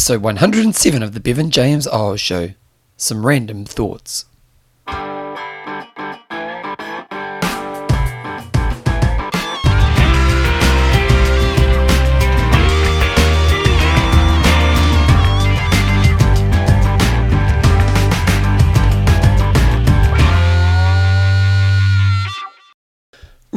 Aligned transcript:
episode 0.00 0.22
107 0.22 1.02
of 1.02 1.12
the 1.12 1.20
Bevan 1.20 1.50
James 1.50 1.86
Eyles 1.86 2.22
Show. 2.22 2.54
Some 2.96 3.26
random 3.26 3.66
thoughts. 3.66 4.24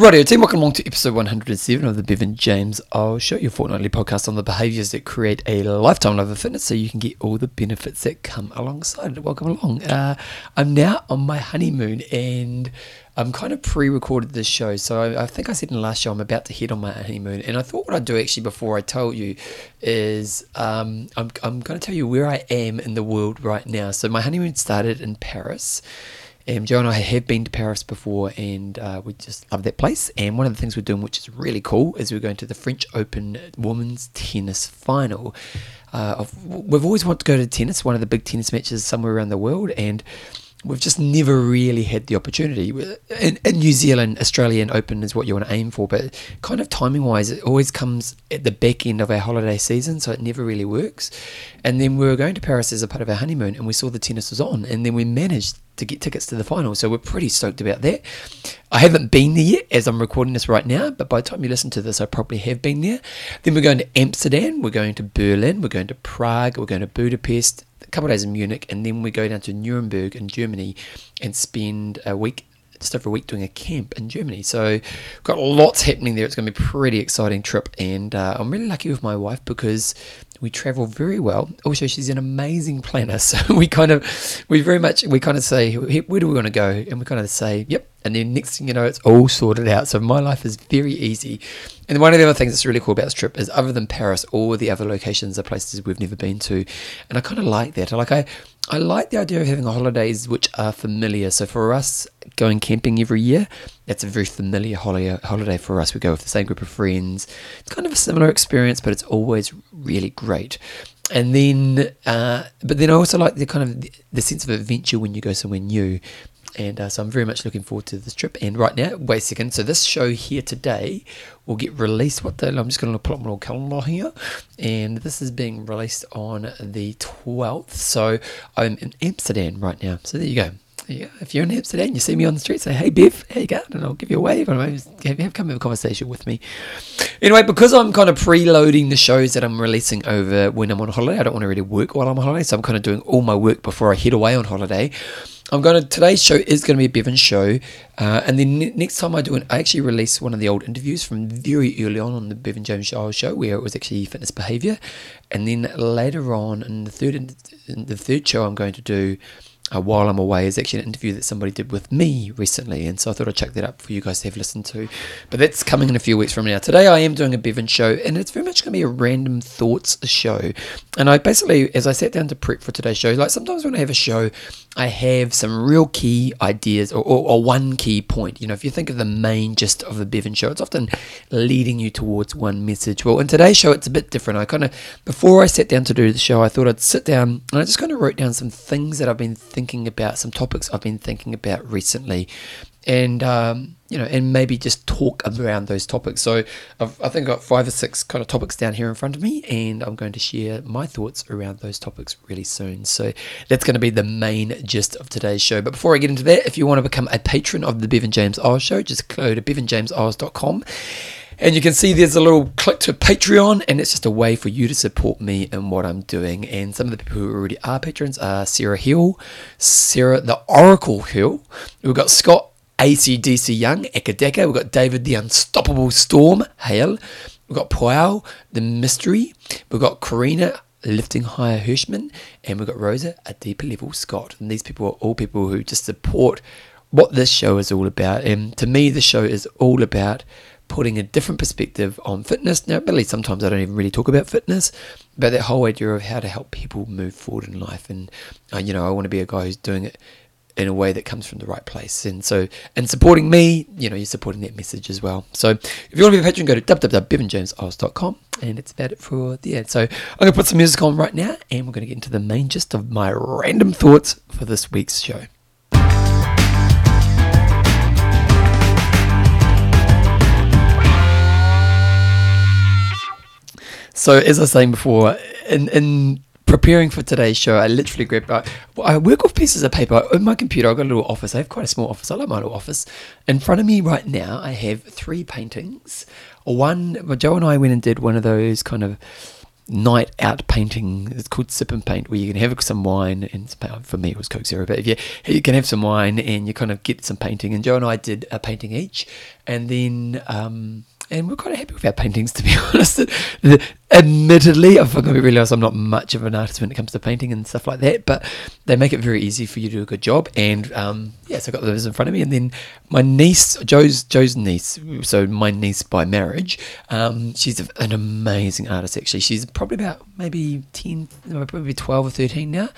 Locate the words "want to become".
206.66-207.08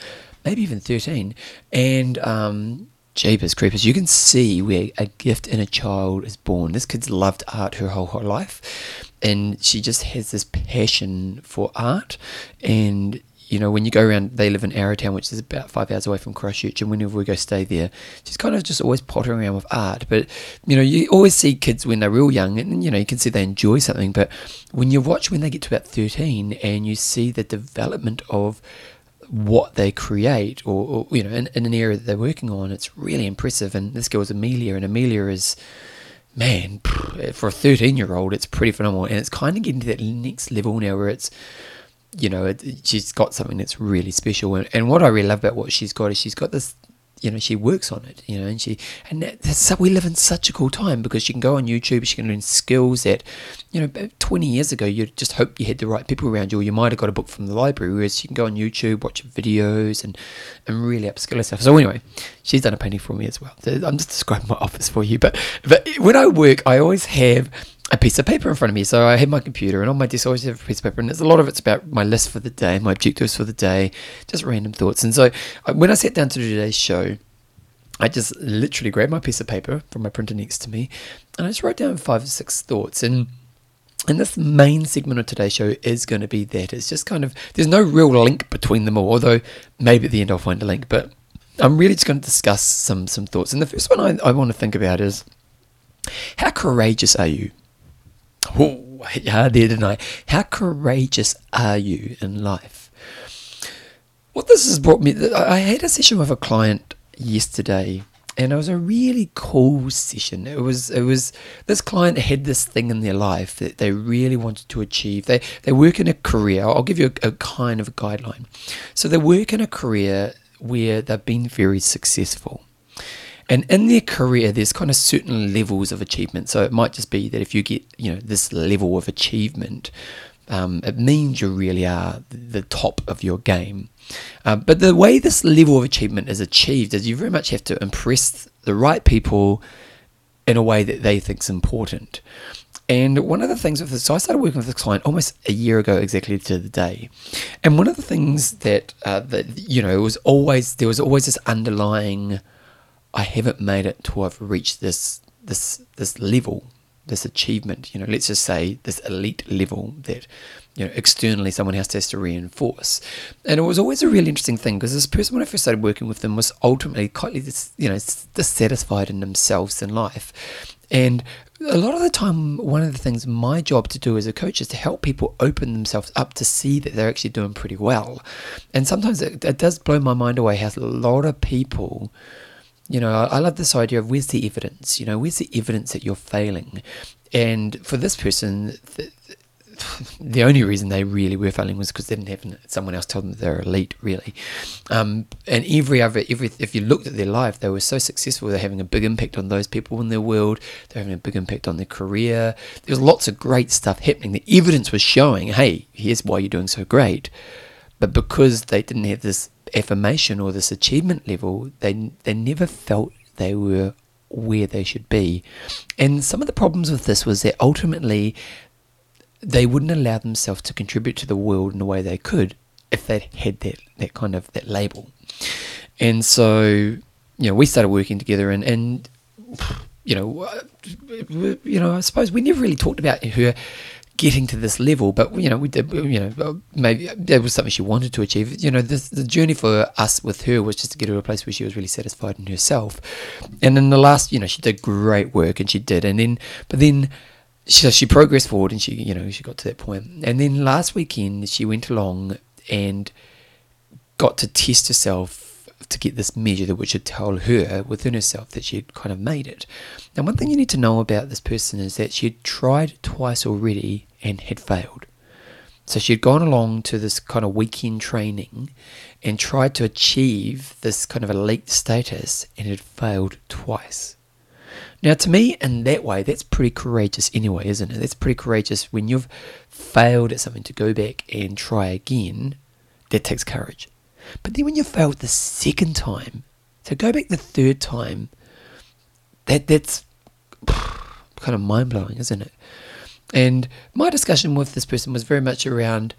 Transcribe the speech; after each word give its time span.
maybe 0.43 0.61
even 0.61 0.79
thirteen, 0.79 1.35
and 1.71 2.17
um, 2.19 2.87
Jeepers 3.15 3.53
creepers, 3.53 3.85
you 3.85 3.93
can 3.93 4.07
see 4.07 4.61
where 4.61 4.89
a 4.97 5.05
gift 5.05 5.47
in 5.47 5.61
a 5.61 5.65
child 5.65 6.25
is 6.25 6.35
born. 6.35 6.73
This 6.73 6.85
kid's 6.85 7.09
loved 7.09 7.43
art 7.47 7.75
her 7.75 7.87
whole, 7.87 8.07
whole 8.07 8.21
life, 8.21 9.13
and 9.21 9.63
she 9.63 9.79
just 9.79 10.03
has 10.03 10.31
this 10.31 10.43
passion 10.43 11.39
for 11.41 11.71
art. 11.75 12.17
And 12.61 13.21
you 13.47 13.59
know, 13.59 13.69
when 13.71 13.85
you 13.85 13.91
go 13.91 14.05
around, 14.05 14.31
they 14.37 14.49
live 14.49 14.63
in 14.63 14.71
Arrowtown, 14.71 15.13
which 15.13 15.31
is 15.31 15.39
about 15.39 15.69
five 15.69 15.91
hours 15.91 16.07
away 16.07 16.17
from 16.17 16.33
Christchurch, 16.33 16.81
and 16.81 16.89
whenever 16.89 17.17
we 17.17 17.23
go 17.23 17.35
stay 17.35 17.63
there, 17.63 17.89
she's 18.23 18.37
kind 18.37 18.55
of 18.55 18.63
just 18.63 18.81
always 18.81 19.01
pottering 19.01 19.39
around 19.39 19.55
with 19.55 19.67
art. 19.71 20.05
But 20.09 20.27
you 20.65 20.75
know, 20.75 20.81
you 20.81 21.07
always 21.09 21.35
see 21.35 21.55
kids 21.55 21.85
when 21.85 21.99
they're 21.99 22.09
real 22.09 22.31
young, 22.31 22.59
and 22.59 22.83
you 22.83 22.91
know, 22.91 22.97
you 22.97 23.05
can 23.05 23.17
see 23.17 23.29
they 23.29 23.43
enjoy 23.43 23.79
something. 23.79 24.11
But 24.11 24.29
when 24.71 24.91
you 24.91 24.99
watch 24.99 25.31
when 25.31 25.41
they 25.41 25.49
get 25.49 25.61
to 25.63 25.75
about 25.75 25.87
thirteen, 25.87 26.53
and 26.63 26.85
you 26.85 26.95
see 26.95 27.31
the 27.31 27.43
development 27.43 28.23
of 28.29 28.61
what 29.29 29.75
they 29.75 29.91
create 29.91 30.65
or, 30.65 30.87
or 30.87 31.07
you 31.15 31.23
know 31.23 31.29
in, 31.29 31.49
in, 31.53 31.65
an 31.65 31.73
area 31.73 31.97
that 31.97 32.05
they're 32.05 32.17
working 32.17 32.49
on 32.49 32.71
it's 32.71 32.97
really 32.97 33.25
impressive. 33.25 33.75
And 33.75 33.93
this 33.93 34.09
girl 34.09 34.21
is 34.21 34.31
amelia 34.31 34.75
and 34.75 34.85
amelia 34.85 35.25
is 35.25 35.55
man 36.35 36.79
for 37.33 37.47
a 37.47 37.51
13 37.51 37.97
year 37.97 38.15
old 38.15 38.33
it's 38.33 38.45
pretty 38.45 38.71
phenomenal. 38.71 39.05
And 39.05 39.15
it's 39.15 39.29
kind 39.29 39.57
of 39.57 39.63
getting 39.63 39.81
to 39.81 39.87
that 39.87 40.01
next 40.01 40.51
level 40.51 40.79
now 40.79 40.97
where 40.97 41.09
it's 41.09 41.31
you 42.17 42.29
know 42.29 42.45
it, 42.45 42.63
she's 42.83 43.11
got 43.11 43.33
something 43.33 43.57
that's 43.57 43.79
really 43.79 44.11
special. 44.11 44.55
And, 44.55 44.67
and 44.73 44.89
what 44.89 45.03
i 45.03 45.07
really 45.07 45.27
love 45.27 45.39
about 45.39 45.55
what 45.55 45.71
she's 45.71 45.93
got 45.93 46.11
is 46.11 46.17
she's 46.17 46.35
got 46.35 46.51
this 46.51 46.75
you 47.21 47.31
know 47.31 47.39
she 47.39 47.55
works 47.55 47.91
on 47.91 48.03
it 48.05 48.21
you 48.27 48.39
know 48.39 48.47
and 48.47 48.61
she 48.61 48.77
and 49.09 49.21
that's 49.21 49.79
we 49.79 49.89
live 49.89 50.05
in 50.05 50.15
such 50.15 50.49
a 50.49 50.53
cool 50.53 50.69
time 50.69 51.01
because 51.01 51.23
she 51.23 51.33
can 51.33 51.39
go 51.39 51.55
on 51.55 51.65
youtube 51.65 52.05
she 52.05 52.15
can 52.15 52.27
learn 52.27 52.41
skills 52.41 53.03
that 53.03 53.23
you 53.71 53.81
know 53.81 54.09
20 54.19 54.45
years 54.45 54.71
ago 54.71 54.85
you 54.85 55.05
just 55.05 55.33
hope 55.33 55.59
you 55.59 55.65
had 55.65 55.77
the 55.77 55.87
right 55.87 56.07
people 56.07 56.27
around 56.29 56.51
you 56.51 56.59
or 56.59 56.63
you 56.63 56.71
might 56.71 56.91
have 56.91 56.99
got 56.99 57.09
a 57.09 57.13
book 57.13 57.27
from 57.27 57.47
the 57.47 57.53
library 57.53 57.93
whereas 57.93 58.23
you 58.23 58.27
can 58.27 58.35
go 58.35 58.45
on 58.45 58.55
youtube 58.55 59.03
watch 59.03 59.27
videos 59.29 60.03
and 60.03 60.17
and 60.67 60.85
really 60.85 61.09
upskill 61.09 61.37
herself. 61.37 61.61
So 61.61 61.75
anyway 61.77 62.01
she's 62.43 62.61
done 62.61 62.73
a 62.73 62.77
painting 62.77 62.99
for 62.99 63.13
me 63.13 63.27
as 63.27 63.41
well. 63.41 63.53
So 63.59 63.71
i'm 63.71 63.97
just 63.97 64.09
describing 64.09 64.47
my 64.47 64.55
office 64.61 64.89
for 64.89 65.03
you 65.03 65.17
but 65.19 65.37
but 65.63 65.87
when 65.99 66.15
i 66.15 66.27
work 66.27 66.61
i 66.65 66.77
always 66.77 67.05
have 67.05 67.49
a 67.91 67.97
piece 67.97 68.17
of 68.17 68.25
paper 68.25 68.49
in 68.49 68.55
front 68.55 68.69
of 68.69 68.75
me. 68.75 68.83
So 68.83 69.05
I 69.05 69.15
had 69.15 69.29
my 69.29 69.39
computer, 69.39 69.81
and 69.81 69.89
on 69.89 69.97
my 69.97 70.07
desk 70.07 70.25
I 70.25 70.29
always 70.29 70.43
have 70.43 70.61
a 70.61 70.65
piece 70.65 70.79
of 70.79 70.83
paper, 70.83 71.01
and 71.01 71.09
there's 71.09 71.21
a 71.21 71.27
lot 71.27 71.39
of 71.39 71.47
it's 71.47 71.59
about 71.59 71.87
my 71.87 72.03
list 72.03 72.29
for 72.29 72.39
the 72.39 72.49
day, 72.49 72.79
my 72.79 72.93
objectives 72.93 73.35
for 73.35 73.43
the 73.43 73.53
day, 73.53 73.91
just 74.27 74.43
random 74.43 74.73
thoughts. 74.73 75.03
And 75.03 75.13
so 75.13 75.29
when 75.73 75.91
I 75.91 75.93
sat 75.93 76.13
down 76.13 76.29
to 76.29 76.39
do 76.39 76.49
today's 76.49 76.75
show, 76.75 77.17
I 77.99 78.09
just 78.09 78.35
literally 78.37 78.91
grabbed 78.91 79.11
my 79.11 79.19
piece 79.19 79.39
of 79.39 79.47
paper 79.47 79.81
from 79.91 80.01
my 80.01 80.09
printer 80.09 80.35
next 80.35 80.59
to 80.63 80.69
me, 80.69 80.89
and 81.37 81.45
I 81.45 81.49
just 81.49 81.63
wrote 81.63 81.77
down 81.77 81.97
five 81.97 82.23
or 82.23 82.27
six 82.27 82.61
thoughts. 82.61 83.03
And 83.03 83.27
and 84.07 84.19
this 84.19 84.37
main 84.37 84.85
segment 84.85 85.19
of 85.19 85.25
today's 85.25 85.53
show 85.53 85.73
is 85.81 86.05
going 86.05 86.21
to 86.21 86.27
be 86.27 86.43
that. 86.43 86.73
It's 86.73 86.89
just 86.89 87.05
kind 87.07 87.23
of, 87.23 87.33
there's 87.53 87.67
no 87.67 87.81
real 87.81 88.09
link 88.09 88.49
between 88.51 88.85
them 88.85 88.97
all, 88.97 89.13
although 89.13 89.41
maybe 89.79 90.05
at 90.05 90.11
the 90.11 90.21
end 90.21 90.29
I'll 90.29 90.37
find 90.37 90.61
a 90.61 90.65
link. 90.65 90.89
But 90.89 91.11
I'm 91.59 91.77
really 91.77 91.95
just 91.95 92.05
going 92.05 92.19
to 92.19 92.25
discuss 92.25 92.61
some, 92.61 93.07
some 93.07 93.25
thoughts. 93.25 93.51
And 93.51 93.61
the 93.61 93.65
first 93.65 93.89
one 93.89 93.99
I, 93.99 94.27
I 94.27 94.31
want 94.31 94.49
to 94.51 94.57
think 94.57 94.75
about 94.75 95.01
is 95.01 95.25
how 96.37 96.51
courageous 96.51 97.15
are 97.15 97.25
you? 97.25 97.49
Oh, 98.57 99.05
yeah, 99.15 99.49
there 99.49 99.67
tonight. 99.67 100.01
How 100.27 100.43
courageous 100.43 101.35
are 101.53 101.77
you 101.77 102.15
in 102.21 102.43
life? 102.43 102.91
What 104.33 104.47
this 104.47 104.65
has 104.67 104.79
brought 104.79 105.01
me, 105.01 105.15
I 105.33 105.57
had 105.57 105.83
a 105.83 105.89
session 105.89 106.17
with 106.17 106.29
a 106.29 106.35
client 106.35 106.95
yesterday 107.17 108.03
and 108.37 108.51
it 108.51 108.55
was 108.55 108.67
a 108.67 108.77
really 108.77 109.31
cool 109.33 109.89
session. 109.89 110.45
It 110.47 110.61
was 110.61 110.89
it 110.89 111.01
was 111.01 111.31
this 111.67 111.81
client 111.81 112.17
had 112.17 112.43
this 112.43 112.65
thing 112.65 112.91
in 112.91 112.99
their 112.99 113.13
life 113.13 113.55
that 113.57 113.77
they 113.77 113.91
really 113.91 114.35
wanted 114.35 114.67
to 114.69 114.81
achieve. 114.81 115.25
They 115.25 115.41
they 115.63 115.71
work 115.71 115.99
in 115.99 116.07
a 116.07 116.13
career. 116.13 116.65
I'll 116.65 116.83
give 116.83 116.99
you 116.99 117.11
a, 117.23 117.29
a 117.29 117.31
kind 117.33 117.79
of 117.79 117.89
a 117.89 117.91
guideline. 117.91 118.45
So 118.93 119.07
they 119.07 119.17
work 119.17 119.53
in 119.53 119.61
a 119.61 119.67
career 119.67 120.33
where 120.59 121.01
they've 121.01 121.25
been 121.25 121.47
very 121.47 121.79
successful. 121.79 122.63
And 123.49 123.63
in 123.69 123.87
their 123.87 124.01
career, 124.01 124.51
there's 124.51 124.73
kind 124.73 124.89
of 124.89 124.95
certain 124.95 125.53
levels 125.53 125.91
of 125.91 126.01
achievement. 126.01 126.49
So 126.49 126.63
it 126.63 126.71
might 126.71 126.93
just 126.93 127.11
be 127.11 127.29
that 127.29 127.41
if 127.41 127.53
you 127.53 127.63
get, 127.63 127.83
you 127.97 128.13
know, 128.13 128.19
this 128.19 128.51
level 128.51 128.97
of 128.97 129.07
achievement, 129.07 129.91
um, 130.47 130.81
it 130.83 130.97
means 130.97 131.41
you 131.41 131.49
really 131.49 131.85
are 131.85 132.23
the 132.29 132.63
top 132.63 133.01
of 133.07 133.23
your 133.23 133.37
game. 133.37 133.89
Uh, 134.43 134.55
but 134.55 134.79
the 134.79 134.95
way 134.95 135.19
this 135.19 135.43
level 135.43 135.77
of 135.77 135.83
achievement 135.83 136.29
is 136.29 136.39
achieved 136.39 136.93
is 136.93 137.07
you 137.07 137.15
very 137.15 137.29
much 137.29 137.49
have 137.49 137.63
to 137.65 137.81
impress 137.81 138.47
the 138.63 138.75
right 138.75 139.03
people 139.03 139.61
in 140.47 140.57
a 140.57 140.63
way 140.63 140.83
that 140.83 141.01
they 141.01 141.19
think 141.19 141.41
is 141.41 141.49
important. 141.49 142.21
And 142.87 143.19
one 143.27 143.41
of 143.41 143.49
the 143.49 143.55
things 143.55 143.81
with 143.81 143.89
this, 143.89 144.03
so 144.03 144.13
I 144.13 144.19
started 144.19 144.37
working 144.37 144.57
with 144.57 144.67
this 144.67 144.75
client 144.75 145.03
almost 145.05 145.35
a 145.49 145.51
year 145.51 145.79
ago, 145.79 145.97
exactly 145.97 146.37
to 146.37 146.59
the 146.59 146.69
day. 146.69 147.09
And 147.63 147.79
one 147.79 147.87
of 147.87 147.95
the 147.95 148.03
things 148.03 148.59
that 148.59 148.93
uh, 149.03 149.21
that 149.21 149.57
you 149.57 149.81
know 149.81 149.89
it 149.89 150.01
was 150.01 150.17
always 150.17 150.75
there 150.75 150.87
was 150.87 150.99
always 150.99 151.25
this 151.25 151.39
underlying 151.47 152.39
I 153.15 153.23
haven't 153.23 153.61
made 153.61 153.85
it 153.85 154.03
till 154.03 154.23
I've 154.23 154.39
reached 154.41 154.81
this 154.81 155.21
this 155.43 155.81
this 155.95 156.19
level, 156.19 156.65
this 157.07 157.23
achievement. 157.23 157.93
You 157.93 158.01
know, 158.01 158.07
let's 158.07 158.27
just 158.27 158.43
say 158.43 158.79
this 158.83 158.99
elite 158.99 159.49
level 159.49 159.95
that 160.01 160.27
you 160.75 160.85
know 160.85 160.91
externally 160.93 161.51
someone 161.51 161.75
else 161.75 161.93
has 161.93 162.09
to 162.09 162.17
reinforce. 162.17 162.99
And 163.45 163.57
it 163.57 163.63
was 163.63 163.79
always 163.79 164.03
a 164.03 164.09
really 164.09 164.29
interesting 164.29 164.57
thing 164.57 164.77
because 164.77 164.93
this 164.93 165.07
person 165.07 165.35
when 165.35 165.43
I 165.43 165.45
first 165.45 165.63
started 165.63 165.81
working 165.81 166.07
with 166.07 166.19
them 166.19 166.35
was 166.35 166.51
ultimately 166.61 167.07
quite 167.07 167.33
you 167.77 167.89
know 167.89 167.97
dissatisfied 168.33 169.09
in 169.09 169.21
themselves 169.21 169.81
in 169.81 169.95
life, 169.95 170.33
and 170.91 171.23
a 171.61 171.77
lot 171.77 171.95
of 171.95 172.01
the 172.01 172.09
time, 172.09 172.57
one 172.57 172.81
of 172.81 172.91
the 172.91 172.99
things 172.99 173.25
my 173.25 173.61
job 173.61 173.87
to 173.87 173.99
do 173.99 174.17
as 174.17 174.27
a 174.27 174.33
coach 174.33 174.59
is 174.59 174.67
to 174.67 174.77
help 174.77 175.01
people 175.01 175.35
open 175.39 175.71
themselves 175.71 176.11
up 176.15 176.33
to 176.33 176.43
see 176.43 176.79
that 176.79 176.93
they're 176.93 177.07
actually 177.07 177.29
doing 177.29 177.53
pretty 177.53 177.77
well. 177.77 178.21
And 178.73 178.85
sometimes 178.85 179.21
it, 179.21 179.45
it 179.45 179.57
does 179.57 179.79
blow 179.79 179.99
my 179.99 180.13
mind 180.13 180.37
away 180.37 180.57
how 180.57 180.69
a 180.75 180.79
lot 180.81 181.23
of 181.23 181.39
people 181.39 182.11
you 182.87 182.99
know, 182.99 183.11
I, 183.11 183.39
love 183.39 183.55
this 183.55 183.75
idea 183.75 183.99
of 183.99 184.09
where's 184.09 184.27
the 184.27 184.45
evidence? 184.45 184.99
You 184.99 185.05
know, 185.07 185.17
where's 185.17 185.37
the 185.37 185.49
evidence 185.55 185.93
that 185.93 186.03
you're 186.03 186.15
failing? 186.15 186.83
And 187.33 187.85
for 187.85 187.97
this 187.97 188.15
person, 188.15 188.77
the, 188.95 189.11
the 190.21 190.43
only 190.43 190.63
reason 190.63 190.89
they 190.89 191.03
really 191.03 191.35
were 191.35 191.51
failing 191.51 191.77
was 191.77 191.91
because 191.91 192.07
they 192.07 192.15
didn't 192.15 192.29
have 192.29 192.59
someone 192.67 192.93
else 192.93 193.07
tell 193.07 193.21
them 193.21 193.33
they're 193.33 193.61
elite, 193.61 193.95
really. 194.01 194.35
Um, 194.91 195.25
and 195.47 195.65
every 195.67 196.01
other, 196.01 196.23
every 196.29 196.51
if 196.59 196.75
you 196.75 196.81
looked 196.81 197.07
at 197.07 197.17
their 197.17 197.25
life, 197.25 197.59
they 197.59 197.69
were 197.69 197.79
so 197.79 197.97
successful. 197.97 198.49
They're 198.49 198.59
having 198.59 198.81
a 198.81 198.85
big 198.85 199.03
impact 199.03 199.37
on 199.37 199.49
those 199.49 199.67
people 199.67 199.99
in 199.99 200.09
their 200.09 200.21
world. 200.21 200.59
They're 200.89 201.01
having 201.01 201.15
a 201.15 201.17
big 201.17 201.35
impact 201.35 201.67
on 201.67 201.77
their 201.77 201.85
career. 201.85 202.55
There's 202.83 203.01
lots 203.01 203.27
of 203.27 203.39
great 203.39 203.71
stuff 203.71 203.99
happening. 203.99 204.31
The 204.31 204.43
evidence 204.47 204.91
was 204.91 205.01
showing, 205.01 205.49
hey, 205.49 205.87
here's 205.91 206.23
why 206.23 206.39
you're 206.39 206.49
doing 206.49 206.67
so 206.67 206.85
great. 206.85 207.29
But 207.99 208.13
because 208.13 208.65
they 208.65 208.81
didn't 208.81 209.05
have 209.05 209.21
this 209.21 209.49
affirmation 209.73 210.39
or 210.39 210.51
this 210.51 210.71
achievement 210.71 211.27
level, 211.27 211.71
they 211.79 212.11
they 212.23 212.33
never 212.33 212.67
felt 212.67 213.13
they 213.37 213.55
were 213.55 213.93
where 214.29 214.67
they 214.67 214.83
should 214.83 215.07
be. 215.09 215.43
And 215.97 216.23
some 216.23 216.41
of 216.41 216.47
the 216.47 216.53
problems 216.53 216.91
with 216.91 217.05
this 217.05 217.25
was 217.25 217.41
that 217.43 217.55
ultimately 217.59 218.35
they 219.41 219.65
wouldn't 219.65 219.91
allow 219.91 220.17
themselves 220.17 220.61
to 220.63 220.73
contribute 220.73 221.15
to 221.17 221.27
the 221.27 221.35
world 221.35 221.73
in 221.73 221.79
the 221.79 221.85
way 221.85 222.01
they 222.01 222.17
could 222.17 222.55
if 222.91 223.07
they 223.07 223.29
had 223.35 223.59
that, 223.61 223.79
that 223.97 224.13
kind 224.13 224.35
of 224.35 224.51
that 224.53 224.67
label. 224.67 225.09
And 225.99 226.25
so, 226.25 226.63
you 226.63 226.99
know, 227.37 227.53
we 227.53 227.65
started 227.65 227.89
working 227.89 228.19
together 228.19 228.49
and, 228.51 228.63
and 228.63 229.07
you 230.03 230.15
know, 230.15 230.47
you 231.63 231.79
know, 231.79 231.95
I 231.95 231.99
suppose 232.01 232.31
we 232.31 232.41
never 232.41 232.61
really 232.61 232.75
talked 232.75 232.99
about 232.99 233.23
her 233.23 233.55
getting 234.17 234.47
to 234.47 234.55
this 234.57 234.79
level. 234.79 235.11
But 235.11 235.33
you 235.35 235.49
know, 235.49 235.57
we 235.57 235.67
did. 235.67 235.91
You 235.91 236.19
know, 236.19 236.31
uh, 236.39 236.53
maybe 236.73 237.09
uh, 237.09 237.15
that 237.17 237.41
was 237.41 237.53
something 237.53 237.71
she 237.71 237.81
wanted 237.81 238.13
to 238.13 238.21
achieve. 238.21 238.63
You 238.63 238.71
know, 238.71 238.81
this, 238.81 239.09
the 239.09 239.23
journey 239.23 239.53
for 239.53 239.89
us 239.97 240.23
with 240.23 240.43
her 240.43 240.61
was 240.61 240.75
just 240.75 240.91
to 240.93 240.97
get 240.97 241.09
her 241.09 241.15
to 241.15 241.19
a 241.19 241.23
place 241.23 241.45
where 241.45 241.53
she 241.53 241.63
was 241.63 241.75
really 241.75 241.87
satisfied 241.87 242.39
in 242.39 242.47
herself. 242.47 243.01
And 243.61 243.77
in 243.77 243.89
the 243.89 243.97
last, 243.97 244.31
you 244.31 244.39
know, 244.39 244.47
she 244.47 244.61
did 244.61 244.81
great 244.81 245.33
work, 245.33 245.59
and 245.59 245.69
she 245.69 245.79
did. 245.79 246.05
And 246.05 246.19
then, 246.19 246.39
but 246.69 246.79
then. 246.79 247.09
She, 247.67 247.89
she 247.89 248.05
progressed 248.05 248.49
forward 248.49 248.71
and 248.71 248.79
she 248.79 248.93
you 248.93 249.15
know 249.15 249.31
she 249.31 249.41
got 249.41 249.57
to 249.57 249.63
that 249.69 249.79
point 249.79 250.23
and 250.23 250.39
then 250.39 250.63
last 250.63 250.93
weekend 250.93 251.49
she 251.49 251.65
went 251.65 251.89
along 251.89 252.37
and 252.69 253.11
got 254.19 254.37
to 254.37 254.47
test 254.47 254.87
herself 254.87 255.44
to 255.89 255.99
get 255.99 256.15
this 256.15 256.35
measure 256.35 256.65
that 256.65 256.75
which 256.75 256.93
would 256.93 257.05
tell 257.05 257.37
her 257.37 257.83
within 257.83 258.13
herself 258.13 258.49
that 258.51 258.63
she 258.63 258.77
had 258.77 258.93
kind 258.93 259.11
of 259.11 259.19
made 259.19 259.47
it. 259.47 259.65
Now, 260.15 260.23
one 260.23 260.37
thing 260.37 260.49
you 260.49 260.57
need 260.57 260.69
to 260.69 260.77
know 260.77 260.99
about 260.99 261.29
this 261.29 261.39
person 261.39 261.79
is 261.79 261.97
that 261.97 262.13
she 262.13 262.27
had 262.27 262.43
tried 262.43 262.93
twice 263.03 263.45
already 263.45 264.07
and 264.23 264.41
had 264.41 264.59
failed. 264.59 265.05
So 265.85 265.99
she 265.99 266.13
had 266.13 266.21
gone 266.21 266.41
along 266.41 266.83
to 266.83 266.97
this 266.97 267.19
kind 267.19 267.45
of 267.45 267.55
weekend 267.55 268.01
training 268.01 268.71
and 269.21 269.37
tried 269.37 269.75
to 269.75 269.83
achieve 269.83 270.75
this 270.81 271.05
kind 271.05 271.23
of 271.23 271.29
elite 271.29 271.69
status 271.69 272.47
and 272.57 272.67
had 272.67 272.79
failed 272.79 273.37
twice. 273.49 274.15
Now, 275.03 275.13
to 275.13 275.29
me, 275.29 275.55
in 275.61 275.83
that 275.83 276.03
way, 276.03 276.23
that's 276.23 276.41
pretty 276.41 276.71
courageous 276.71 277.29
anyway, 277.33 277.67
isn't 277.67 277.91
it? 277.91 277.99
That's 277.99 278.15
pretty 278.15 278.35
courageous 278.35 278.91
when 278.91 279.07
you've 279.07 279.27
failed 279.69 280.31
at 280.31 280.39
something 280.39 280.63
to 280.63 280.73
go 280.73 280.93
back 280.93 281.23
and 281.31 281.55
try 281.55 281.87
again. 281.87 282.55
That 283.11 283.23
takes 283.23 283.43
courage. 283.43 283.87
But 284.43 284.53
then 284.53 284.65
when 284.65 284.75
you 284.75 284.83
failed 284.83 285.17
the 285.19 285.27
second 285.27 285.95
time, 285.95 286.43
to 286.85 286.95
go 286.95 287.11
back 287.11 287.27
the 287.27 287.37
third 287.37 287.81
time, 287.81 288.29
that 289.45 289.67
that's 289.67 290.05
kind 290.67 291.55
of 291.55 291.61
mind 291.61 291.89
blowing, 291.89 292.17
isn't 292.17 292.41
it? 292.41 292.53
And 293.33 293.67
my 293.93 294.09
discussion 294.09 294.55
with 294.55 294.73
this 294.73 294.85
person 294.85 295.11
was 295.11 295.23
very 295.23 295.41
much 295.41 295.65
around 295.65 296.15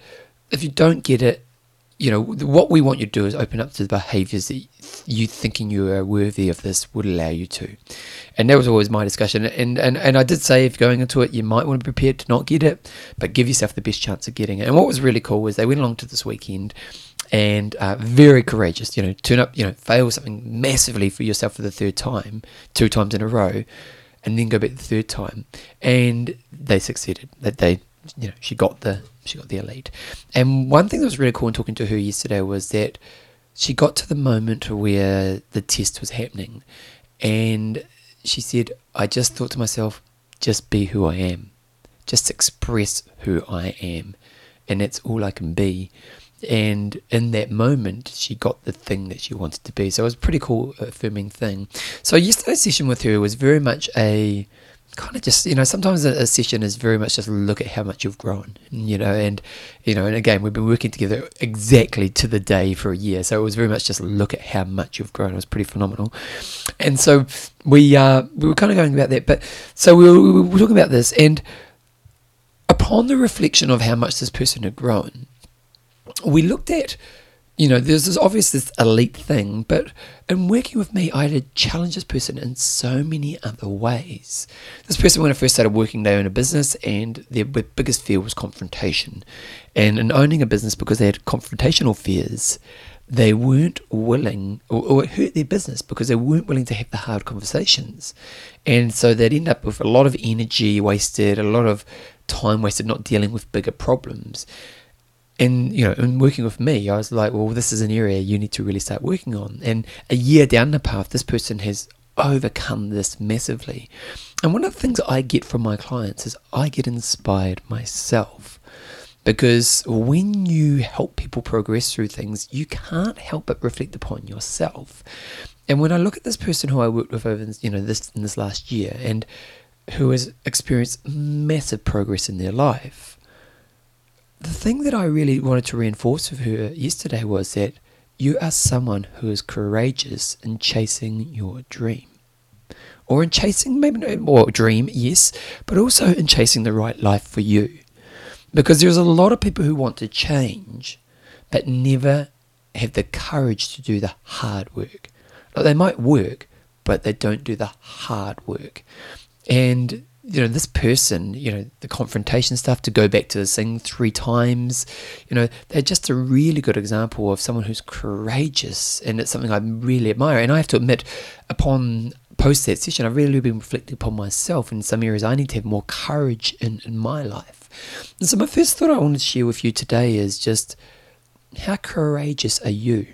if 0.51 0.63
you 0.63 0.69
don't 0.69 1.03
get 1.03 1.23
it, 1.23 1.45
you 1.99 2.11
know, 2.11 2.21
what 2.21 2.71
we 2.71 2.83
want 2.83 2.99
you 2.99 3.07
to 3.07 3.13
do 3.13 3.25
is 3.25 3.35
open 3.35 3.59
up 3.59 3.73
to 3.73 3.83
the 3.83 3.89
behaviors 3.89 4.49
that 4.49 4.67
you 5.07 5.27
thinking 5.27 5.71
you 5.71 5.91
are 5.91 6.05
worthy 6.05 6.51
of 6.51 6.61
this 6.61 6.93
would 6.95 7.07
allow 7.07 7.29
you 7.29 7.47
to. 7.47 7.75
And 8.37 8.51
that 8.51 8.57
was 8.57 8.69
always 8.69 8.91
my 8.91 9.03
discussion. 9.03 9.47
And, 9.47 9.79
and, 9.79 9.97
and 9.97 10.19
I 10.19 10.23
did 10.23 10.43
say 10.43 10.67
if 10.67 10.77
going 10.77 11.01
into 11.01 11.23
it, 11.23 11.33
you 11.33 11.43
might 11.43 11.67
want 11.67 11.81
to 11.81 11.85
be 11.85 11.93
prepared 11.93 12.19
to 12.19 12.29
not 12.29 12.45
get 12.45 12.63
it, 12.63 12.91
but 13.19 13.33
give 13.33 13.49
yourself 13.49 13.75
the 13.75 13.81
best 13.81 14.03
chance 14.03 14.29
of 14.29 14.35
getting 14.35 14.59
it. 14.59 14.67
And 14.67 14.77
what 14.77 14.87
was 14.87 15.01
really 15.01 15.21
cool 15.21 15.41
was 15.41 15.57
they 15.57 15.65
went 15.65 15.81
along 15.81 15.97
to 15.97 16.07
this 16.07 16.27
weekend 16.27 16.75
and 17.33 17.75
uh, 17.77 17.97
very 17.99 18.43
courageous, 18.43 18.97
you 18.97 19.03
know, 19.03 19.13
turn 19.15 19.39
up, 19.39 19.57
you 19.57 19.65
know, 19.65 19.73
fail 19.73 20.11
something 20.11 20.61
massively 20.61 21.11
for 21.11 21.23
yourself 21.23 21.55
for 21.55 21.63
the 21.63 21.71
third 21.71 21.97
time, 21.97 22.43
two 22.75 22.89
times 22.89 23.15
in 23.15 23.23
a 23.23 23.29
row, 23.29 23.65
and 24.25 24.39
then 24.39 24.49
go 24.49 24.59
back 24.59 24.71
the 24.71 24.77
third 24.77 25.09
time. 25.09 25.45
And 25.83 26.37
they 26.53 26.79
succeeded. 26.79 27.29
That 27.41 27.59
they, 27.59 27.81
you 28.17 28.29
know, 28.29 28.35
she 28.41 28.55
got 28.55 28.81
the 28.81 29.03
she 29.25 29.39
got 29.39 29.49
the 29.49 29.59
elite. 29.59 29.91
And 30.35 30.71
one 30.71 30.89
thing 30.89 31.01
that 31.01 31.07
was 31.07 31.19
really 31.19 31.33
cool 31.33 31.49
in 31.49 31.55
talking 31.55 31.75
to 31.77 31.87
her 31.87 31.97
yesterday 31.97 32.41
was 32.41 32.71
that 32.71 32.99
she 33.55 33.75
got 33.75 33.97
to 33.97 34.09
the 34.09 34.15
moment 34.15 34.71
where 34.71 35.41
the 35.53 35.63
test 35.63 36.01
was 36.01 36.11
happening, 36.11 36.63
and 37.21 37.85
she 38.25 38.41
said, 38.41 38.73
"I 38.95 39.07
just 39.07 39.35
thought 39.35 39.51
to 39.53 39.59
myself, 39.59 40.03
just 40.41 40.71
be 40.71 40.87
who 40.87 41.07
I 41.07 41.15
am, 41.15 41.51
just 42.07 42.31
express 42.31 43.03
who 43.21 43.43
I 43.49 43.69
am, 43.81 44.15
and 44.69 44.81
that's 44.81 45.01
all 45.01 45.25
I 45.25 45.31
can 45.31 45.55
be." 45.55 45.91
And 46.49 47.01
in 47.11 47.31
that 47.31 47.51
moment, 47.51 48.13
she 48.15 48.35
got 48.35 48.63
the 48.65 48.73
thing 48.73 49.09
that 49.09 49.21
she 49.21 49.35
wanted 49.35 49.65
to 49.65 49.73
be. 49.73 49.91
So 49.91 50.03
it 50.03 50.05
was 50.05 50.15
a 50.15 50.19
pretty 50.19 50.39
cool, 50.39 50.75
affirming 50.79 51.31
thing. 51.31 51.69
So 52.03 52.17
yesterday's 52.17 52.61
session 52.61 52.87
with 52.87 53.03
her. 53.03 53.19
Was 53.21 53.35
very 53.35 53.61
much 53.61 53.89
a 53.97 54.47
kind 54.97 55.15
of 55.15 55.23
just 55.23 55.47
you 55.47 55.55
know 55.55 55.65
sometimes 55.65 56.05
a, 56.05 56.11
a, 56.23 56.27
session 56.27 56.63
is 56.63 56.77
very 56.77 56.99
much 56.99 57.17
just 57.17 57.29
look 57.29 57.61
at 57.61 57.67
how 57.67 57.83
much 57.83 58.03
you've 58.03 58.17
grown 58.17 58.57
you 58.71 58.97
know 58.97 59.13
and 59.13 59.43
you 59.85 59.95
know 59.95 60.07
and 60.07 60.17
again 60.17 60.41
we've 60.41 60.55
been 60.55 60.65
working 60.65 60.91
together 60.91 61.29
exactly 61.41 62.09
to 62.09 62.27
the 62.27 62.41
day 62.41 62.75
for 62.75 62.93
a 62.93 62.97
year. 62.97 63.23
So 63.23 63.39
it 63.39 63.43
was 63.43 63.55
very 63.55 63.69
much 63.69 63.85
just 63.85 64.01
look 64.01 64.33
at 64.35 64.41
how 64.41 64.65
much 64.65 64.99
you've 64.99 65.13
grown. 65.13 65.33
It 65.33 65.37
was 65.37 65.45
pretty 65.45 65.65
phenomenal. 65.65 66.13
And 66.81 66.99
so 66.99 67.27
we 67.65 67.97
uh 67.97 68.23
we 68.35 68.49
were 68.49 68.55
kind 68.55 68.73
of 68.73 68.77
going 68.77 68.95
about 68.95 69.11
that. 69.11 69.27
But 69.27 69.43
so 69.75 69.95
we 69.95 70.11
were, 70.11 70.43
we 70.43 70.49
were 70.49 70.59
talking 70.59 70.77
about 70.77 70.91
this. 70.91 71.13
And 71.13 71.43
upon 72.69 73.07
the 73.07 73.17
reflection 73.17 73.71
of 73.71 73.83
how 73.83 73.95
much 73.95 74.19
this 74.19 74.31
person 74.31 74.63
had 74.63 74.77
grown 74.77 75.27
we 76.25 76.43
looked 76.43 76.71
at 76.71 76.97
you 77.57 77.69
know, 77.69 77.81
there's 77.81 78.05
this 78.05 78.19
obvious 78.19 78.51
this 78.51 78.71
elite 78.79 79.17
thing, 79.17 79.63
but 79.63 79.91
in 80.29 80.49
working 80.49 80.79
with 80.79 80.93
me, 80.93 81.11
I 81.13 81.27
had 81.27 81.31
to 81.31 81.51
challenge 81.55 81.95
this 81.95 82.05
person 82.05 82.37
in 82.37 82.55
so 82.55 83.03
many 83.03 83.43
other 83.43 83.69
ways. 83.69 84.47
This 84.87 85.01
person, 85.01 85.23
when 85.23 85.31
I 85.31 85.35
first 85.35 85.55
started 85.55 85.71
working, 85.71 86.03
they 86.03 86.15
owned 86.15 86.27
a 86.27 86.31
business, 86.31 86.75
and 86.77 87.25
their 87.31 87.47
biggest 87.47 88.03
fear 88.03 88.21
was 88.21 88.35
confrontation. 88.35 89.25
And 89.75 89.99
in 89.99 90.13
owning 90.13 90.43
a 90.43 90.47
business, 90.47 90.75
because 90.75 90.99
they 90.99 91.07
had 91.07 91.25
confrontational 91.25 91.97
fears, 91.97 92.59
they 93.09 93.33
weren't 93.33 93.81
willing, 93.91 94.61
or, 94.69 94.83
or, 94.83 95.05
it 95.05 95.11
hurt 95.11 95.35
their 95.35 95.45
business 95.45 95.81
because 95.81 96.09
they 96.09 96.17
weren't 96.17 96.49
willing 96.49 96.65
to 96.67 96.75
have 96.75 96.91
the 96.91 96.97
hard 96.99 97.25
conversations. 97.25 98.13
And 98.67 98.93
so 98.93 99.15
they'd 99.15 99.33
end 99.33 99.49
up 99.49 99.65
with 99.65 99.81
a 99.81 99.89
lot 99.89 100.07
of 100.07 100.17
energy 100.23 100.79
wasted, 100.79 101.39
a 101.39 101.43
lot 101.43 101.67
of 101.67 101.87
time 102.27 102.61
wasted 102.61 102.85
not 102.85 103.05
dealing 103.05 103.31
with 103.31 103.51
bigger 103.53 103.71
problems 103.71 104.45
and 105.39 105.73
you 105.73 105.85
know, 105.85 105.93
in 105.93 106.19
working 106.19 106.45
with 106.45 106.61
me, 106.61 106.89
I 106.89 106.97
was 106.97 107.13
like, 107.13 107.33
well, 107.33 107.49
this 107.49 107.73
is 107.73 107.81
an 107.81 107.91
area 107.91 108.19
you 108.19 108.39
need 108.39 108.53
to 108.53 108.65
really 108.65 108.81
start 108.81 109.03
working 109.03 109.35
on. 109.35 109.61
And 109.63 109.87
a 110.11 110.17
year 110.17 110.47
down 110.47 110.71
the 110.71 110.81
path, 110.81 111.11
this 111.11 111.23
person 111.23 111.61
has 111.61 111.89
overcome 112.17 112.91
this 112.91 113.21
massively. 113.21 113.91
And 114.43 114.53
one 114.53 114.65
of 114.65 114.75
the 114.75 114.81
things 114.81 115.01
I 115.01 115.23
get 115.23 115.45
from 115.45 115.63
my 115.63 115.77
clients 115.77 116.27
is 116.27 116.37
I 116.53 116.69
get 116.69 116.87
inspired 116.87 117.61
myself. 117.69 118.59
Because 119.25 119.83
when 119.87 120.47
you 120.47 120.79
help 120.79 121.17
people 121.17 121.43
progress 121.43 121.93
through 121.93 122.09
things, 122.09 122.49
you 122.53 122.65
can't 122.65 123.19
help 123.19 123.47
but 123.47 123.63
reflect 123.63 123.97
upon 123.97 124.27
yourself. 124.29 125.03
And 125.69 125.81
when 125.81 125.91
I 125.91 125.97
look 125.97 126.17
at 126.17 126.23
this 126.23 126.37
person 126.37 126.71
who 126.71 126.81
I 126.81 126.89
worked 126.89 127.11
with 127.11 127.27
over, 127.27 127.45
you 127.61 127.71
know, 127.71 127.81
this 127.81 128.13
in 128.15 128.23
this 128.23 128.37
last 128.37 128.71
year, 128.71 128.97
and 129.01 129.27
who 129.95 130.11
has 130.11 130.33
experienced 130.45 131.07
massive 131.09 131.85
progress 131.85 132.29
in 132.29 132.39
their 132.39 132.53
life, 132.53 133.16
the 134.41 134.51
thing 134.51 134.83
that 134.83 134.95
I 134.95 135.05
really 135.05 135.41
wanted 135.41 135.67
to 135.67 135.77
reinforce 135.77 136.31
with 136.31 136.41
her 136.41 136.73
yesterday 136.75 137.25
was 137.25 137.55
that 137.55 137.75
you 138.19 138.39
are 138.41 138.51
someone 138.51 139.07
who 139.17 139.29
is 139.31 139.43
courageous 139.43 140.37
in 140.43 140.59
chasing 140.59 141.21
your 141.35 141.63
dream. 141.69 142.09
Or 143.07 143.23
in 143.23 143.31
chasing, 143.31 143.79
maybe 143.79 144.01
no 144.01 144.17
more 144.17 144.51
dream, 144.51 144.89
yes, 144.93 145.33
but 145.67 145.79
also 145.79 146.13
in 146.13 146.27
chasing 146.27 146.65
the 146.65 146.73
right 146.73 147.01
life 147.01 147.27
for 147.27 147.41
you. 147.41 147.79
Because 148.53 148.81
there's 148.81 148.97
a 148.97 149.05
lot 149.05 149.33
of 149.33 149.41
people 149.41 149.65
who 149.65 149.75
want 149.75 149.97
to 149.99 150.09
change, 150.09 150.99
but 151.51 151.69
never 151.69 152.29
have 152.75 152.93
the 152.93 153.05
courage 153.05 153.75
to 153.75 153.83
do 153.83 154.01
the 154.01 154.15
hard 154.23 154.75
work. 154.75 155.09
Like 155.55 155.65
they 155.65 155.75
might 155.75 156.01
work, 156.01 156.49
but 156.85 157.03
they 157.03 157.13
don't 157.13 157.45
do 157.45 157.55
the 157.55 157.73
hard 157.81 158.45
work. 158.47 158.83
And 159.49 160.07
you 160.29 160.41
know, 160.41 160.49
this 160.49 160.67
person, 160.67 161.35
you 161.35 161.53
know, 161.53 161.67
the 161.81 161.89
confrontation 161.89 162.57
stuff 162.57 162.83
to 162.83 162.91
go 162.91 163.07
back 163.07 163.29
to 163.29 163.39
the 163.39 163.47
thing 163.47 163.79
three 163.79 164.11
times, 164.11 164.85
you 165.29 165.37
know, 165.37 165.49
they're 165.69 165.83
just 165.83 166.11
a 166.11 166.15
really 166.15 166.61
good 166.61 166.77
example 166.77 167.31
of 167.31 167.41
someone 167.41 167.65
who's 167.65 167.81
courageous. 167.81 169.01
And 169.03 169.21
it's 169.21 169.31
something 169.31 169.53
I 169.53 169.59
really 169.59 170.11
admire. 170.11 170.39
And 170.39 170.51
I 170.51 170.57
have 170.57 170.67
to 170.69 170.77
admit, 170.77 171.05
upon 171.49 172.13
post 172.39 172.67
that 172.67 172.79
session, 172.79 173.07
I've 173.07 173.15
really 173.15 173.39
been 173.39 173.59
reflecting 173.59 173.95
upon 173.95 174.15
myself 174.15 174.73
in 174.73 174.83
some 174.83 175.05
areas 175.05 175.23
I 175.23 175.37
need 175.37 175.49
to 175.51 175.55
have 175.57 175.65
more 175.65 175.85
courage 175.87 176.57
in, 176.61 176.81
in 176.85 176.99
my 176.99 177.23
life. 177.23 178.13
And 178.19 178.29
so, 178.29 178.37
my 178.37 178.47
first 178.47 178.77
thought 178.77 178.91
I 178.91 178.99
wanted 178.99 179.19
to 179.19 179.25
share 179.25 179.47
with 179.47 179.63
you 179.63 179.71
today 179.71 180.17
is 180.17 180.41
just 180.41 180.75
how 181.59 181.77
courageous 181.77 182.61
are 182.63 182.71
you? 182.71 183.07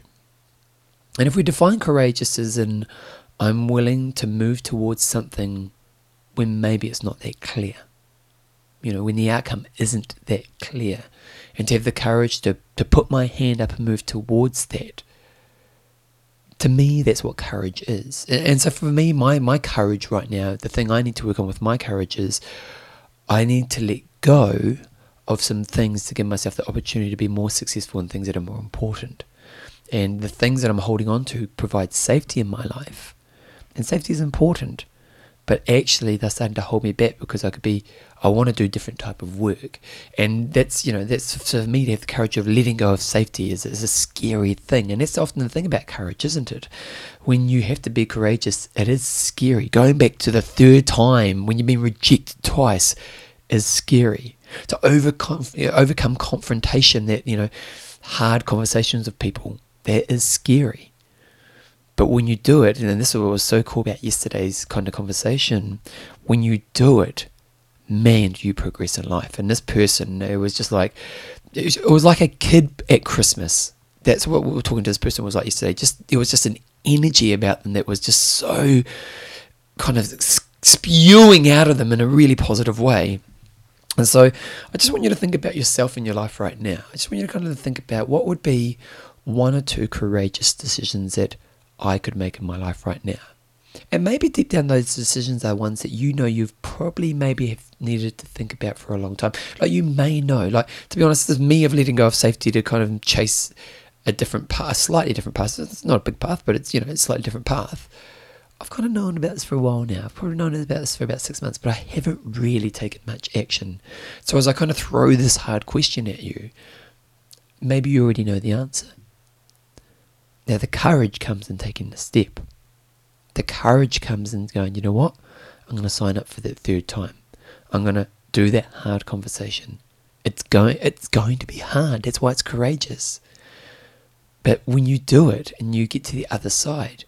And 1.19 1.29
if 1.29 1.37
we 1.37 1.43
define 1.43 1.79
courageous 1.79 2.39
as 2.39 2.57
in, 2.57 2.87
I'm 3.39 3.69
willing 3.69 4.13
to 4.15 4.27
move 4.27 4.63
towards 4.63 5.03
something 5.03 5.73
when 6.35 6.61
maybe 6.61 6.89
it's 6.89 7.03
not 7.03 7.21
that 7.21 7.41
clear. 7.41 7.75
You 8.83 8.93
know, 8.93 9.05
when 9.05 9.17
the 9.17 9.31
outcome 9.31 9.67
isn't 9.79 10.15
that 10.27 10.47
clear. 10.61 11.05
And 11.57 11.69
to 11.69 11.75
have 11.75 11.85
the 11.85 11.93
courage 11.93 12.41
to, 12.43 12.57
to 12.77 12.85
put 12.85 13.11
my 13.11 13.27
hand 13.27 13.61
up 13.61 13.77
and 13.77 13.87
move 13.87 14.05
towards 14.05 14.67
that. 14.67 15.03
To 16.59 16.69
me, 16.69 17.03
that's 17.03 17.23
what 17.23 17.37
courage 17.37 17.83
is. 17.83 18.27
And, 18.29 18.47
and 18.47 18.61
so 18.61 18.71
for 18.71 18.87
me, 18.87 19.13
my, 19.13 19.39
my 19.39 19.59
courage 19.59 20.11
right 20.11 20.31
now, 20.31 20.57
the 20.57 20.69
thing 20.69 20.91
I 20.91 21.03
need 21.03 21.17
to 21.17 21.27
work 21.27 21.39
on 21.39 21.47
with 21.47 21.63
my 21.63 21.77
courage 21.77 22.19
is 22.19 22.41
I 23.29 23.45
need 23.45 23.71
to 23.71 23.85
let 23.85 24.01
go 24.21 24.77
of 25.29 25.41
some 25.41 25.65
things 25.65 26.05
to 26.07 26.15
give 26.15 26.27
myself 26.27 26.57
the 26.57 26.67
opportunity 26.69 27.11
to 27.11 27.17
be 27.17 27.29
more 27.29 27.51
successful 27.51 28.01
in 28.01 28.09
things 28.09 28.27
that 28.27 28.37
are 28.37 28.41
more 28.41 28.59
important. 28.59 29.25
And 29.93 30.21
the 30.21 30.29
things 30.29 30.63
that 30.63 30.71
I'm 30.71 30.79
holding 30.79 31.09
on 31.09 31.25
to 31.27 31.47
provide 31.49 31.93
safety 31.93 32.41
in 32.41 32.49
my 32.49 32.65
life. 32.65 33.15
And 33.77 33.87
safety 33.87 34.13
is 34.13 34.21
important 34.21 34.87
but 35.53 35.69
actually 35.69 36.17
they're 36.17 36.31
starting 36.31 36.55
to 36.55 36.63
hold 36.63 36.83
me 36.83 36.93
back 36.93 37.19
because 37.19 37.45
I 37.45 37.51
could 37.51 37.61
be 37.61 37.85
I 38.23 38.29
want 38.29 38.49
to 38.49 38.55
do 38.55 38.67
different 38.69 38.99
type 38.99 39.21
of 39.21 39.39
work. 39.39 39.81
And 40.17 40.51
that's 40.55 40.87
you 40.87 40.95
know 40.95 41.05
that's 41.05 41.37
for 41.37 41.67
me 41.67 41.85
to 41.85 41.91
have 41.91 42.01
the 42.01 42.07
courage 42.07 42.39
of 42.39 42.49
letting 42.49 42.79
go 42.79 42.95
of 42.95 43.03
safety 43.03 43.53
is, 43.53 43.67
is 43.67 43.83
a 43.83 43.87
scary 43.87 44.55
thing. 44.55 44.91
And 44.91 45.03
that's 45.03 45.19
often 45.19 45.43
the 45.43 45.51
thing 45.51 45.67
about 45.67 45.87
courage 45.87 46.25
isn't 46.25 46.53
it? 46.53 46.71
When 47.25 47.51
you 47.51 47.61
have 47.65 47.83
to 47.83 47.91
be 47.91 48.07
courageous 48.07 48.71
it 48.75 48.89
is 48.89 49.07
scary. 49.07 49.69
Going 49.69 49.99
back 49.99 50.17
to 50.21 50.31
the 50.31 50.41
third 50.41 50.87
time 50.87 51.45
when 51.45 51.59
you've 51.59 51.67
been 51.67 51.83
rejected 51.83 52.43
twice 52.43 52.95
is 53.51 53.67
scary. 53.67 54.39
To 54.69 54.81
overcome 54.83 55.45
overcome 55.71 56.17
confrontation 56.17 57.05
that 57.07 57.29
you 57.29 57.37
know 57.37 57.51
hard 58.01 58.47
conversations 58.47 59.05
with 59.05 59.19
people 59.19 59.59
that 59.83 60.11
is 60.11 60.25
scary 60.25 60.92
but 62.03 62.09
when 62.09 62.27
you 62.27 62.35
do 62.35 62.65
it, 62.65 62.81
and 62.81 63.01
this 63.01 63.15
is 63.15 63.21
what 63.21 63.31
was 63.31 63.45
so 63.45 63.63
cool 63.63 63.83
about 63.83 64.03
yesterday's 64.03 64.65
kind 64.65 64.89
of 64.89 64.93
conversation, 64.93 65.79
when 66.25 66.43
you 66.43 66.63
do 66.75 67.01
it, 67.01 67.29
man, 67.89 68.35
you 68.39 68.53
progress 68.53 68.99
in 68.99 69.09
life. 69.09 69.39
And 69.39 69.49
this 69.49 69.61
person, 69.61 70.21
it 70.21 70.35
was 70.35 70.53
just 70.53 70.73
like, 70.73 70.97
it 71.55 71.89
was, 71.89 72.05
like 72.05 72.21
a 72.21 72.27
kid 72.27 72.83
at 72.91 73.05
Christmas 73.05 73.73
that's 74.03 74.27
what 74.27 74.43
we 74.43 74.51
were 74.51 74.63
talking 74.63 74.83
to 74.83 74.91
this 74.91 74.99
person 74.99 75.25
was 75.25 75.37
like 75.37 75.45
yesterday. 75.45 75.75
Just 75.75 76.09
there 76.09 76.19
was 76.19 76.29
just 76.29 76.45
an 76.45 76.57
energy 76.85 77.33
about 77.33 77.63
them 77.63 77.75
that 77.75 77.87
was 77.87 78.01
just 78.01 78.21
so 78.21 78.83
kind 79.79 79.97
of 79.97 80.07
spewing 80.63 81.49
out 81.49 81.69
of 81.69 81.79
them 81.79 81.93
in 81.93 82.01
a 82.01 82.07
really 82.09 82.35
positive 82.35 82.81
way. 82.81 83.21
And 83.97 84.09
so 84.09 84.25
I 84.25 84.77
just 84.77 84.91
want 84.91 85.05
you 85.05 85.11
to 85.11 85.15
think 85.15 85.37
about 85.37 85.55
yourself 85.55 85.97
in 85.97 86.05
your 86.05 86.17
life 86.17 86.41
right 86.41 86.61
now. 86.61 86.79
I 86.89 86.93
just 86.95 87.13
want 87.13 87.21
you 87.21 87.29
to 87.29 87.33
kind 87.33 87.47
of 87.47 87.57
think 87.57 87.79
about 87.79 88.09
what 88.09 88.27
would 88.27 88.43
be 88.43 88.77
one 89.23 89.55
or 89.55 89.61
two 89.61 89.87
courageous 89.87 90.53
decisions 90.53 91.15
that 91.15 91.37
I 91.83 91.99
could 91.99 92.17
make 92.17 92.39
in 92.39 92.47
my 92.47 92.57
life 92.57 92.87
right 92.87 93.05
now. 93.05 93.19
And 93.91 94.05
maybe 94.05 94.29
deep 94.29 94.51
down, 94.51 94.67
those 94.67 94.95
decisions 94.95 95.45
are 95.45 95.55
ones 95.55 95.83
that 95.83 95.91
you 95.91 96.13
know 96.13 96.27
you've 96.27 96.61
probably 96.63 97.15
maybe 97.15 97.49
have 97.49 97.71
needed 97.81 98.19
to 98.19 98.27
think 98.27 98.53
about 98.53 98.79
for 98.79 98.95
a 98.95 98.99
long 98.99 99.17
time. 99.17 99.33
Like 99.61 99.71
you 99.71 99.83
may 99.83 100.21
know, 100.21 100.49
like 100.49 100.69
to 100.91 100.99
be 100.99 101.03
honest, 101.03 101.27
there's 101.27 101.41
me 101.41 101.65
of 101.65 101.75
letting 101.75 101.97
go 101.97 102.07
of 102.07 102.15
safety 102.15 102.51
to 102.51 102.63
kind 102.63 102.83
of 102.83 103.01
chase 103.01 103.53
a 104.05 104.13
different 104.13 104.49
path, 104.49 104.77
slightly 104.77 105.13
different 105.13 105.37
path. 105.37 105.59
It's 105.59 105.85
not 105.85 105.97
a 105.97 106.01
big 106.01 106.21
path, 106.21 106.43
but 106.45 106.55
it's 106.55 106.75
you 106.75 106.81
know 106.81 106.87
it's 106.89 107.03
a 107.03 107.07
slightly 107.07 107.23
different 107.23 107.47
path. 107.47 107.89
I've 108.61 108.71
kind 108.71 108.87
of 108.87 108.93
known 108.93 109.17
about 109.17 109.33
this 109.33 109.45
for 109.45 109.57
a 109.57 109.61
while 109.61 109.85
now. 109.85 110.05
I've 110.05 110.15
probably 110.15 110.37
known 110.37 110.55
about 110.55 110.69
this 110.69 110.95
for 110.95 111.03
about 111.03 111.21
six 111.21 111.43
months, 111.43 111.59
but 111.59 111.71
I 111.71 111.73
haven't 111.73 112.21
really 112.25 112.71
taken 112.71 113.03
much 113.07 113.35
action. 113.37 113.81
So 114.21 114.39
as 114.39 114.47
I 114.47 114.53
kind 114.53 114.71
of 114.71 114.77
throw 114.77 115.15
this 115.17 115.39
hard 115.39 115.67
question 115.67 116.07
at 116.07 116.23
you, 116.23 116.51
maybe 117.61 117.91
you 117.91 118.05
already 118.05 118.23
know 118.23 118.39
the 118.39 118.53
answer. 118.53 118.87
Now 120.47 120.59
the 120.59 120.67
courage 120.67 121.19
comes 121.21 121.49
in 121.49 121.59
taking 121.59 121.91
the 121.91 121.97
step. 121.97 122.41
The 123.35 123.43
courage 123.43 124.01
comes 124.01 124.35
in 124.35 124.47
going, 124.47 124.75
you 124.75 124.83
know 124.83 124.93
what? 124.93 125.17
I'm 125.67 125.77
going 125.77 125.85
to 125.85 125.91
sign 125.91 126.19
up 126.19 126.29
for 126.29 126.41
that 126.43 126.59
third 126.59 126.87
time. 126.89 127.15
I'm 127.71 127.83
going 127.83 127.95
to 127.95 128.09
do 128.33 128.51
that 128.51 128.67
hard 128.67 129.07
conversation. 129.07 129.79
It's 130.25 130.43
going 130.43 130.79
it's 130.81 131.09
going 131.09 131.39
to 131.39 131.47
be 131.47 131.59
hard. 131.59 132.03
That's 132.03 132.21
why 132.21 132.31
it's 132.31 132.43
courageous. 132.43 133.21
But 134.43 134.61
when 134.65 134.87
you 134.87 134.99
do 134.99 135.31
it 135.31 135.53
and 135.59 135.75
you 135.75 135.87
get 135.87 136.05
to 136.05 136.17
the 136.17 136.27
other 136.31 136.51
side, 136.51 137.05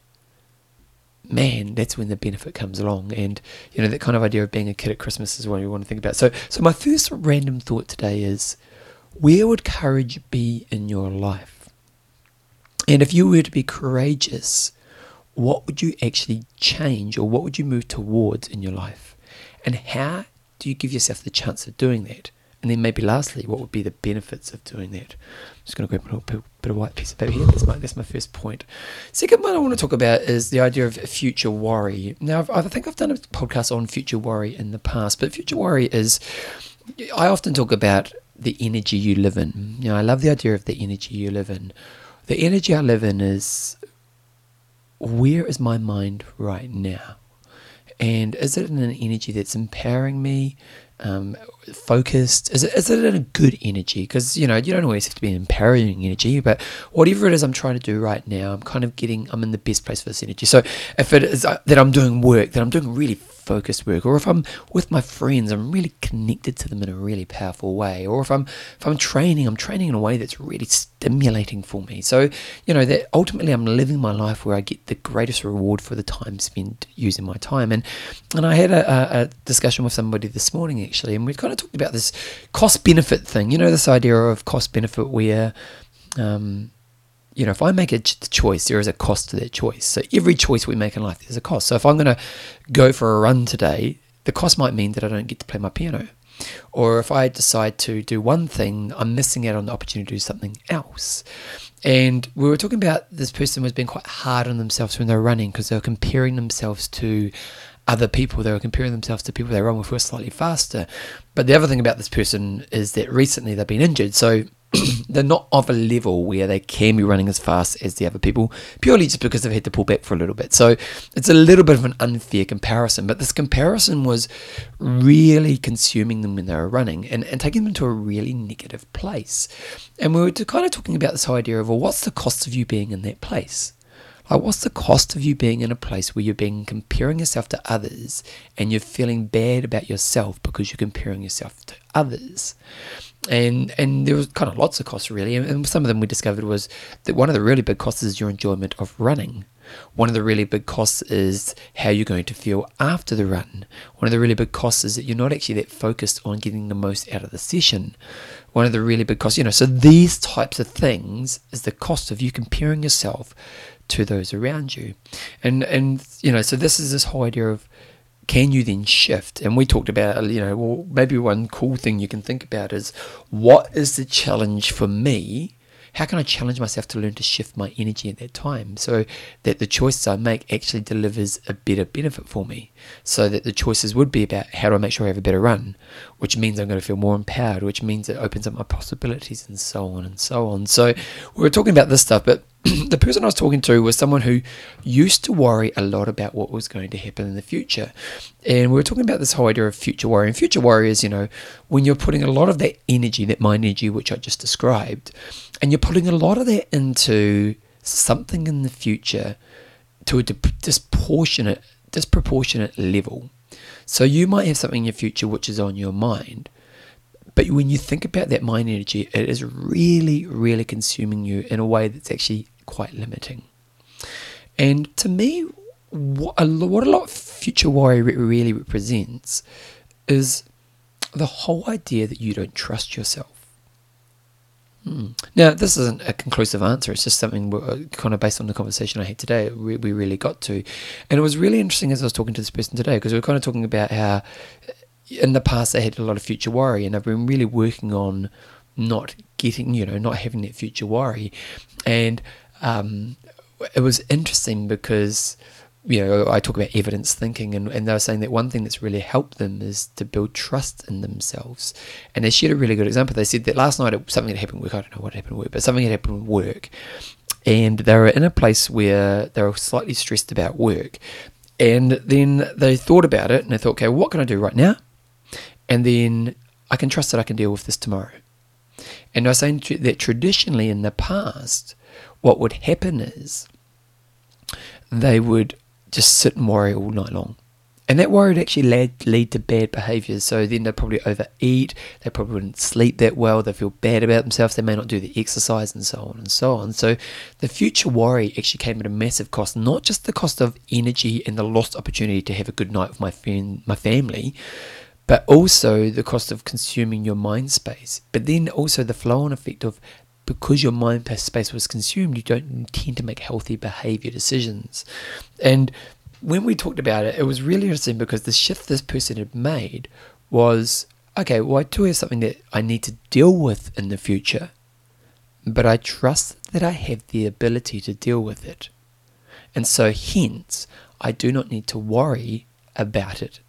man, 1.28 1.74
that's 1.74 1.98
when 1.98 2.08
the 2.08 2.16
benefit 2.16 2.54
comes 2.54 2.78
along. 2.78 3.12
And 3.12 3.40
you 3.72 3.82
know 3.82 3.88
that 3.88 4.00
kind 4.00 4.16
of 4.16 4.22
idea 4.22 4.44
of 4.44 4.50
being 4.50 4.68
a 4.68 4.74
kid 4.74 4.92
at 4.92 4.98
Christmas 4.98 5.38
is 5.38 5.48
what 5.48 5.60
you 5.60 5.70
want 5.70 5.82
to 5.82 5.88
think 5.88 5.98
about. 5.98 6.16
So, 6.16 6.30
so 6.48 6.62
my 6.62 6.72
first 6.72 7.10
random 7.10 7.60
thought 7.60 7.88
today 7.88 8.22
is, 8.22 8.56
where 9.14 9.46
would 9.46 9.64
courage 9.64 10.20
be 10.30 10.66
in 10.70 10.88
your 10.88 11.10
life? 11.10 11.53
And 12.86 13.02
if 13.02 13.14
you 13.14 13.28
were 13.28 13.42
to 13.42 13.50
be 13.50 13.62
courageous, 13.62 14.72
what 15.34 15.66
would 15.66 15.82
you 15.82 15.94
actually 16.02 16.44
change, 16.56 17.18
or 17.18 17.28
what 17.28 17.42
would 17.42 17.58
you 17.58 17.64
move 17.64 17.88
towards 17.88 18.48
in 18.48 18.62
your 18.62 18.72
life? 18.72 19.16
And 19.64 19.74
how 19.74 20.26
do 20.58 20.68
you 20.68 20.74
give 20.74 20.92
yourself 20.92 21.22
the 21.22 21.30
chance 21.30 21.66
of 21.66 21.76
doing 21.76 22.04
that? 22.04 22.30
And 22.62 22.70
then 22.70 22.80
maybe 22.80 23.02
lastly, 23.02 23.44
what 23.46 23.60
would 23.60 23.72
be 23.72 23.82
the 23.82 23.90
benefits 23.90 24.54
of 24.54 24.64
doing 24.64 24.90
that? 24.92 25.16
I'm 25.16 25.64
just 25.66 25.76
going 25.76 25.86
to 25.86 25.90
grab 25.90 26.02
a 26.02 26.16
little 26.16 26.42
bit 26.62 26.70
of 26.70 26.76
white 26.76 26.94
piece 26.94 27.12
of 27.12 27.18
paper 27.18 27.32
here. 27.32 27.44
That's 27.44 27.66
my, 27.66 27.76
that's 27.76 27.96
my 27.96 28.02
first 28.02 28.32
point. 28.32 28.64
Second 29.12 29.42
one 29.42 29.54
I 29.54 29.58
want 29.58 29.74
to 29.74 29.78
talk 29.78 29.92
about 29.92 30.22
is 30.22 30.48
the 30.48 30.60
idea 30.60 30.86
of 30.86 30.94
future 30.94 31.50
worry. 31.50 32.16
Now, 32.20 32.38
I've, 32.38 32.48
I 32.48 32.62
think 32.62 32.88
I've 32.88 32.96
done 32.96 33.10
a 33.10 33.16
podcast 33.16 33.74
on 33.74 33.86
future 33.86 34.18
worry 34.18 34.56
in 34.56 34.70
the 34.70 34.78
past, 34.78 35.20
but 35.20 35.32
future 35.34 35.56
worry 35.56 35.86
is, 35.86 36.20
I 37.14 37.26
often 37.26 37.52
talk 37.52 37.70
about 37.70 38.14
the 38.34 38.56
energy 38.60 38.96
you 38.96 39.14
live 39.14 39.36
in. 39.36 39.76
You 39.80 39.90
know, 39.90 39.96
I 39.96 40.02
love 40.02 40.22
the 40.22 40.30
idea 40.30 40.54
of 40.54 40.64
the 40.64 40.82
energy 40.82 41.14
you 41.16 41.30
live 41.30 41.50
in. 41.50 41.70
The 42.26 42.38
energy 42.38 42.74
I 42.74 42.80
live 42.80 43.04
in 43.04 43.20
is 43.20 43.76
where 44.98 45.44
is 45.44 45.60
my 45.60 45.78
mind 45.78 46.24
right 46.38 46.70
now? 46.70 47.16
And 48.00 48.34
is 48.34 48.56
it 48.56 48.70
in 48.70 48.78
an 48.78 48.92
energy 48.92 49.32
that's 49.32 49.54
empowering 49.54 50.22
me? 50.22 50.56
um, 51.00 51.36
focused? 51.72 52.52
Is 52.52 52.64
it, 52.64 52.74
is 52.74 52.90
it 52.90 53.04
in 53.04 53.14
a 53.14 53.20
good 53.20 53.58
energy? 53.62 54.02
Because, 54.02 54.36
you 54.36 54.46
know, 54.46 54.56
you 54.56 54.72
don't 54.72 54.84
always 54.84 55.06
have 55.06 55.14
to 55.14 55.20
be 55.20 55.28
in 55.28 55.36
empowering 55.36 56.04
energy, 56.04 56.40
but 56.40 56.60
whatever 56.92 57.26
it 57.26 57.32
is 57.32 57.42
I'm 57.42 57.52
trying 57.52 57.74
to 57.74 57.80
do 57.80 58.00
right 58.00 58.26
now, 58.26 58.52
I'm 58.52 58.62
kind 58.62 58.84
of 58.84 58.96
getting, 58.96 59.28
I'm 59.30 59.42
in 59.42 59.50
the 59.50 59.58
best 59.58 59.84
place 59.84 60.02
for 60.02 60.10
this 60.10 60.22
energy. 60.22 60.46
So 60.46 60.62
if 60.98 61.12
it 61.12 61.22
is 61.22 61.44
uh, 61.44 61.58
that 61.66 61.78
I'm 61.78 61.90
doing 61.90 62.20
work, 62.20 62.52
that 62.52 62.60
I'm 62.60 62.70
doing 62.70 62.94
really 62.94 63.18
focused 63.44 63.86
work, 63.86 64.06
or 64.06 64.16
if 64.16 64.26
I'm 64.26 64.42
with 64.72 64.90
my 64.90 65.02
friends, 65.02 65.52
I'm 65.52 65.70
really 65.70 65.92
connected 66.00 66.56
to 66.56 66.68
them 66.68 66.82
in 66.82 66.88
a 66.88 66.94
really 66.94 67.26
powerful 67.26 67.76
way, 67.76 68.06
or 68.06 68.22
if 68.22 68.30
I'm 68.30 68.46
if 68.80 68.86
I'm 68.86 68.96
training, 68.96 69.46
I'm 69.46 69.56
training 69.56 69.90
in 69.90 69.94
a 69.94 70.00
way 70.00 70.16
that's 70.16 70.40
really 70.40 70.64
stimulating 70.64 71.62
for 71.62 71.82
me. 71.82 72.00
So 72.00 72.30
you 72.64 72.72
know 72.72 72.86
that 72.86 73.06
ultimately 73.12 73.52
I'm 73.52 73.66
living 73.66 73.98
my 73.98 74.12
life 74.12 74.46
where 74.46 74.56
I 74.56 74.62
get 74.62 74.86
the 74.86 74.94
greatest 74.94 75.44
reward 75.44 75.82
for 75.82 75.94
the 75.94 76.02
time 76.02 76.38
spent 76.38 76.86
using 76.94 77.26
my 77.26 77.34
time. 77.34 77.70
And 77.70 77.84
and 78.34 78.46
I 78.46 78.54
had 78.54 78.70
a, 78.70 79.20
a 79.20 79.30
discussion 79.44 79.84
with 79.84 79.92
somebody 79.92 80.28
this 80.28 80.54
morning 80.54 80.82
actually, 80.82 81.14
and 81.14 81.26
we 81.26 81.34
kind 81.34 81.52
of 81.52 81.53
talked 81.54 81.74
about 81.74 81.92
this 81.92 82.12
cost 82.52 82.84
benefit 82.84 83.26
thing. 83.26 83.50
You 83.50 83.58
know 83.58 83.70
this 83.70 83.88
idea 83.88 84.16
of 84.16 84.44
cost 84.44 84.72
benefit 84.72 85.08
where 85.08 85.54
um, 86.18 86.70
you 87.34 87.44
know, 87.44 87.50
if 87.50 87.62
I 87.62 87.72
make 87.72 87.92
a 87.92 87.98
choice, 87.98 88.68
there 88.68 88.78
is 88.78 88.86
a 88.86 88.92
cost 88.92 89.30
to 89.30 89.36
that 89.36 89.52
choice. 89.52 89.84
So 89.84 90.02
every 90.12 90.34
choice 90.34 90.66
we 90.66 90.76
make 90.76 90.96
in 90.96 91.02
life, 91.02 91.18
there's 91.20 91.36
a 91.36 91.40
cost. 91.40 91.66
So 91.66 91.74
if 91.74 91.84
I'm 91.84 91.96
going 91.96 92.06
to 92.06 92.16
go 92.70 92.92
for 92.92 93.16
a 93.16 93.20
run 93.20 93.44
today, 93.44 93.98
the 94.22 94.32
cost 94.32 94.56
might 94.56 94.72
mean 94.72 94.92
that 94.92 95.04
I 95.04 95.08
don't 95.08 95.26
get 95.26 95.40
to 95.40 95.46
play 95.46 95.58
my 95.58 95.68
piano. 95.68 96.08
Or 96.72 96.98
if 96.98 97.10
I 97.12 97.28
decide 97.28 97.78
to 97.78 98.02
do 98.02 98.20
one 98.20 98.48
thing, 98.48 98.92
I'm 98.96 99.14
missing 99.14 99.46
out 99.46 99.56
on 99.56 99.66
the 99.66 99.72
opportunity 99.72 100.08
to 100.08 100.14
do 100.14 100.18
something 100.18 100.56
else. 100.68 101.24
And 101.82 102.28
we 102.34 102.48
were 102.48 102.56
talking 102.56 102.82
about 102.82 103.10
this 103.10 103.30
person 103.30 103.62
was 103.62 103.72
being 103.72 103.86
quite 103.86 104.06
hard 104.06 104.48
on 104.48 104.58
themselves 104.58 104.98
when 104.98 105.08
they 105.08 105.14
were 105.14 105.22
running 105.22 105.50
because 105.50 105.68
they 105.68 105.76
were 105.76 105.80
comparing 105.80 106.36
themselves 106.36 106.88
to 106.88 107.30
other 107.86 108.08
people. 108.08 108.42
They 108.42 108.52
were 108.52 108.60
comparing 108.60 108.92
themselves 108.92 109.22
to 109.24 109.32
people 109.32 109.52
they 109.52 109.62
run 109.62 109.78
with 109.78 109.88
who 109.88 109.96
were 109.96 110.00
slightly 110.00 110.30
faster. 110.30 110.86
But 111.34 111.46
the 111.46 111.54
other 111.54 111.66
thing 111.66 111.80
about 111.80 111.96
this 111.96 112.08
person 112.08 112.66
is 112.72 112.92
that 112.92 113.12
recently 113.12 113.54
they've 113.54 113.66
been 113.66 113.80
injured. 113.80 114.14
So 114.14 114.44
they're 115.08 115.22
not 115.22 115.48
of 115.52 115.68
a 115.70 115.72
level 115.72 116.24
where 116.24 116.46
they 116.46 116.60
can 116.60 116.96
be 116.96 117.02
running 117.02 117.28
as 117.28 117.38
fast 117.38 117.82
as 117.82 117.96
the 117.96 118.06
other 118.06 118.18
people, 118.18 118.52
purely 118.80 119.04
just 119.04 119.20
because 119.20 119.42
they've 119.42 119.52
had 119.52 119.64
to 119.64 119.70
pull 119.70 119.84
back 119.84 120.02
for 120.02 120.14
a 120.14 120.16
little 120.16 120.34
bit. 120.34 120.52
So 120.52 120.76
it's 121.14 121.28
a 121.28 121.34
little 121.34 121.64
bit 121.64 121.76
of 121.76 121.84
an 121.84 121.94
unfair 122.00 122.44
comparison, 122.44 123.06
but 123.06 123.18
this 123.18 123.32
comparison 123.32 124.04
was 124.04 124.28
really 124.78 125.56
consuming 125.56 126.22
them 126.22 126.34
when 126.34 126.46
they 126.46 126.54
were 126.54 126.68
running 126.68 127.06
and, 127.06 127.24
and 127.24 127.40
taking 127.40 127.64
them 127.64 127.74
to 127.74 127.84
a 127.84 127.90
really 127.90 128.34
negative 128.34 128.90
place. 128.92 129.48
And 129.98 130.14
we 130.14 130.22
were 130.22 130.32
kind 130.32 130.64
of 130.64 130.70
talking 130.70 130.96
about 130.96 131.12
this 131.12 131.24
whole 131.24 131.36
idea 131.36 131.60
of, 131.60 131.68
well, 131.68 131.78
what's 131.78 132.04
the 132.04 132.10
cost 132.10 132.46
of 132.46 132.54
you 132.54 132.66
being 132.66 132.90
in 132.90 133.02
that 133.02 133.20
place? 133.20 133.73
Like, 134.30 134.40
what's 134.40 134.60
the 134.62 134.70
cost 134.70 135.14
of 135.14 135.22
you 135.22 135.34
being 135.34 135.60
in 135.60 135.70
a 135.70 135.76
place 135.76 136.14
where 136.14 136.24
you're 136.24 136.34
being 136.34 136.64
comparing 136.64 137.18
yourself 137.18 137.48
to 137.50 137.60
others 137.66 138.22
and 138.56 138.70
you're 138.70 138.80
feeling 138.80 139.26
bad 139.26 139.64
about 139.64 139.90
yourself 139.90 140.42
because 140.42 140.70
you're 140.70 140.78
comparing 140.78 141.22
yourself 141.22 141.64
to 141.66 141.74
others? 141.94 142.54
and 143.28 143.74
and 143.78 144.06
there 144.06 144.16
was 144.16 144.26
kind 144.28 144.50
of 144.50 144.58
lots 144.58 144.80
of 144.80 144.86
costs 144.86 145.10
really 145.10 145.36
and 145.36 145.66
some 145.66 145.82
of 145.82 145.88
them 145.88 146.00
we 146.00 146.06
discovered 146.06 146.44
was 146.44 146.68
that 147.04 147.14
one 147.14 147.28
of 147.28 147.34
the 147.34 147.40
really 147.40 147.62
big 147.62 147.78
costs 147.78 148.02
is 148.02 148.20
your 148.20 148.30
enjoyment 148.30 148.74
of 148.78 148.98
running. 148.98 149.44
One 149.94 150.10
of 150.10 150.14
the 150.14 150.22
really 150.22 150.44
big 150.44 150.66
costs 150.66 151.00
is 151.02 151.54
how 151.76 151.88
you're 151.88 152.04
going 152.04 152.24
to 152.24 152.34
feel 152.34 152.68
after 152.78 153.14
the 153.14 153.24
run. 153.24 153.64
One 153.96 154.06
of 154.06 154.10
the 154.10 154.20
really 154.20 154.34
big 154.34 154.52
costs 154.52 154.84
is 154.84 154.96
that 154.96 155.04
you're 155.04 155.16
not 155.16 155.32
actually 155.32 155.54
that 155.54 155.70
focused 155.70 156.20
on 156.22 156.38
getting 156.38 156.68
the 156.68 156.74
most 156.74 157.10
out 157.10 157.24
of 157.24 157.30
the 157.30 157.38
session. 157.38 157.96
One 158.52 158.66
of 158.66 158.72
the 158.72 158.82
really 158.82 159.04
big 159.04 159.18
costs 159.18 159.38
you 159.38 159.44
know 159.44 159.50
so 159.50 159.64
these 159.64 160.18
types 160.18 160.60
of 160.60 160.66
things 160.66 161.40
is 161.50 161.62
the 161.62 161.72
cost 161.72 162.10
of 162.10 162.20
you 162.20 162.30
comparing 162.30 162.82
yourself 162.82 163.34
to 163.88 164.04
those 164.04 164.32
around 164.32 164.76
you 164.76 164.94
and 165.42 165.62
and 165.64 166.06
you 166.20 166.32
know 166.32 166.42
so 166.42 166.56
this 166.56 166.80
is 166.80 166.92
this 166.92 167.04
whole 167.04 167.24
idea 167.24 167.48
of 167.48 167.68
can 168.26 168.52
you 168.52 168.64
then 168.64 168.84
shift? 168.84 169.40
And 169.40 169.56
we 169.56 169.66
talked 169.66 169.88
about, 169.88 170.24
you 170.24 170.40
know, 170.40 170.56
well, 170.56 170.86
maybe 170.90 171.18
one 171.18 171.48
cool 171.48 171.76
thing 171.76 171.98
you 171.98 172.08
can 172.08 172.22
think 172.22 172.44
about 172.44 172.72
is 172.72 172.92
what 173.30 173.74
is 173.74 173.96
the 173.96 174.04
challenge 174.04 174.72
for 174.72 174.88
me? 174.88 175.56
How 175.94 176.06
can 176.06 176.18
I 176.18 176.24
challenge 176.24 176.58
myself 176.58 176.88
to 176.88 176.98
learn 176.98 177.14
to 177.14 177.22
shift 177.22 177.56
my 177.56 177.72
energy 177.78 178.08
at 178.08 178.16
that 178.16 178.34
time 178.34 178.76
so 178.76 179.04
that 179.44 179.60
the 179.60 179.66
choices 179.66 180.08
I 180.08 180.16
make 180.16 180.52
actually 180.52 180.80
delivers 180.80 181.40
a 181.46 181.54
better 181.54 181.84
benefit 181.84 182.28
for 182.28 182.44
me? 182.44 182.72
So 183.04 183.28
that 183.28 183.44
the 183.44 183.52
choices 183.52 183.94
would 183.94 184.10
be 184.10 184.24
about 184.24 184.46
how 184.46 184.70
do 184.70 184.74
I 184.74 184.78
make 184.78 184.92
sure 184.92 185.06
I 185.06 185.08
have 185.08 185.18
a 185.18 185.22
better 185.22 185.40
run, 185.40 185.76
which 186.18 186.36
means 186.36 186.58
I'm 186.58 186.66
going 186.66 186.80
to 186.80 186.86
feel 186.86 186.96
more 186.96 187.14
empowered, 187.14 187.62
which 187.62 187.80
means 187.80 188.08
it 188.08 188.16
opens 188.16 188.44
up 188.44 188.54
my 188.54 188.64
possibilities 188.64 189.48
and 189.48 189.60
so 189.60 189.86
on 189.86 190.04
and 190.04 190.18
so 190.18 190.48
on. 190.48 190.66
So 190.66 190.94
we 191.36 191.46
are 191.46 191.50
talking 191.50 191.72
about 191.72 191.90
this 191.90 192.02
stuff, 192.02 192.24
but 192.24 192.42
the 192.88 192.96
person 192.98 193.24
I 193.24 193.26
was 193.26 193.34
talking 193.34 193.60
to 193.62 193.82
was 193.82 193.94
someone 193.94 194.22
who 194.22 194.40
used 194.82 195.22
to 195.24 195.32
worry 195.32 195.70
a 195.76 195.82
lot 195.82 196.08
about 196.08 196.34
what 196.34 196.50
was 196.50 196.66
going 196.66 196.88
to 196.90 196.96
happen 196.96 197.26
in 197.26 197.34
the 197.34 197.42
future. 197.42 197.92
And 198.46 198.70
we 198.70 198.76
were 198.76 198.82
talking 198.82 199.04
about 199.04 199.20
this 199.20 199.34
whole 199.34 199.48
idea 199.48 199.66
of 199.66 199.74
future 199.74 200.08
worry. 200.08 200.28
And 200.28 200.36
future 200.36 200.60
worry 200.60 200.88
is, 200.88 201.02
you 201.02 201.10
know, 201.10 201.28
when 201.68 201.84
you're 201.84 201.94
putting 201.94 202.22
a 202.22 202.30
lot 202.30 202.48
of 202.48 202.58
that 202.58 202.80
energy, 202.88 203.26
that 203.26 203.38
mind 203.38 203.66
energy, 203.66 203.90
which 203.90 204.10
I 204.10 204.16
just 204.16 204.40
described, 204.40 205.12
and 205.60 205.72
you're 205.72 205.78
putting 205.78 206.08
a 206.08 206.12
lot 206.12 206.38
of 206.38 206.46
that 206.46 206.74
into 206.74 207.54
something 207.82 208.46
in 208.46 208.62
the 208.62 208.70
future 208.70 209.36
to 210.06 210.18
a 210.18 210.22
disproportionate, 210.22 211.62
disproportionate 211.90 212.78
level. 212.78 213.28
So 213.84 214.04
you 214.04 214.26
might 214.26 214.46
have 214.46 214.56
something 214.56 214.78
in 214.78 214.86
your 214.86 214.94
future 214.94 215.28
which 215.28 215.50
is 215.50 215.60
on 215.60 215.76
your 215.76 215.92
mind, 215.92 216.48
but 217.34 217.50
when 217.50 217.68
you 217.68 217.78
think 217.78 218.04
about 218.04 218.28
that 218.28 218.42
mind 218.42 218.68
energy, 218.68 219.08
it 219.12 219.28
is 219.28 219.42
really, 219.42 220.24
really 220.26 220.64
consuming 220.64 221.24
you 221.24 221.44
in 221.50 221.58
a 221.58 221.66
way 221.66 221.88
that's 221.88 222.10
actually 222.10 222.46
quite 222.66 222.94
limiting. 222.94 223.42
And 224.58 224.96
to 224.98 225.08
me, 225.08 225.46
what 225.90 226.34
a, 226.38 226.46
what 226.46 226.86
a 226.86 226.90
lot 226.90 227.04
of 227.04 227.10
future 227.10 227.70
worry 227.70 228.02
really 228.02 228.52
represents 228.52 229.42
is 230.08 230.44
the 231.12 231.26
whole 231.26 231.64
idea 231.68 232.06
that 232.06 232.20
you 232.20 232.34
don't 232.34 232.54
trust 232.54 232.96
yourself. 232.96 233.30
Hmm. 234.84 235.12
Now, 235.34 235.54
this 235.54 235.76
isn't 235.78 236.06
a 236.06 236.12
conclusive 236.12 236.62
answer. 236.62 236.92
It's 236.92 237.04
just 237.04 237.18
something 237.18 237.54
uh, 237.54 237.78
kind 237.92 238.12
of 238.12 238.20
based 238.20 238.40
on 238.40 238.48
the 238.48 238.54
conversation 238.54 239.00
I 239.00 239.04
had 239.04 239.18
today. 239.18 239.48
We, 239.48 239.76
we 239.76 239.92
really 239.92 240.18
got 240.18 240.42
to, 240.42 240.62
and 241.08 241.18
it 241.18 241.22
was 241.22 241.38
really 241.38 241.58
interesting 241.58 241.90
as 241.90 242.02
I 242.02 242.06
was 242.06 242.12
talking 242.12 242.34
to 242.34 242.40
this 242.40 242.50
person 242.50 242.76
today 242.76 242.96
because 242.96 243.12
we 243.12 243.18
were 243.18 243.22
kind 243.22 243.36
of 243.36 243.42
talking 243.42 243.64
about 243.64 243.90
how 243.90 244.22
in 245.08 245.32
the 245.32 245.40
past 245.40 245.72
they 245.72 245.80
had 245.80 245.98
a 245.98 246.02
lot 246.02 246.16
of 246.16 246.22
future 246.22 246.50
worry, 246.50 246.84
and 246.84 246.94
I've 246.94 247.04
been 247.04 247.26
really 247.26 247.46
working 247.46 247.94
on 247.94 248.28
not 248.76 249.14
getting, 249.38 249.72
you 249.72 249.86
know, 249.86 249.96
not 249.96 250.16
having 250.16 250.42
that 250.42 250.54
future 250.54 250.86
worry, 250.86 251.32
and 251.86 252.20
um, 252.64 253.16
it 253.74 253.80
was 253.80 254.02
interesting 254.08 254.66
because 254.66 255.36
you 255.86 256.02
know, 256.02 256.26
I 256.28 256.40
talk 256.40 256.56
about 256.56 256.74
evidence 256.74 257.14
thinking, 257.14 257.54
and, 257.54 257.68
and 257.68 257.86
they 257.86 257.92
were 257.92 257.98
saying 257.98 258.20
that 258.20 258.30
one 258.30 258.48
thing 258.48 258.64
that's 258.64 258.82
really 258.82 259.00
helped 259.00 259.36
them 259.36 259.60
is 259.60 259.88
to 259.96 260.04
build 260.04 260.32
trust 260.32 260.88
in 260.88 261.02
themselves. 261.02 261.74
And 262.14 262.24
they 262.24 262.30
shared 262.30 262.52
a 262.52 262.56
really 262.56 262.74
good 262.74 262.86
example. 262.86 263.14
They 263.14 263.24
said 263.24 263.44
that 263.44 263.56
last 263.56 263.78
night 263.78 263.92
something 264.10 264.34
had 264.34 264.40
happened 264.40 264.60
at 264.60 264.62
work. 264.62 264.74
I 264.74 264.80
don't 264.80 264.96
know 264.96 265.02
what 265.02 265.12
happened 265.12 265.32
at 265.32 265.38
work, 265.38 265.50
but 265.50 265.62
something 265.62 265.84
had 265.84 265.90
happened 265.90 266.22
at 266.22 266.28
work. 266.28 266.70
And 267.44 267.80
they 267.80 267.94
were 267.96 268.08
in 268.08 268.22
a 268.22 268.30
place 268.30 268.70
where 268.70 269.26
they 269.26 269.42
were 269.42 269.54
slightly 269.56 269.92
stressed 269.92 270.32
about 270.32 270.56
work. 270.56 270.98
And 271.60 271.92
then 271.92 272.50
they 272.56 272.76
thought 272.76 273.04
about 273.04 273.30
it 273.30 273.42
and 273.42 273.52
they 273.52 273.58
thought, 273.58 273.72
okay, 273.72 273.88
what 273.88 274.10
can 274.10 274.20
I 274.20 274.24
do 274.24 274.40
right 274.40 274.56
now? 274.56 274.76
And 275.68 275.84
then 275.84 276.34
I 276.70 276.76
can 276.76 276.88
trust 276.88 277.12
that 277.12 277.20
I 277.20 277.24
can 277.24 277.36
deal 277.36 277.52
with 277.52 277.66
this 277.66 277.76
tomorrow. 277.76 278.12
And 279.14 279.26
I 279.26 279.30
was 279.30 279.38
saying 279.38 279.62
that 279.80 279.98
traditionally 279.98 280.70
in 280.70 280.80
the 280.80 280.90
past, 280.90 281.74
what 282.24 282.40
would 282.40 282.54
happen 282.54 283.02
is 283.02 283.46
they 284.90 285.20
would 285.20 285.54
just 285.90 286.14
sit 286.14 286.36
and 286.36 286.48
worry 286.48 286.72
all 286.72 286.88
night 286.88 287.12
long. 287.12 287.36
And 287.86 287.98
that 287.98 288.10
worry 288.10 288.30
would 288.30 288.38
actually 288.38 288.62
lead, 288.62 289.06
lead 289.06 289.30
to 289.32 289.38
bad 289.38 289.70
behaviours. 289.70 290.24
So 290.24 290.46
then 290.46 290.62
they'd 290.62 290.74
probably 290.74 291.02
overeat, 291.02 291.74
they 292.00 292.08
probably 292.08 292.32
wouldn't 292.32 292.58
sleep 292.58 292.96
that 292.96 293.18
well, 293.18 293.42
they 293.42 293.52
feel 293.52 293.68
bad 293.68 294.02
about 294.02 294.22
themselves, 294.22 294.56
they 294.56 294.62
may 294.62 294.74
not 294.74 294.86
do 294.86 295.00
the 295.00 295.12
exercise, 295.20 295.74
and 295.74 295.84
so 295.84 295.98
on 295.98 296.16
and 296.16 296.30
so 296.30 296.56
on. 296.56 296.72
So 296.72 296.96
the 297.40 297.48
future 297.48 297.90
worry 297.90 298.32
actually 298.38 298.64
came 298.64 298.80
at 298.80 298.86
a 298.86 298.88
massive 298.88 299.30
cost, 299.30 299.54
not 299.54 299.82
just 299.82 300.06
the 300.06 300.12
cost 300.14 300.40
of 300.40 300.56
energy 300.72 301.22
and 301.26 301.36
the 301.36 301.44
lost 301.44 301.76
opportunity 301.76 302.22
to 302.22 302.32
have 302.32 302.48
a 302.48 302.52
good 302.52 302.72
night 302.72 302.88
with 302.88 303.00
my, 303.00 303.12
my 303.66 303.74
family, 303.74 304.34
but 305.06 305.24
also 305.26 305.90
the 305.90 306.02
cost 306.02 306.32
of 306.32 306.44
consuming 306.44 307.04
your 307.04 307.16
mind 307.16 307.52
space. 307.52 308.00
But 308.12 308.24
then 308.24 308.48
also 308.48 308.82
the 308.82 308.94
flow 308.94 309.24
on 309.24 309.32
effect 309.34 309.62
of 309.62 309.78
because 310.26 310.62
your 310.62 310.72
mind 310.72 311.06
space 311.18 311.52
was 311.52 311.66
consumed, 311.66 312.16
you 312.16 312.22
don't 312.22 312.72
tend 312.72 312.96
to 312.96 313.04
make 313.04 313.18
healthy 313.18 313.56
behavior 313.56 314.10
decisions. 314.10 314.84
And 315.40 315.70
when 316.20 316.44
we 316.44 316.54
talked 316.54 316.78
about 316.78 317.04
it, 317.04 317.18
it 317.18 317.24
was 317.24 317.42
really 317.42 317.64
interesting 317.64 317.98
because 317.98 318.22
the 318.22 318.32
shift 318.32 318.68
this 318.68 318.82
person 318.82 319.16
had 319.16 319.34
made 319.34 319.88
was 320.30 320.86
okay, 321.16 321.40
well, 321.40 321.58
I 321.58 321.62
do 321.64 321.84
have 321.84 321.96
something 321.96 322.20
that 322.20 322.40
I 322.52 322.60
need 322.60 322.82
to 322.84 322.92
deal 323.10 323.36
with 323.36 323.76
in 323.78 323.88
the 323.88 323.96
future, 323.96 324.50
but 325.46 325.66
I 325.66 325.76
trust 325.76 326.52
that 326.52 326.62
I 326.62 326.70
have 326.70 327.06
the 327.08 327.26
ability 327.26 327.80
to 327.82 327.94
deal 327.94 328.20
with 328.20 328.44
it. 328.44 328.68
And 329.54 329.66
so, 329.66 329.92
hence, 329.92 330.66
I 331.00 331.12
do 331.12 331.30
not 331.30 331.50
need 331.50 331.66
to 331.68 331.78
worry 331.78 332.46
about 332.74 333.22
it 333.22 333.40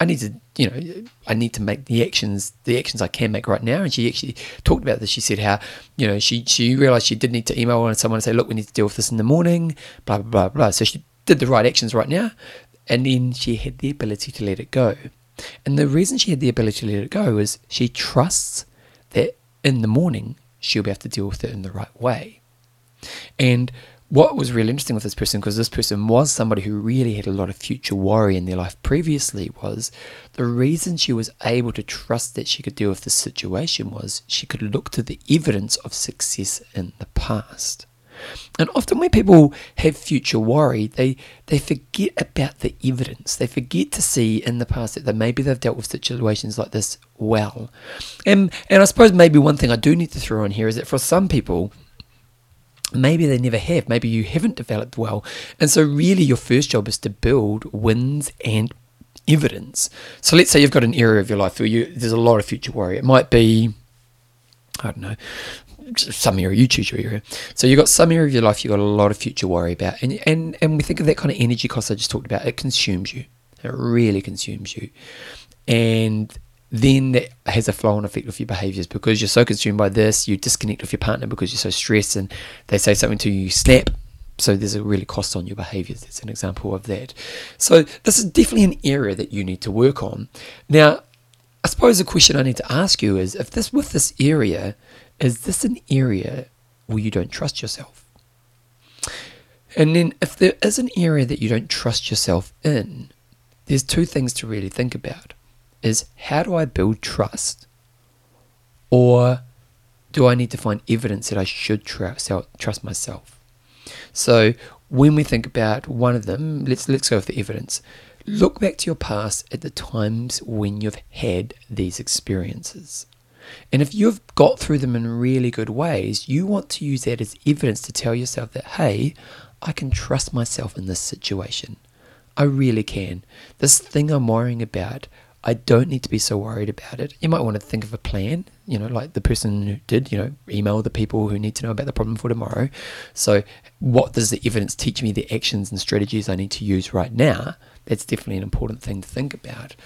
I 0.00 0.04
need 0.04 0.18
to, 0.18 0.32
you 0.56 0.70
know, 0.70 1.04
I 1.26 1.34
need 1.34 1.52
to 1.54 1.62
make 1.62 1.84
the 1.84 2.04
actions, 2.04 2.52
the 2.64 2.78
actions 2.78 3.00
I 3.00 3.08
can 3.08 3.32
make 3.32 3.46
right 3.46 3.62
now. 3.62 3.82
And 3.82 3.92
she 3.92 4.08
actually 4.08 4.36
talked 4.64 4.82
about 4.82 5.00
this. 5.00 5.10
She 5.10 5.20
said 5.20 5.38
how, 5.38 5.60
you 5.96 6.06
know, 6.06 6.18
she 6.18 6.44
she 6.46 6.74
realized 6.74 7.06
she 7.06 7.14
did 7.14 7.32
need 7.32 7.46
to 7.46 7.60
email 7.60 7.94
someone 7.94 8.16
and 8.16 8.24
say, 8.24 8.32
look, 8.32 8.48
we 8.48 8.54
need 8.54 8.66
to 8.66 8.72
deal 8.72 8.86
with 8.86 8.96
this 8.96 9.10
in 9.10 9.16
the 9.16 9.24
morning, 9.24 9.76
blah 10.04 10.18
blah 10.18 10.30
blah 10.30 10.48
blah. 10.48 10.70
So 10.70 10.84
she 10.84 11.04
did 11.26 11.38
the 11.38 11.46
right 11.46 11.64
actions 11.64 11.94
right 11.94 12.08
now, 12.08 12.32
and 12.88 13.06
then 13.06 13.32
she 13.32 13.56
had 13.56 13.78
the 13.78 13.90
ability 13.90 14.32
to 14.32 14.44
let 14.44 14.60
it 14.60 14.70
go. 14.70 14.96
And 15.64 15.78
the 15.78 15.88
reason 15.88 16.18
she 16.18 16.30
had 16.30 16.40
the 16.40 16.48
ability 16.48 16.86
to 16.86 16.92
let 16.92 17.04
it 17.04 17.10
go 17.10 17.38
is 17.38 17.58
she 17.68 17.88
trusts 17.88 18.66
that 19.10 19.36
in 19.62 19.80
the 19.80 19.88
morning 19.88 20.36
she'll 20.60 20.82
be 20.82 20.90
able 20.90 21.00
to 21.00 21.08
deal 21.08 21.26
with 21.28 21.44
it 21.44 21.50
in 21.50 21.62
the 21.62 21.72
right 21.72 22.00
way. 22.00 22.40
And 23.38 23.70
what 24.14 24.36
was 24.36 24.52
really 24.52 24.70
interesting 24.70 24.94
with 24.94 25.02
this 25.02 25.16
person, 25.16 25.40
because 25.40 25.56
this 25.56 25.68
person 25.68 26.06
was 26.06 26.30
somebody 26.30 26.62
who 26.62 26.78
really 26.78 27.14
had 27.14 27.26
a 27.26 27.32
lot 27.32 27.48
of 27.48 27.56
future 27.56 27.96
worry 27.96 28.36
in 28.36 28.44
their 28.44 28.54
life 28.54 28.80
previously, 28.84 29.50
was 29.60 29.90
the 30.34 30.44
reason 30.44 30.96
she 30.96 31.12
was 31.12 31.30
able 31.44 31.72
to 31.72 31.82
trust 31.82 32.36
that 32.36 32.46
she 32.46 32.62
could 32.62 32.76
deal 32.76 32.90
with 32.90 33.00
the 33.00 33.10
situation 33.10 33.90
was 33.90 34.22
she 34.28 34.46
could 34.46 34.62
look 34.62 34.90
to 34.90 35.02
the 35.02 35.18
evidence 35.28 35.74
of 35.78 35.92
success 35.92 36.62
in 36.76 36.92
the 37.00 37.06
past. 37.06 37.86
And 38.56 38.70
often 38.76 39.00
when 39.00 39.10
people 39.10 39.52
have 39.78 39.96
future 39.96 40.38
worry, 40.38 40.86
they, 40.86 41.16
they 41.46 41.58
forget 41.58 42.12
about 42.16 42.60
the 42.60 42.76
evidence. 42.84 43.34
They 43.34 43.48
forget 43.48 43.90
to 43.92 44.02
see 44.02 44.36
in 44.36 44.58
the 44.58 44.66
past 44.66 44.94
that 44.94 45.06
they, 45.06 45.12
maybe 45.12 45.42
they've 45.42 45.58
dealt 45.58 45.76
with 45.76 45.86
situations 45.86 46.56
like 46.56 46.70
this 46.70 46.98
well. 47.18 47.68
And, 48.24 48.52
and 48.70 48.80
I 48.80 48.84
suppose 48.84 49.12
maybe 49.12 49.40
one 49.40 49.56
thing 49.56 49.72
I 49.72 49.76
do 49.76 49.96
need 49.96 50.12
to 50.12 50.20
throw 50.20 50.44
in 50.44 50.52
here 50.52 50.68
is 50.68 50.76
that 50.76 50.86
for 50.86 50.98
some 50.98 51.26
people, 51.26 51.72
maybe 52.96 53.26
they 53.26 53.38
never 53.38 53.58
have. 53.58 53.88
Maybe 53.88 54.08
you 54.08 54.24
haven't 54.24 54.56
developed 54.56 54.98
well. 54.98 55.24
And 55.60 55.70
so, 55.70 55.82
really, 55.82 56.22
your 56.22 56.36
first 56.36 56.70
job 56.70 56.88
is 56.88 56.98
to 56.98 57.10
build 57.10 57.64
wins 57.72 58.32
and 58.44 58.72
evidence. 59.28 59.90
So, 60.20 60.36
let's 60.36 60.50
say 60.50 60.60
you've 60.60 60.70
got 60.70 60.84
an 60.84 60.94
area 60.94 61.20
of 61.20 61.28
your 61.28 61.38
life 61.38 61.58
where 61.58 61.66
you, 61.66 61.86
there's 61.86 62.12
a 62.12 62.16
lot 62.16 62.38
of 62.38 62.44
future 62.44 62.72
worry. 62.72 62.96
It 62.96 63.04
might 63.04 63.30
be, 63.30 63.74
I 64.80 64.92
don't 64.92 64.98
know, 64.98 65.16
some 65.96 66.38
area, 66.38 66.58
you 66.58 66.66
choose 66.66 66.90
your 66.90 67.00
area. 67.00 67.22
So 67.54 67.66
you've 67.66 67.78
got 67.78 67.88
some 67.88 68.12
area 68.12 68.26
of 68.26 68.32
your 68.32 68.42
life 68.42 68.64
you've 68.64 68.70
got 68.70 68.78
a 68.78 68.82
lot 68.82 69.10
of 69.10 69.16
future 69.16 69.46
worry 69.46 69.72
about. 69.72 70.02
And, 70.02 70.18
and, 70.26 70.56
and 70.60 70.76
we 70.76 70.82
think 70.82 71.00
of 71.00 71.06
that 71.06 71.16
kind 71.16 71.30
of 71.30 71.36
energy 71.38 71.68
cost 71.68 71.90
I 71.90 71.94
just 71.94 72.10
talked 72.10 72.26
about, 72.26 72.46
it 72.46 72.56
consumes 72.56 73.12
you. 73.12 73.24
It 73.62 73.72
really 73.72 74.20
consumes 74.20 74.76
you. 74.76 74.90
And 75.66 76.36
then 76.74 77.12
that 77.12 77.28
has 77.46 77.68
a 77.68 77.72
flow 77.72 77.96
on 77.96 78.04
effect 78.04 78.26
with 78.26 78.40
your 78.40 78.48
behaviors 78.48 78.88
because 78.88 79.20
you're 79.20 79.28
so 79.28 79.44
consumed 79.44 79.78
by 79.78 79.88
this, 79.88 80.26
you 80.26 80.36
disconnect 80.36 80.80
with 80.80 80.92
your 80.92 80.98
partner 80.98 81.28
because 81.28 81.52
you're 81.52 81.58
so 81.58 81.70
stressed 81.70 82.16
and 82.16 82.34
they 82.66 82.78
say 82.78 82.94
something 82.94 83.18
to 83.18 83.30
you, 83.30 83.42
you 83.42 83.50
snap. 83.50 83.90
So 84.38 84.56
there's 84.56 84.74
a 84.74 84.82
really 84.82 85.04
cost 85.04 85.36
on 85.36 85.46
your 85.46 85.54
behaviors. 85.54 86.00
That's 86.00 86.20
an 86.20 86.28
example 86.28 86.74
of 86.74 86.84
that. 86.84 87.14
So 87.58 87.84
this 88.02 88.18
is 88.18 88.24
definitely 88.24 88.64
an 88.64 88.80
area 88.82 89.14
that 89.14 89.32
you 89.32 89.44
need 89.44 89.60
to 89.60 89.70
work 89.70 90.02
on. 90.02 90.28
Now, 90.68 91.04
I 91.62 91.68
suppose 91.68 91.98
the 91.98 92.04
question 92.04 92.34
I 92.34 92.42
need 92.42 92.56
to 92.56 92.72
ask 92.72 93.00
you 93.02 93.18
is 93.18 93.36
if 93.36 93.50
this 93.50 93.72
with 93.72 93.92
this 93.92 94.12
area, 94.18 94.74
is 95.20 95.42
this 95.42 95.64
an 95.64 95.78
area 95.88 96.46
where 96.86 96.98
you 96.98 97.12
don't 97.12 97.30
trust 97.30 97.62
yourself? 97.62 98.04
And 99.76 99.94
then 99.94 100.12
if 100.20 100.34
there 100.34 100.54
is 100.60 100.80
an 100.80 100.90
area 100.96 101.24
that 101.24 101.40
you 101.40 101.48
don't 101.48 101.70
trust 101.70 102.10
yourself 102.10 102.52
in, 102.64 103.12
there's 103.66 103.84
two 103.84 104.04
things 104.04 104.32
to 104.34 104.48
really 104.48 104.68
think 104.68 104.96
about 104.96 105.33
is 105.84 106.06
how 106.16 106.42
do 106.42 106.54
I 106.56 106.64
build 106.64 107.02
trust? 107.02 107.66
Or 108.90 109.42
do 110.12 110.26
I 110.26 110.34
need 110.34 110.50
to 110.52 110.56
find 110.56 110.80
evidence 110.88 111.28
that 111.28 111.38
I 111.38 111.44
should 111.44 111.84
trust, 111.84 112.30
myself? 112.82 113.38
So 114.12 114.54
when 114.88 115.14
we 115.14 115.22
think 115.22 115.46
about 115.46 115.86
one 115.86 116.16
of 116.16 116.26
them, 116.26 116.64
let's 116.64 116.88
let's 116.88 117.10
go 117.10 117.16
with 117.16 117.26
the 117.26 117.38
evidence. 117.38 117.82
Look 118.26 118.58
back 118.58 118.78
to 118.78 118.86
your 118.86 118.94
past 118.94 119.46
at 119.52 119.60
the 119.60 119.70
times 119.70 120.38
when 120.38 120.80
you've 120.80 121.02
had 121.10 121.52
these 121.68 122.00
experiences. 122.00 123.06
And 123.70 123.82
if 123.82 123.94
you've 123.94 124.22
got 124.34 124.58
through 124.58 124.78
them 124.78 124.96
in 124.96 125.06
really 125.06 125.50
good 125.50 125.68
ways, 125.68 126.28
you 126.28 126.46
want 126.46 126.70
to 126.70 126.84
use 126.86 127.04
that 127.04 127.20
as 127.20 127.36
evidence 127.46 127.82
to 127.82 127.92
tell 127.92 128.14
yourself 128.14 128.52
that, 128.52 128.64
hey, 128.64 129.14
I 129.60 129.72
can 129.72 129.90
trust 129.90 130.32
myself 130.32 130.78
in 130.78 130.86
this 130.86 131.00
situation. 131.00 131.76
I 132.36 132.44
really 132.44 132.82
can. 132.82 133.22
This 133.58 133.78
thing 133.78 134.10
I'm 134.10 134.28
worrying 134.28 134.62
about, 134.62 135.08
I 135.46 135.52
don't 135.52 135.88
need 135.88 136.02
to 136.04 136.08
be 136.08 136.18
so 136.18 136.38
worried 136.38 136.70
about 136.70 137.00
it. 137.00 137.14
You 137.20 137.28
might 137.28 137.42
want 137.42 137.54
to 137.54 137.60
think 137.60 137.84
of 137.84 137.92
a 137.92 137.98
plan, 137.98 138.46
you 138.66 138.78
know, 138.78 138.86
like 138.86 139.12
the 139.12 139.20
person 139.20 139.66
who 139.66 139.76
did, 139.86 140.10
you 140.10 140.16
know, 140.16 140.32
email 140.48 140.80
the 140.80 140.88
people 140.88 141.28
who 141.28 141.38
need 141.38 141.54
to 141.56 141.66
know 141.66 141.70
about 141.70 141.84
the 141.84 141.92
problem 141.92 142.16
for 142.16 142.30
tomorrow. 142.30 142.70
So, 143.12 143.42
what 143.78 144.14
does 144.14 144.30
the 144.30 144.40
evidence 144.46 144.74
teach 144.74 145.02
me 145.02 145.12
the 145.12 145.30
actions 145.30 145.70
and 145.70 145.78
strategies 145.78 146.30
I 146.30 146.36
need 146.36 146.50
to 146.52 146.64
use 146.64 146.94
right 146.94 147.12
now? 147.12 147.56
That's 147.84 148.06
definitely 148.06 148.38
an 148.38 148.42
important 148.42 148.80
thing 148.80 149.02
to 149.02 149.08
think 149.08 149.34
about. 149.34 149.76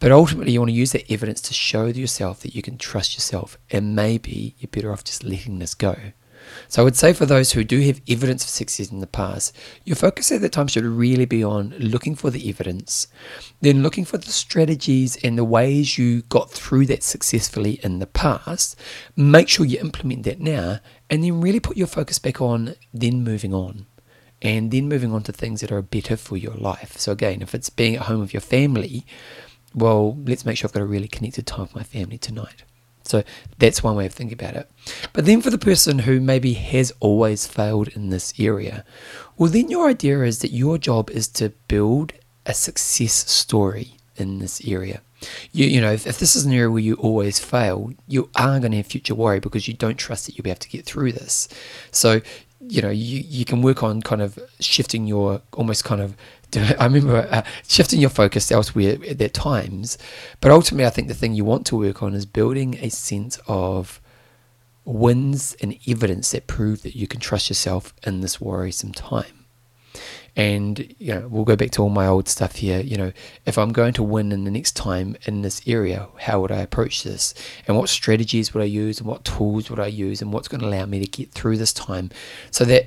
But 0.00 0.10
ultimately, 0.10 0.52
you 0.52 0.60
want 0.60 0.70
to 0.70 0.74
use 0.74 0.92
that 0.92 1.10
evidence 1.12 1.42
to 1.42 1.54
show 1.54 1.84
yourself 1.86 2.40
that 2.40 2.54
you 2.54 2.62
can 2.62 2.78
trust 2.78 3.14
yourself, 3.14 3.58
and 3.70 3.94
maybe 3.94 4.54
you're 4.58 4.68
better 4.68 4.90
off 4.90 5.04
just 5.04 5.22
letting 5.22 5.58
this 5.58 5.74
go. 5.74 5.96
So 6.68 6.82
I 6.82 6.84
would 6.84 6.96
say 6.96 7.12
for 7.12 7.26
those 7.26 7.52
who 7.52 7.64
do 7.64 7.80
have 7.80 8.00
evidence 8.08 8.44
of 8.44 8.50
success 8.50 8.90
in 8.90 9.00
the 9.00 9.06
past, 9.06 9.56
your 9.84 9.96
focus 9.96 10.32
at 10.32 10.40
that 10.40 10.52
time 10.52 10.66
should 10.66 10.84
really 10.84 11.24
be 11.24 11.42
on 11.42 11.74
looking 11.78 12.14
for 12.14 12.30
the 12.30 12.48
evidence, 12.48 13.06
then 13.60 13.82
looking 13.82 14.04
for 14.04 14.18
the 14.18 14.32
strategies 14.32 15.16
and 15.24 15.38
the 15.38 15.44
ways 15.44 15.98
you 15.98 16.22
got 16.22 16.50
through 16.50 16.86
that 16.86 17.02
successfully 17.02 17.80
in 17.82 17.98
the 17.98 18.06
past. 18.06 18.76
Make 19.16 19.48
sure 19.48 19.66
you 19.66 19.78
implement 19.80 20.24
that 20.24 20.40
now, 20.40 20.80
and 21.10 21.22
then 21.22 21.40
really 21.40 21.60
put 21.60 21.76
your 21.76 21.86
focus 21.86 22.18
back 22.18 22.40
on 22.40 22.74
then 22.92 23.24
moving 23.24 23.54
on. 23.54 23.86
And 24.42 24.70
then 24.70 24.88
moving 24.88 25.12
on 25.12 25.22
to 25.22 25.32
things 25.32 25.62
that 25.62 25.72
are 25.72 25.80
better 25.80 26.18
for 26.18 26.36
your 26.36 26.54
life. 26.54 26.98
So, 26.98 27.12
again, 27.12 27.40
if 27.40 27.54
it's 27.54 27.70
being 27.70 27.96
at 27.96 28.02
home 28.02 28.20
with 28.20 28.34
your 28.34 28.42
family, 28.42 29.06
well, 29.74 30.18
let's 30.26 30.44
make 30.44 30.58
sure 30.58 30.68
I've 30.68 30.74
got 30.74 30.82
a 30.82 30.86
really 30.86 31.08
connected 31.08 31.46
time 31.46 31.62
with 31.62 31.74
my 31.74 31.82
family 31.82 32.18
tonight. 32.18 32.64
So 33.14 33.22
that's 33.60 33.80
one 33.80 33.94
way 33.94 34.06
of 34.06 34.12
thinking 34.12 34.36
about 34.36 34.56
it. 34.56 34.68
But 35.12 35.24
then 35.24 35.40
for 35.40 35.48
the 35.48 35.56
person 35.56 36.00
who 36.00 36.20
maybe 36.20 36.54
has 36.54 36.92
always 36.98 37.46
failed 37.46 37.86
in 37.86 38.10
this 38.10 38.34
area, 38.40 38.84
well, 39.38 39.52
then 39.52 39.70
your 39.70 39.88
idea 39.88 40.22
is 40.22 40.40
that 40.40 40.50
your 40.50 40.78
job 40.78 41.10
is 41.10 41.28
to 41.28 41.50
build 41.68 42.12
a 42.44 42.52
success 42.52 43.30
story 43.30 43.98
in 44.16 44.40
this 44.40 44.66
area. 44.66 45.00
You, 45.52 45.66
you 45.66 45.80
know, 45.80 45.92
if, 45.92 46.08
if 46.08 46.18
this 46.18 46.34
is 46.34 46.44
an 46.44 46.52
area 46.52 46.68
where 46.68 46.80
you 46.80 46.94
always 46.94 47.38
fail, 47.38 47.92
you 48.08 48.30
are 48.34 48.58
going 48.58 48.72
to 48.72 48.78
have 48.78 48.86
future 48.86 49.14
worry 49.14 49.38
because 49.38 49.68
you 49.68 49.74
don't 49.74 49.96
trust 49.96 50.26
that 50.26 50.36
you'll 50.36 50.42
be 50.42 50.50
able 50.50 50.58
to 50.58 50.68
get 50.68 50.84
through 50.84 51.12
this. 51.12 51.48
So, 51.92 52.20
you 52.68 52.82
know, 52.82 52.90
you, 52.90 53.22
you 53.26 53.44
can 53.44 53.62
work 53.62 53.82
on 53.82 54.02
kind 54.02 54.22
of 54.22 54.38
shifting 54.60 55.06
your 55.06 55.42
almost 55.52 55.84
kind 55.84 56.00
of 56.00 56.16
I 56.78 56.84
remember 56.84 57.26
uh, 57.30 57.42
shifting 57.66 58.00
your 58.00 58.10
focus 58.10 58.50
elsewhere 58.52 58.96
at 59.08 59.18
that 59.18 59.34
times. 59.34 59.98
But 60.40 60.50
ultimately, 60.50 60.86
I 60.86 60.90
think 60.90 61.08
the 61.08 61.14
thing 61.14 61.34
you 61.34 61.44
want 61.44 61.66
to 61.66 61.76
work 61.76 62.02
on 62.02 62.14
is 62.14 62.26
building 62.26 62.76
a 62.80 62.90
sense 62.90 63.38
of 63.46 64.00
wins 64.84 65.56
and 65.60 65.78
evidence 65.88 66.30
that 66.32 66.46
prove 66.46 66.82
that 66.82 66.94
you 66.94 67.06
can 67.06 67.20
trust 67.20 67.48
yourself 67.48 67.94
in 68.06 68.20
this 68.20 68.40
worrisome 68.40 68.92
time. 68.92 69.46
And 70.36 70.94
you 70.98 71.14
know, 71.14 71.28
we'll 71.28 71.44
go 71.44 71.54
back 71.54 71.70
to 71.72 71.82
all 71.82 71.90
my 71.90 72.06
old 72.06 72.28
stuff 72.28 72.56
here. 72.56 72.80
You 72.80 72.96
know, 72.96 73.12
if 73.46 73.56
I'm 73.56 73.72
going 73.72 73.92
to 73.94 74.02
win 74.02 74.32
in 74.32 74.44
the 74.44 74.50
next 74.50 74.74
time 74.74 75.16
in 75.26 75.42
this 75.42 75.62
area, 75.66 76.08
how 76.22 76.40
would 76.40 76.50
I 76.50 76.58
approach 76.58 77.04
this? 77.04 77.34
And 77.68 77.76
what 77.76 77.88
strategies 77.88 78.52
would 78.52 78.62
I 78.62 78.66
use? 78.66 78.98
And 78.98 79.06
what 79.06 79.24
tools 79.24 79.70
would 79.70 79.78
I 79.78 79.86
use? 79.86 80.20
And 80.20 80.32
what's 80.32 80.48
going 80.48 80.60
to 80.60 80.66
allow 80.66 80.86
me 80.86 80.98
to 80.98 81.06
get 81.06 81.30
through 81.32 81.58
this 81.58 81.72
time, 81.72 82.10
so 82.50 82.64
that 82.64 82.86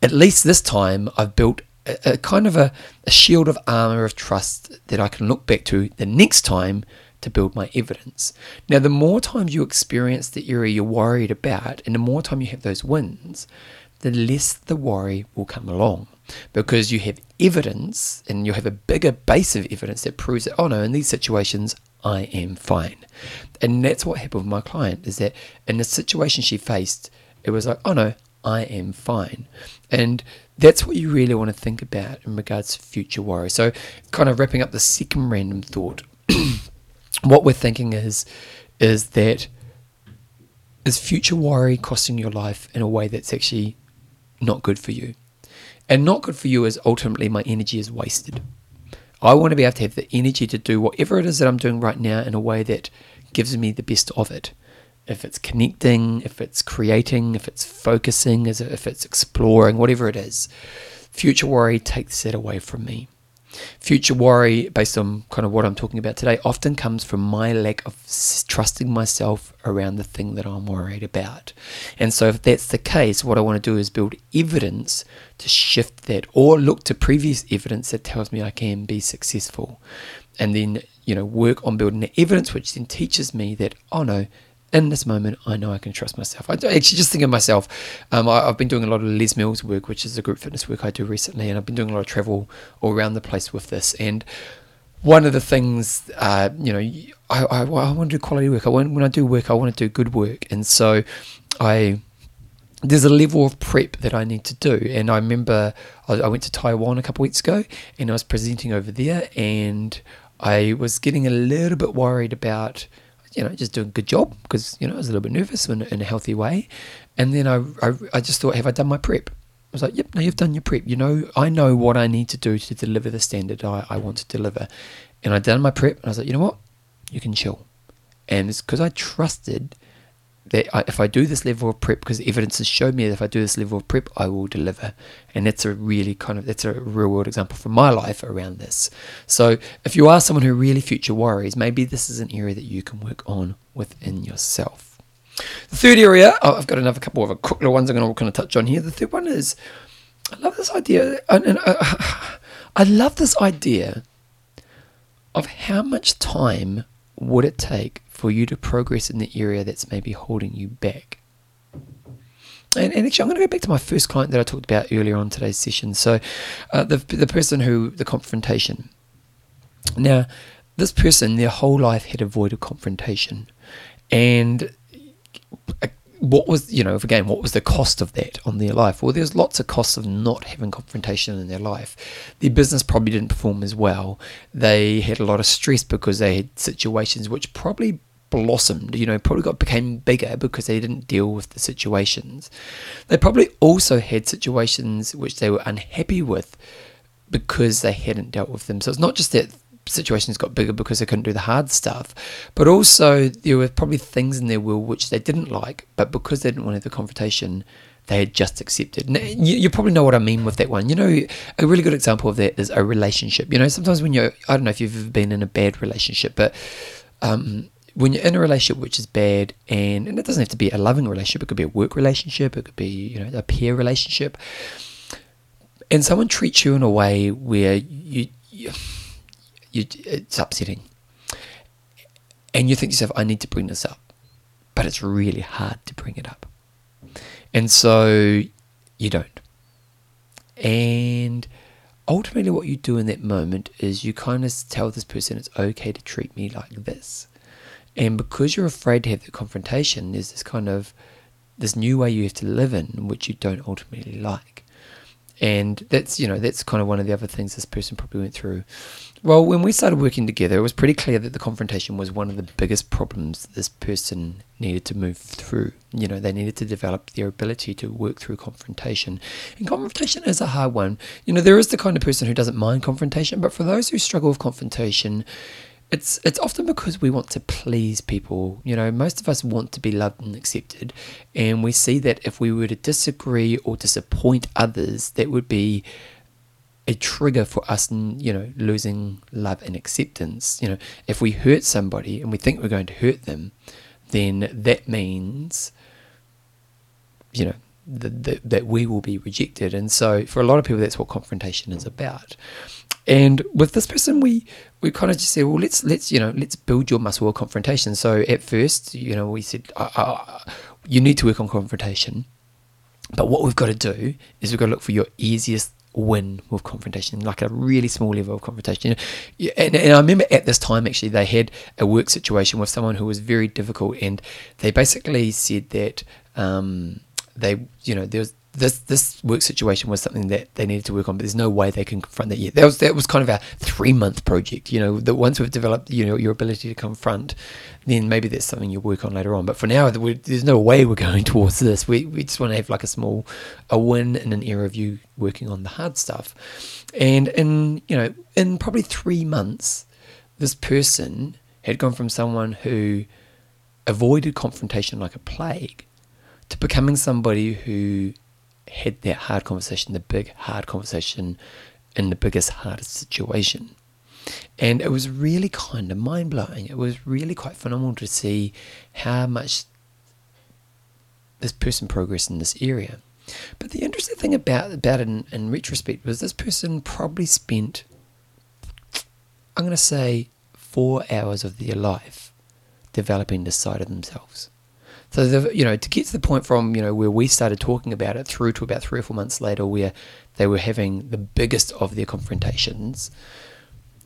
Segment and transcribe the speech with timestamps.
[0.00, 2.72] at least this time I've built a, a kind of a,
[3.04, 6.84] a shield of armor of trust that I can look back to the next time
[7.20, 8.32] to build my evidence.
[8.68, 12.40] Now, the more times you experience the area you're worried about, and the more time
[12.40, 13.46] you have those wins,
[14.00, 16.08] the less the worry will come along
[16.52, 20.54] because you have evidence and you have a bigger base of evidence that proves that,
[20.58, 22.96] oh no, in these situations, I am fine.
[23.60, 25.34] And that's what happened with my client is that
[25.66, 27.10] in the situation she faced,
[27.44, 29.46] it was like, oh no, I am fine.
[29.90, 30.22] And
[30.58, 33.50] that's what you really want to think about in regards to future worry.
[33.50, 33.72] So,
[34.10, 36.02] kind of wrapping up the second random thought,
[37.22, 38.24] what we're thinking is
[38.80, 39.46] is that
[40.84, 43.76] is future worry costing your life in a way that's actually
[44.40, 45.14] not good for you?
[45.88, 48.40] And not good for you is ultimately my energy is wasted.
[49.20, 51.48] I want to be able to have the energy to do whatever it is that
[51.48, 52.90] I'm doing right now in a way that
[53.32, 54.52] gives me the best of it
[55.06, 60.48] if it's connecting, if it's creating, if it's focusing, if it's exploring, whatever it is.
[61.10, 63.08] Future worry takes that away from me.
[63.80, 67.52] Future worry, based on kind of what I'm talking about today, often comes from my
[67.52, 67.96] lack of
[68.48, 71.52] trusting myself around the thing that I'm worried about.
[71.98, 75.04] And so, if that's the case, what I want to do is build evidence
[75.38, 79.80] to shift that, or look to previous evidence that tells me I can be successful.
[80.38, 84.02] And then, you know, work on building the evidence, which then teaches me that, oh
[84.02, 84.26] no,
[84.72, 86.48] in this moment, I know I can trust myself.
[86.48, 87.68] I actually just think of myself.
[88.10, 90.38] Um, I, have been doing a lot of Les Mills work, which is the group
[90.38, 92.48] fitness work I do recently, and I've been doing a lot of travel
[92.80, 93.94] all around the place with this.
[93.94, 94.24] And
[95.02, 96.78] one of the things, uh, you know,
[97.28, 98.66] I, I, I, want to do quality work.
[98.66, 101.02] I want, when I do work, I want to do good work, and so
[101.60, 102.00] I
[102.84, 104.88] there's a level of prep that I need to do.
[104.90, 105.72] And I remember
[106.08, 107.64] I, I went to Taiwan a couple of weeks ago,
[107.98, 110.00] and I was presenting over there, and
[110.40, 112.88] I was getting a little bit worried about
[113.34, 115.32] you know, just doing a good job because, you know, I was a little bit
[115.32, 116.68] nervous in, in a healthy way.
[117.16, 119.30] And then I, I, I just thought, have I done my prep?
[119.30, 120.82] I was like, yep, no, you've done your prep.
[120.86, 123.96] You know, I know what I need to do to deliver the standard I, I
[123.96, 124.68] want to deliver.
[125.22, 126.56] And I done my prep and I was like, you know what?
[127.10, 127.66] You can chill.
[128.28, 129.74] And it's because I trusted
[130.46, 133.14] that I, if I do this level of prep, because evidence has shown me that
[133.14, 134.94] if I do this level of prep, I will deliver.
[135.34, 138.58] And that's a really kind of that's a real world example from my life around
[138.58, 138.90] this.
[139.26, 142.64] So if you are someone who really future worries, maybe this is an area that
[142.64, 144.92] you can work on within yourself.
[145.70, 148.06] The third area, oh, I've got another couple of a quick little ones I'm going
[148.06, 148.80] to kind of touch on here.
[148.80, 149.56] The third one is,
[150.30, 151.96] I love this idea, and, and uh,
[152.76, 154.02] I love this idea
[155.34, 156.84] of how much time
[157.18, 161.18] would it take for you to progress in the area that's maybe holding you back?
[162.76, 164.64] And, and, actually, I'm going to go back to my first client that I talked
[164.64, 165.92] about earlier on today's session.
[165.92, 166.20] So,
[166.72, 168.90] uh, the the person who the confrontation.
[169.96, 170.26] Now,
[170.76, 173.50] this person, their whole life had avoided confrontation,
[174.12, 174.72] and
[176.22, 179.12] what was you know again what was the cost of that on their life well
[179.12, 183.28] there's lots of costs of not having confrontation in their life their business probably didn't
[183.28, 184.20] perform as well
[184.54, 187.98] they had a lot of stress because they had situations which probably
[188.32, 192.50] blossomed you know probably got became bigger because they didn't deal with the situations
[193.08, 196.56] they probably also had situations which they were unhappy with
[197.30, 199.54] because they hadn't dealt with them so it's not just that
[199.86, 202.14] situations got bigger because they couldn't do the hard stuff.
[202.54, 206.42] But also, there were probably things in their will which they didn't like, but because
[206.42, 207.64] they didn't want to have the confrontation,
[208.06, 209.08] they had just accepted.
[209.08, 210.88] You, you, probably know what I mean with that one.
[210.88, 211.20] You know,
[211.58, 213.52] a really good example of that is a relationship.
[213.52, 215.80] You know, sometimes when you're, I don't know if you've ever been in a bad
[215.80, 216.54] relationship, but
[217.22, 220.56] um, when you're in a relationship which is bad, and, and it doesn't have to
[220.56, 223.38] be a loving relationship, it could be a work relationship, it could be, you know,
[223.38, 224.38] a peer relationship,
[225.90, 228.72] and someone treats you in a way where you, you
[229.72, 230.82] you, it's upsetting.
[232.54, 234.12] And you think to yourself, I need to bring this up.
[234.74, 236.46] But it's really hard to bring it up.
[237.52, 238.42] And so
[238.98, 239.40] you don't.
[240.56, 241.46] And
[242.06, 245.50] ultimately, what you do in that moment is you kind of tell this person it's
[245.58, 247.26] okay to treat me like this.
[247.96, 250.94] And because you're afraid to have the confrontation, there's this kind of
[251.58, 254.64] this new way you have to live in, which you don't ultimately like.
[255.40, 258.20] and that's you know that's kind of one of the other things this person probably
[258.20, 258.62] went through.
[259.22, 262.30] Well when we started working together it was pretty clear that the confrontation was one
[262.30, 265.72] of the biggest problems this person needed to move through.
[265.92, 269.20] You know they needed to develop their ability to work through confrontation.
[269.58, 270.98] And confrontation is a hard one.
[271.24, 273.88] You know there is the kind of person who doesn't mind confrontation but for those
[273.88, 275.24] who struggle with confrontation
[275.92, 278.60] it's it's often because we want to please people.
[278.64, 280.92] You know, most of us want to be loved and accepted,
[281.34, 285.84] and we see that if we were to disagree or disappoint others, that would be
[286.88, 290.60] a trigger for us, you know, losing love and acceptance.
[290.62, 293.52] You know, if we hurt somebody and we think we're going to hurt them,
[294.10, 295.72] then that means,
[297.32, 297.54] you know,
[297.86, 299.74] that, that we will be rejected.
[299.74, 302.36] And so, for a lot of people, that's what confrontation is about.
[303.06, 304.46] And with this person, we
[304.80, 307.34] we kind of just said, well, let's let's you know let's build your muscle of
[307.34, 307.94] confrontation.
[307.94, 309.70] So at first, you know, we said
[310.86, 312.24] you need to work on confrontation,
[313.16, 316.40] but what we've got to do is we've got to look for your easiest win
[316.48, 318.96] with confrontation, like a really small level of confrontation.
[319.56, 322.94] And, and I remember at this time actually they had a work situation with someone
[322.94, 324.22] who was very difficult, and
[324.58, 326.04] they basically said that
[326.36, 327.00] um,
[327.36, 330.94] they you know there was this this work situation was something that they needed to
[330.94, 332.54] work on, but there's no way they can confront that yet.
[332.54, 334.70] That was that was kind of a three month project.
[334.70, 337.34] You know, that once we've developed you know your ability to confront,
[337.86, 339.46] then maybe that's something you work on later on.
[339.46, 341.88] But for now, there's no way we're going towards this.
[341.88, 343.26] We we just want to have like a small
[343.70, 346.34] a win in an area of you working on the hard stuff,
[346.98, 349.86] and in you know in probably three months,
[350.38, 353.04] this person had gone from someone who
[353.86, 355.86] avoided confrontation like a plague
[356.48, 358.12] to becoming somebody who
[358.68, 361.38] had that hard conversation, the big hard conversation
[361.96, 363.74] in the biggest, hardest situation.
[364.58, 366.66] And it was really kind of mind blowing.
[366.66, 368.52] It was really quite phenomenal to see
[368.92, 369.64] how much
[371.40, 372.98] this person progressed in this area.
[373.58, 377.84] But the interesting thing about, about it in, in retrospect was this person probably spent,
[379.56, 382.32] I'm going to say, four hours of their life
[382.92, 384.50] developing this side of themselves.
[385.12, 387.60] So the, you know to get to the point from you know where we started
[387.60, 389.92] talking about it through to about three or four months later, where
[390.36, 393.10] they were having the biggest of their confrontations.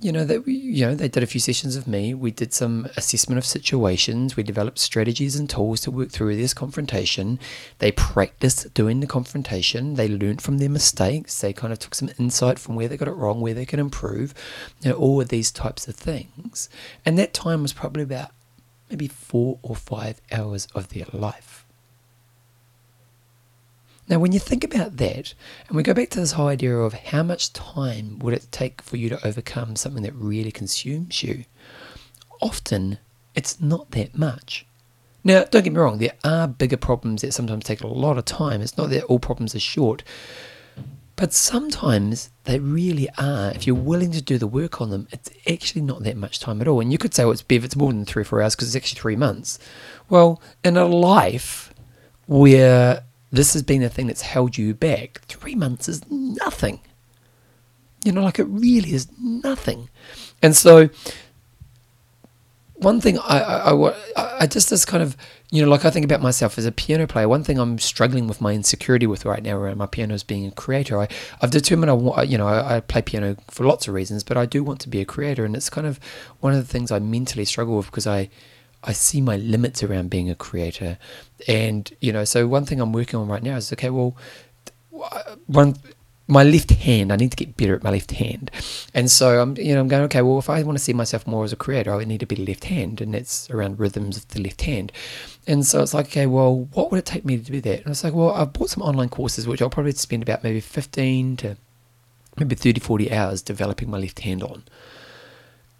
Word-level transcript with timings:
You 0.00 0.10
know 0.10 0.24
that 0.24 0.46
you 0.48 0.84
know 0.84 0.96
they 0.96 1.06
did 1.08 1.22
a 1.22 1.26
few 1.26 1.38
sessions 1.38 1.76
of 1.76 1.86
me. 1.86 2.12
We 2.12 2.32
did 2.32 2.52
some 2.52 2.88
assessment 2.96 3.38
of 3.38 3.46
situations. 3.46 4.36
We 4.36 4.42
developed 4.42 4.80
strategies 4.80 5.36
and 5.36 5.48
tools 5.48 5.80
to 5.82 5.92
work 5.92 6.10
through 6.10 6.34
this 6.36 6.52
confrontation. 6.52 7.38
They 7.78 7.92
practiced 7.92 8.74
doing 8.74 8.98
the 8.98 9.06
confrontation. 9.06 9.94
They 9.94 10.08
learned 10.08 10.42
from 10.42 10.58
their 10.58 10.68
mistakes. 10.68 11.40
They 11.40 11.52
kind 11.52 11.72
of 11.72 11.78
took 11.78 11.94
some 11.94 12.10
insight 12.18 12.58
from 12.58 12.74
where 12.74 12.88
they 12.88 12.96
got 12.96 13.08
it 13.08 13.12
wrong, 13.12 13.40
where 13.40 13.54
they 13.54 13.64
could 13.64 13.78
improve. 13.78 14.34
You 14.82 14.90
know 14.90 14.96
all 14.96 15.20
of 15.20 15.28
these 15.28 15.52
types 15.52 15.86
of 15.86 15.94
things. 15.94 16.68
And 17.04 17.16
that 17.16 17.32
time 17.32 17.62
was 17.62 17.72
probably 17.72 18.02
about 18.02 18.32
maybe 18.90 19.08
four 19.08 19.58
or 19.62 19.76
five 19.76 20.20
hours 20.32 20.66
of 20.74 20.88
their 20.88 21.06
life. 21.12 21.64
Now, 24.08 24.20
when 24.20 24.30
you 24.30 24.38
think 24.38 24.62
about 24.62 24.98
that, 24.98 25.34
and 25.66 25.76
we 25.76 25.82
go 25.82 25.92
back 25.92 26.10
to 26.10 26.20
this 26.20 26.32
whole 26.32 26.46
idea 26.46 26.76
of 26.76 26.92
how 26.92 27.24
much 27.24 27.52
time 27.52 28.20
would 28.20 28.34
it 28.34 28.46
take 28.52 28.80
for 28.80 28.96
you 28.96 29.08
to 29.08 29.26
overcome 29.26 29.74
something 29.74 30.04
that 30.04 30.14
really 30.14 30.52
consumes 30.52 31.24
you, 31.24 31.44
often 32.40 32.98
it's 33.34 33.60
not 33.60 33.90
that 33.90 34.16
much. 34.16 34.64
Now, 35.24 35.42
don't 35.42 35.64
get 35.64 35.72
me 35.72 35.80
wrong, 35.80 35.98
there 35.98 36.14
are 36.22 36.46
bigger 36.46 36.76
problems 36.76 37.22
that 37.22 37.32
sometimes 37.32 37.64
take 37.64 37.80
a 37.80 37.88
lot 37.88 38.16
of 38.16 38.24
time. 38.26 38.60
It's 38.62 38.78
not 38.78 38.90
that 38.90 39.02
all 39.04 39.18
problems 39.18 39.56
are 39.56 39.60
short, 39.60 40.04
but 41.16 41.32
sometimes 41.32 42.30
they 42.44 42.58
really 42.58 43.08
are. 43.16 43.50
If 43.50 43.66
you're 43.66 43.74
willing 43.74 44.12
to 44.12 44.20
do 44.20 44.36
the 44.36 44.46
work 44.46 44.82
on 44.82 44.90
them, 44.90 45.08
it's 45.10 45.30
actually 45.50 45.80
not 45.80 46.02
that 46.02 46.16
much 46.16 46.40
time 46.40 46.60
at 46.60 46.68
all. 46.68 46.80
And 46.80 46.92
you 46.92 46.98
could 46.98 47.14
say, 47.14 47.24
well, 47.24 47.32
it's 47.32 47.42
Bev, 47.42 47.64
it's 47.64 47.74
more 47.74 47.90
than 47.90 48.04
three 48.04 48.20
or 48.20 48.24
four 48.24 48.42
hours 48.42 48.54
because 48.54 48.68
it's 48.68 48.76
actually 48.76 49.00
three 49.00 49.16
months. 49.16 49.58
Well, 50.10 50.42
in 50.62 50.76
a 50.76 50.84
life 50.84 51.72
where 52.26 53.02
this 53.32 53.54
has 53.54 53.62
been 53.62 53.80
the 53.80 53.88
thing 53.88 54.08
that's 54.08 54.22
held 54.22 54.58
you 54.58 54.74
back, 54.74 55.22
three 55.22 55.54
months 55.54 55.88
is 55.88 56.02
nothing. 56.10 56.80
You 58.04 58.12
know, 58.12 58.22
like 58.22 58.38
it 58.38 58.44
really 58.44 58.92
is 58.92 59.08
nothing. 59.18 59.88
And 60.42 60.54
so, 60.54 60.90
one 62.74 63.00
thing 63.00 63.18
I, 63.20 63.40
I, 63.40 63.72
I, 63.72 63.94
I 64.40 64.46
just 64.46 64.68
this 64.68 64.84
kind 64.84 65.02
of 65.02 65.16
you 65.50 65.62
know, 65.62 65.70
like 65.70 65.84
I 65.84 65.90
think 65.90 66.04
about 66.04 66.20
myself 66.20 66.58
as 66.58 66.66
a 66.66 66.72
piano 66.72 67.06
player. 67.06 67.28
One 67.28 67.44
thing 67.44 67.58
I'm 67.58 67.78
struggling 67.78 68.26
with 68.26 68.40
my 68.40 68.52
insecurity 68.52 69.06
with 69.06 69.24
right 69.24 69.42
now 69.42 69.56
around 69.56 69.78
my 69.78 69.86
piano 69.86 70.14
is 70.14 70.24
being 70.24 70.46
a 70.46 70.50
creator. 70.50 70.98
I, 71.00 71.08
I've 71.40 71.52
determined 71.52 71.90
I 71.90 71.94
want, 71.94 72.28
you 72.28 72.36
know, 72.36 72.48
I, 72.48 72.76
I, 72.76 72.80
play 72.80 73.02
piano 73.02 73.36
for 73.48 73.64
lots 73.64 73.86
of 73.86 73.94
reasons, 73.94 74.24
but 74.24 74.36
I 74.36 74.44
do 74.44 74.64
want 74.64 74.80
to 74.80 74.88
be 74.88 75.00
a 75.00 75.04
creator, 75.04 75.44
and 75.44 75.54
it's 75.54 75.70
kind 75.70 75.86
of 75.86 76.00
one 76.40 76.52
of 76.52 76.58
the 76.58 76.70
things 76.70 76.90
I 76.90 76.98
mentally 76.98 77.44
struggle 77.44 77.76
with 77.76 77.86
because 77.86 78.08
I, 78.08 78.28
I 78.82 78.92
see 78.92 79.20
my 79.20 79.36
limits 79.36 79.84
around 79.84 80.10
being 80.10 80.30
a 80.30 80.34
creator, 80.34 80.98
and 81.46 81.92
you 82.00 82.12
know, 82.12 82.24
so 82.24 82.48
one 82.48 82.64
thing 82.64 82.80
I'm 82.80 82.92
working 82.92 83.20
on 83.20 83.28
right 83.28 83.42
now 83.42 83.56
is 83.56 83.72
okay, 83.72 83.90
well, 83.90 84.16
uh, 85.00 85.36
one 85.46 85.76
my 86.28 86.42
left 86.42 86.70
hand. 86.70 87.12
I 87.12 87.16
need 87.16 87.30
to 87.30 87.36
get 87.36 87.56
better 87.56 87.74
at 87.74 87.82
my 87.82 87.90
left 87.90 88.12
hand, 88.12 88.50
and 88.92 89.10
so 89.10 89.40
I'm 89.40 89.56
you 89.56 89.74
know 89.74 89.80
I'm 89.80 89.88
going 89.88 90.04
okay. 90.04 90.22
Well, 90.22 90.38
if 90.38 90.50
I 90.50 90.62
want 90.62 90.78
to 90.78 90.84
see 90.84 90.92
myself 90.92 91.26
more 91.26 91.44
as 91.44 91.52
a 91.52 91.56
creator, 91.56 91.94
I 91.94 92.04
need 92.04 92.20
to 92.20 92.26
be 92.26 92.36
left 92.36 92.64
hand, 92.64 93.00
and 93.00 93.14
that's 93.14 93.48
around 93.50 93.78
rhythms 93.78 94.16
of 94.16 94.28
the 94.28 94.40
left 94.40 94.62
hand. 94.62 94.92
And 95.46 95.64
so 95.64 95.82
it's 95.82 95.94
like 95.94 96.06
okay, 96.06 96.26
well, 96.26 96.68
what 96.72 96.90
would 96.90 96.98
it 96.98 97.06
take 97.06 97.24
me 97.24 97.36
to 97.38 97.42
do 97.42 97.60
that? 97.60 97.80
And 97.80 97.90
it's 97.90 98.02
like, 98.02 98.14
well, 98.14 98.30
I've 98.32 98.52
bought 98.52 98.70
some 98.70 98.82
online 98.82 99.08
courses 99.08 99.46
which 99.46 99.62
I'll 99.62 99.70
probably 99.70 99.92
spend 99.92 100.22
about 100.22 100.42
maybe 100.42 100.60
15 100.60 101.36
to 101.38 101.56
maybe 102.36 102.54
30, 102.54 102.80
40 102.80 103.12
hours 103.12 103.42
developing 103.42 103.90
my 103.90 103.98
left 103.98 104.20
hand 104.20 104.42
on, 104.42 104.64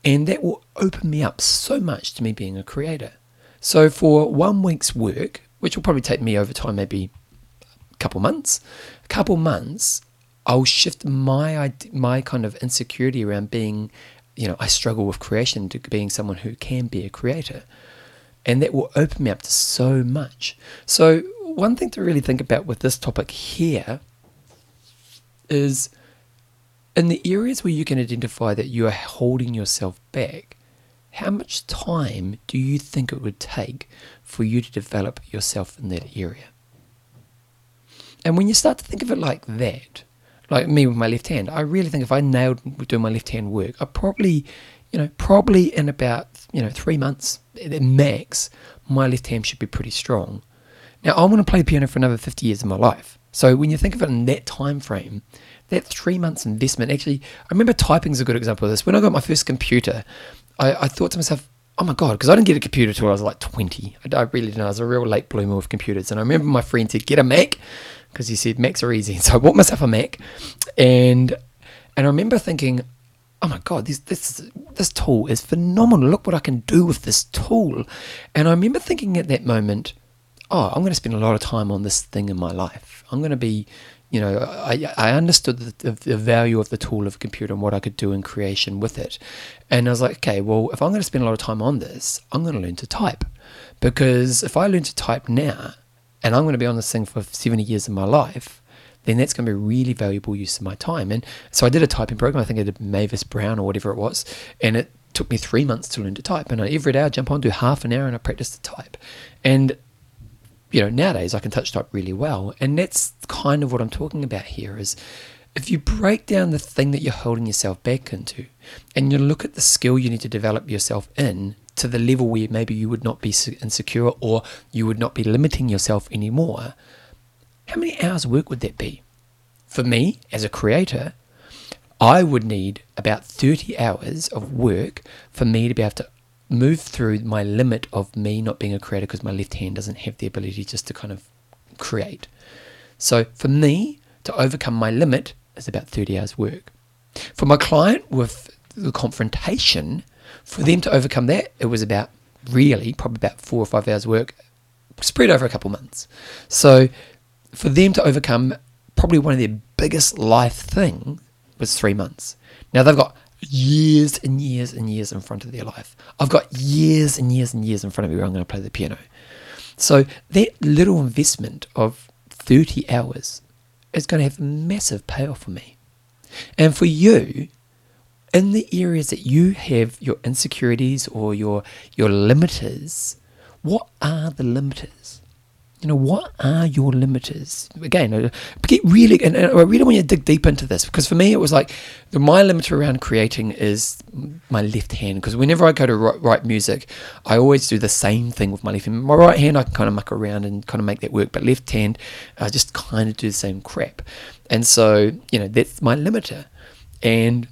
and 0.05 0.29
that 0.29 0.43
will 0.43 0.63
open 0.77 1.11
me 1.11 1.23
up 1.23 1.41
so 1.41 1.81
much 1.81 2.15
to 2.15 2.23
me 2.23 2.33
being 2.33 2.57
a 2.57 2.63
creator. 2.63 3.13
So 3.61 3.91
for 3.91 4.33
one 4.33 4.63
week's 4.63 4.95
work, 4.95 5.41
which 5.59 5.77
will 5.77 5.83
probably 5.83 6.03
take 6.03 6.23
me 6.23 6.39
over 6.39 6.53
time, 6.53 6.77
maybe 6.77 7.11
a 7.93 7.97
couple 7.97 8.21
months, 8.21 8.61
a 9.05 9.09
couple 9.09 9.37
months, 9.37 10.03
I'll 10.47 10.65
shift 10.65 11.05
my 11.05 11.73
my 11.93 12.21
kind 12.23 12.47
of 12.47 12.55
insecurity 12.57 13.25
around 13.25 13.51
being, 13.51 13.91
you 14.37 14.47
know, 14.47 14.57
I 14.61 14.69
struggle 14.69 15.05
with 15.05 15.19
creation 15.19 15.69
to 15.71 15.79
being 15.79 16.09
someone 16.09 16.39
who 16.39 16.55
can 16.55 16.87
be 16.87 17.05
a 17.05 17.11
creator, 17.11 17.65
and 18.45 18.63
that 18.63 18.73
will 18.73 18.91
open 18.95 19.25
me 19.25 19.31
up 19.31 19.43
to 19.43 19.53
so 19.53 20.05
much. 20.05 20.57
So 20.87 21.21
one 21.43 21.75
thing 21.75 21.91
to 21.91 22.03
really 22.03 22.21
think 22.21 22.41
about 22.41 22.65
with 22.65 22.79
this 22.79 22.97
topic 22.97 23.31
here 23.33 24.01
is 25.49 25.91
in 26.95 27.09
the 27.09 27.21
areas 27.25 27.63
where 27.63 27.73
you 27.73 27.85
can 27.85 27.99
identify 27.99 28.55
that 28.55 28.67
you 28.67 28.87
are 28.87 28.91
holding 28.91 29.53
yourself 29.53 30.01
back. 30.13 30.57
How 31.13 31.31
much 31.31 31.67
time 31.67 32.39
do 32.47 32.59
you 32.59 32.79
think 32.79 33.11
it 33.11 33.23
would 33.23 33.41
take 33.41 33.89
for 34.23 34.45
you 34.45 34.61
to 34.61 34.71
develop 34.71 35.21
yourself 35.33 35.79
in 35.79 35.89
that 35.89 36.17
area? 36.17 36.47
And 38.25 38.37
when 38.37 38.49
you 38.49 38.55
start 38.55 38.79
to 38.79 38.85
think 38.85 39.03
of 39.03 39.11
it 39.11 39.19
like 39.19 39.47
that, 39.47 40.03
like 40.51 40.69
me 40.69 40.87
with 40.87 40.97
my 40.97 41.09
left 41.09 41.29
hand. 41.29 41.51
I 41.51 41.61
really 41.61 41.89
think 41.89 42.03
if 42.03 42.13
I 42.13 42.21
nailed 42.21 42.89
doing 42.89 43.03
my 43.03 43.11
left 43.11 43.31
hand 43.31 43.51
work, 43.51 43.75
I 43.81 43.85
probably, 43.85 44.45
you 44.93 44.99
know, 44.99 45.11
probably 45.19 45.75
in 45.77 45.89
about 45.89 46.29
you 46.53 46.63
know 46.63 46.71
three 46.71 46.97
months 46.97 47.41
at 47.63 47.83
max, 47.83 48.51
my 48.89 49.07
left 49.07 49.27
hand 49.29 49.47
should 49.47 49.59
be 49.59 49.67
pretty 49.67 49.91
strong. 49.91 50.43
Now 51.05 51.15
I 51.15 51.25
want 51.25 51.39
to 51.39 51.51
play 51.51 51.63
piano 51.63 51.87
for 51.87 51.99
another 51.99 52.17
fifty 52.17 52.47
years 52.47 52.63
of 52.63 52.69
my 52.69 52.77
life, 52.77 53.19
So 53.33 53.57
when 53.57 53.71
you 53.71 53.77
think 53.77 53.95
of 53.95 54.03
it 54.03 54.09
in 54.09 54.25
that 54.27 54.47
time 54.47 54.81
frame, 54.81 55.23
that 55.69 55.85
three 55.85 56.19
months 56.19 56.47
investment 56.47 56.91
actually, 56.91 57.21
I 57.43 57.47
remember 57.51 57.73
typing 57.73 58.13
is 58.13 58.21
a 58.21 58.25
good 58.25 58.37
example 58.37 58.67
of 58.67 58.71
this. 58.71 58.87
When 58.87 58.95
I 58.95 59.01
got 59.01 59.13
my 59.13 59.21
first 59.21 59.47
computer, 59.47 60.05
I, 60.59 60.75
I 60.75 60.89
thought 60.89 61.13
to 61.13 61.19
myself, 61.19 61.49
oh 61.79 61.85
my 61.85 61.95
god, 61.95 62.13
because 62.13 62.29
I 62.29 62.35
didn't 62.35 62.47
get 62.47 62.57
a 62.57 62.61
computer 62.61 62.91
until 62.91 63.09
I 63.09 63.13
was 63.13 63.23
like 63.23 63.39
20. 63.41 63.97
I, 64.05 64.17
I 64.17 64.23
really 64.23 64.49
didn't. 64.49 64.63
I 64.63 64.67
was 64.67 64.79
a 64.79 64.87
real 64.87 65.07
late 65.07 65.29
bloomer 65.29 65.57
with 65.57 65.69
computers, 65.69 66.11
and 66.11 66.19
I 66.19 66.23
remember 66.23 66.47
my 66.47 66.63
friend 66.63 66.91
said, 66.91 67.07
"Get 67.07 67.19
a 67.19 67.25
Mac," 67.25 67.59
because 68.17 68.29
he 68.29 68.37
said 68.37 68.59
Macs 68.59 68.83
are 68.83 68.93
easy. 68.93 69.19
So 69.27 69.35
I 69.35 69.39
bought 69.39 69.55
myself 69.55 69.83
a 69.83 69.87
Mac, 69.87 70.19
and 70.79 71.37
and 71.97 72.07
I 72.07 72.09
remember 72.09 72.39
thinking, 72.39 72.81
oh 73.43 73.49
my 73.49 73.61
god, 73.65 73.85
this 73.87 73.99
this 73.99 74.41
this 74.75 74.91
tool 74.91 75.27
is 75.27 75.45
phenomenal. 75.45 76.09
Look 76.09 76.27
what 76.27 76.35
I 76.35 76.41
can 76.41 76.61
do 76.61 76.87
with 76.87 77.03
this 77.03 77.25
tool. 77.25 77.85
And 78.35 78.49
I 78.49 78.53
remember 78.53 78.79
thinking 78.79 79.19
at 79.19 79.29
that 79.29 79.45
moment, 79.45 79.93
oh, 80.51 80.71
I'm 80.73 80.81
going 80.81 80.93
to 80.93 81.03
spend 81.03 81.15
a 81.15 81.19
lot 81.19 81.35
of 81.35 81.41
time 81.41 81.71
on 81.71 81.83
this 81.83 82.03
thing 82.03 82.31
in 82.31 82.39
my 82.39 82.53
life. 82.53 83.05
I'm 83.11 83.19
going 83.19 83.33
to 83.33 83.37
be, 83.37 83.67
you 84.11 84.21
know, 84.21 84.39
I 84.39 84.93
I 84.97 85.13
understood 85.13 85.59
the, 85.59 85.93
the, 85.93 86.17
value 86.17 86.59
of 86.59 86.71
the 86.71 86.79
tool 86.79 87.07
of 87.07 87.19
computer 87.19 87.53
and 87.53 87.63
what 87.63 87.75
I 87.75 87.81
could 87.81 87.99
do 87.99 88.13
in 88.13 88.23
creation 88.23 88.81
with 88.81 88.99
it. 88.99 89.19
And 89.71 89.89
I 89.89 89.91
was 89.91 90.01
like, 90.01 90.19
okay, 90.19 90.41
well, 90.41 90.71
if 90.73 90.81
I'm 90.81 90.91
going 90.91 91.01
to 91.01 91.11
spend 91.13 91.23
a 91.23 91.27
lot 91.27 91.35
of 91.35 91.39
time 91.39 91.61
on 91.61 91.81
this, 91.81 92.21
I'm 92.33 92.45
going 92.45 92.55
to 92.55 92.61
learn 92.61 92.77
to 92.77 92.87
type. 92.87 93.25
Because 93.81 94.43
if 94.43 94.57
I 94.57 94.69
learn 94.69 94.85
to 94.85 94.95
type 94.95 95.29
now, 95.29 95.75
and 96.27 96.35
I'm 96.35 96.43
going 96.43 96.55
to 96.55 96.59
be 96.59 96.67
on 96.67 96.75
this 96.75 96.91
thing 96.91 97.05
for 97.05 97.23
70 97.23 97.63
years 97.63 97.87
of 97.87 97.95
my 97.95 98.05
life, 98.05 98.61
then 99.05 99.17
that's 99.17 99.33
going 99.33 99.47
to 99.47 99.53
be 99.53 99.55
a 99.55 99.57
really 99.57 99.93
valuable 99.93 100.35
use 100.35 100.57
of 100.57 100.65
my 100.65 100.75
time. 100.75 101.13
And 101.13 101.25
so 101.53 101.65
I 101.65 101.69
did 101.69 101.85
a 101.85 101.87
typing 101.87 102.19
program. 102.19 102.43
I 102.43 102.45
think 102.45 102.59
I 102.59 102.65
did 102.65 102.81
Mavis 102.81 103.23
Brown 103.23 103.61
or 103.61 103.67
whatever 103.67 103.93
it 103.93 103.97
was, 103.97 104.25
and 104.61 104.77
it 104.77 104.91
took 105.13 105.31
me 105.31 105.37
three 105.37 105.65
months 105.65 105.89
to 105.91 106.03
learn 106.03 106.17
to 106.17 106.23
type. 106.23 106.51
And 106.51 106.61
I, 106.61 106.69
every 106.69 106.91
day 106.91 107.03
I 107.03 107.11
jump 107.11 107.31
on, 107.31 107.41
do 107.41 107.51
half 107.51 107.85
an 107.85 107.93
hour, 107.93 108.09
and 108.09 108.17
I 108.17 108.19
practice 108.19 108.51
to 108.51 108.61
type. 108.61 108.97
And 109.45 109.77
you 110.73 110.81
know, 110.81 110.89
nowadays 110.89 111.33
I 111.33 111.39
can 111.39 111.53
touch 111.53 111.71
type 111.71 111.87
really 111.93 112.13
well, 112.13 112.53
and 112.59 112.77
that's 112.77 113.13
kind 113.29 113.63
of 113.63 113.71
what 113.71 113.81
I'm 113.81 113.89
talking 113.89 114.25
about 114.25 114.47
here. 114.47 114.77
Is 114.77 114.97
if 115.55 115.71
you 115.71 115.79
break 115.79 116.27
down 116.27 116.51
the 116.51 116.59
thing 116.59 116.91
that 116.91 117.03
you're 117.03 117.13
holding 117.13 117.47
yourself 117.47 117.81
back 117.85 118.13
into, 118.13 118.47
and 118.97 119.13
you 119.13 119.19
look 119.19 119.45
at 119.45 119.55
the 119.55 119.61
skill 119.61 119.97
you 119.97 120.11
need 120.11 120.23
to 120.23 120.29
develop 120.29 120.69
yourself 120.69 121.09
in 121.17 121.55
to 121.77 121.89
the 121.89 121.99
level 121.99 122.29
where 122.29 122.49
maybe 122.51 122.75
you 122.75 122.89
would 122.89 123.05
not 123.05 123.21
be 123.21 123.35
insecure 123.63 124.09
or 124.21 124.43
you 124.73 124.87
would 124.87 124.99
not 124.99 125.15
be 125.15 125.23
limiting 125.23 125.69
yourself 125.69 126.09
anymore 126.11 126.75
how 127.69 127.81
many 127.81 128.01
hours 128.01 128.27
work 128.27 128.49
would 128.49 128.61
that 128.61 128.79
be? 128.79 129.03
For 129.67 129.83
me, 129.83 130.21
as 130.33 130.45
a 130.45 130.49
creator, 130.49 131.15
I 132.01 132.23
would 132.23 132.45
need 132.45 132.83
about 132.97 133.25
30 133.25 133.77
hours 133.79 134.29
of 134.29 134.53
work 134.53 135.03
for 135.31 135.45
me 135.45 135.69
to 135.69 135.75
be 135.75 135.83
able 135.83 135.93
to 135.93 136.09
move 136.49 136.81
through 136.81 137.21
my 137.21 137.43
limit 137.43 137.89
of 137.93 138.15
me 138.15 138.41
not 138.41 138.61
being 138.61 138.75
a 138.75 138.79
creator 138.79 139.07
because 139.07 139.25
my 139.25 139.33
left 139.33 139.55
hand 139.55 139.75
doesn't 139.75 139.99
have 139.99 140.17
the 140.19 140.27
ability 140.27 140.65
just 140.65 140.87
to 140.87 140.95
kind 140.95 141.13
of 141.13 141.25
create. 141.79 142.29
So 142.99 143.25
for 143.35 143.49
me 143.49 143.99
to 144.25 144.35
overcome 144.37 144.75
my 144.75 144.91
limit 144.91 145.35
is 145.57 145.67
about 145.67 145.89
30 145.89 146.19
hours 146.19 146.39
work. 146.39 146.73
For 147.35 147.47
my 147.47 147.57
client 147.57 148.09
with 148.11 148.57
the 148.77 148.93
confrontation, 148.93 150.05
for 150.47 150.63
them 150.63 150.81
to 150.81 150.91
overcome 150.91 151.27
that, 151.27 151.53
it 151.59 151.67
was 151.67 151.83
about 151.83 152.09
really 152.51 152.95
probably 152.95 153.19
about 153.27 153.41
four 153.41 153.61
or 153.61 153.67
five 153.67 153.87
hours 153.89 154.07
work 154.07 154.35
spread 155.01 155.29
over 155.29 155.45
a 155.45 155.49
couple 155.49 155.71
months. 155.71 156.09
So 156.49 156.89
for 157.53 157.69
them 157.69 157.93
to 157.95 158.03
overcome 158.03 158.55
probably 158.95 159.19
one 159.19 159.35
of 159.35 159.39
their 159.39 159.59
biggest 159.77 160.19
life 160.19 160.55
thing 160.55 161.21
was 161.59 161.79
three 161.79 161.93
months. 161.93 162.37
Now 162.73 162.83
they've 162.83 162.97
got 162.97 163.15
years 163.41 164.19
and 164.19 164.41
years 164.41 164.73
and 164.73 164.89
years 164.89 165.13
in 165.13 165.21
front 165.21 165.45
of 165.45 165.53
their 165.53 165.65
life. 165.65 165.97
I've 166.19 166.31
got 166.31 166.51
years 166.57 167.19
and 167.19 167.33
years 167.33 167.53
and 167.53 167.65
years 167.65 167.85
in 167.85 167.91
front 167.91 168.07
of 168.07 168.11
me 168.11 168.17
where 168.17 168.25
I'm 168.25 168.33
going 168.33 168.45
to 168.45 168.51
play 168.51 168.61
the 168.61 168.71
piano. 168.71 168.99
So 169.77 170.07
that 170.31 170.49
little 170.63 171.01
investment 171.01 171.67
of 171.77 172.09
30 172.31 172.89
hours 172.89 173.43
is 173.93 174.07
going 174.07 174.21
to 174.21 174.25
have 174.25 174.39
a 174.39 174.43
massive 174.43 175.07
payoff 175.07 175.41
for 175.41 175.51
me. 175.51 175.77
And 176.57 176.77
for 176.77 176.87
you, 176.87 177.49
in 178.37 178.53
the 178.53 178.69
areas 178.73 179.09
that 179.09 179.21
you 179.21 179.53
have 179.53 179.97
your 180.01 180.17
insecurities 180.25 181.09
or 181.09 181.35
your 181.35 181.63
your 181.95 182.09
limiters, 182.09 183.17
what 183.63 183.89
are 184.01 184.31
the 184.31 184.45
limiters? 184.45 185.21
you 185.83 185.89
know, 185.89 185.95
what 185.95 186.33
are 186.41 186.67
your 186.67 186.91
limiters? 186.91 187.71
Again, 187.83 188.13
uh, 188.13 188.31
get 188.63 188.81
really, 188.83 189.23
and 189.23 189.37
I 189.37 189.63
really 189.63 189.85
want 189.85 189.97
you 189.97 190.03
to 190.03 190.09
dig 190.09 190.25
deep 190.25 190.47
into 190.47 190.67
this 190.67 190.87
because 190.87 191.07
for 191.07 191.15
me, 191.15 191.33
it 191.33 191.37
was 191.37 191.53
like 191.53 191.71
the, 192.13 192.19
my 192.19 192.43
limiter 192.43 192.73
around 192.73 193.03
creating 193.03 193.53
is 193.53 193.99
my 194.49 194.63
left 194.63 194.93
hand. 194.93 195.21
Because 195.21 195.37
whenever 195.37 195.67
I 195.67 195.73
go 195.73 195.85
to 195.85 195.95
write, 195.95 196.23
write, 196.23 196.45
music, 196.47 196.91
I 197.27 197.37
always 197.37 197.69
do 197.69 197.79
the 197.79 197.91
same 197.91 198.31
thing 198.31 198.53
with 198.53 198.65
my 198.65 198.73
left 198.73 198.87
hand. 198.87 199.03
My 199.03 199.15
right 199.15 199.39
hand, 199.39 199.59
I 199.59 199.65
can 199.65 199.75
kind 199.75 199.89
of 199.89 199.95
muck 199.95 200.11
around 200.11 200.47
and 200.47 200.67
kind 200.67 200.81
of 200.81 200.87
make 200.87 201.01
that 201.01 201.13
work, 201.13 201.31
but 201.31 201.45
left 201.45 201.71
hand, 201.71 201.99
I 202.39 202.49
just 202.49 202.73
kind 202.73 203.11
of 203.11 203.17
do 203.19 203.29
the 203.29 203.35
same 203.35 203.61
crap. 203.61 204.01
And 204.49 204.67
so, 204.67 205.13
you 205.31 205.39
know, 205.39 205.49
that's 205.49 205.83
my 205.83 205.95
limiter. 205.95 206.47
And 207.03 207.49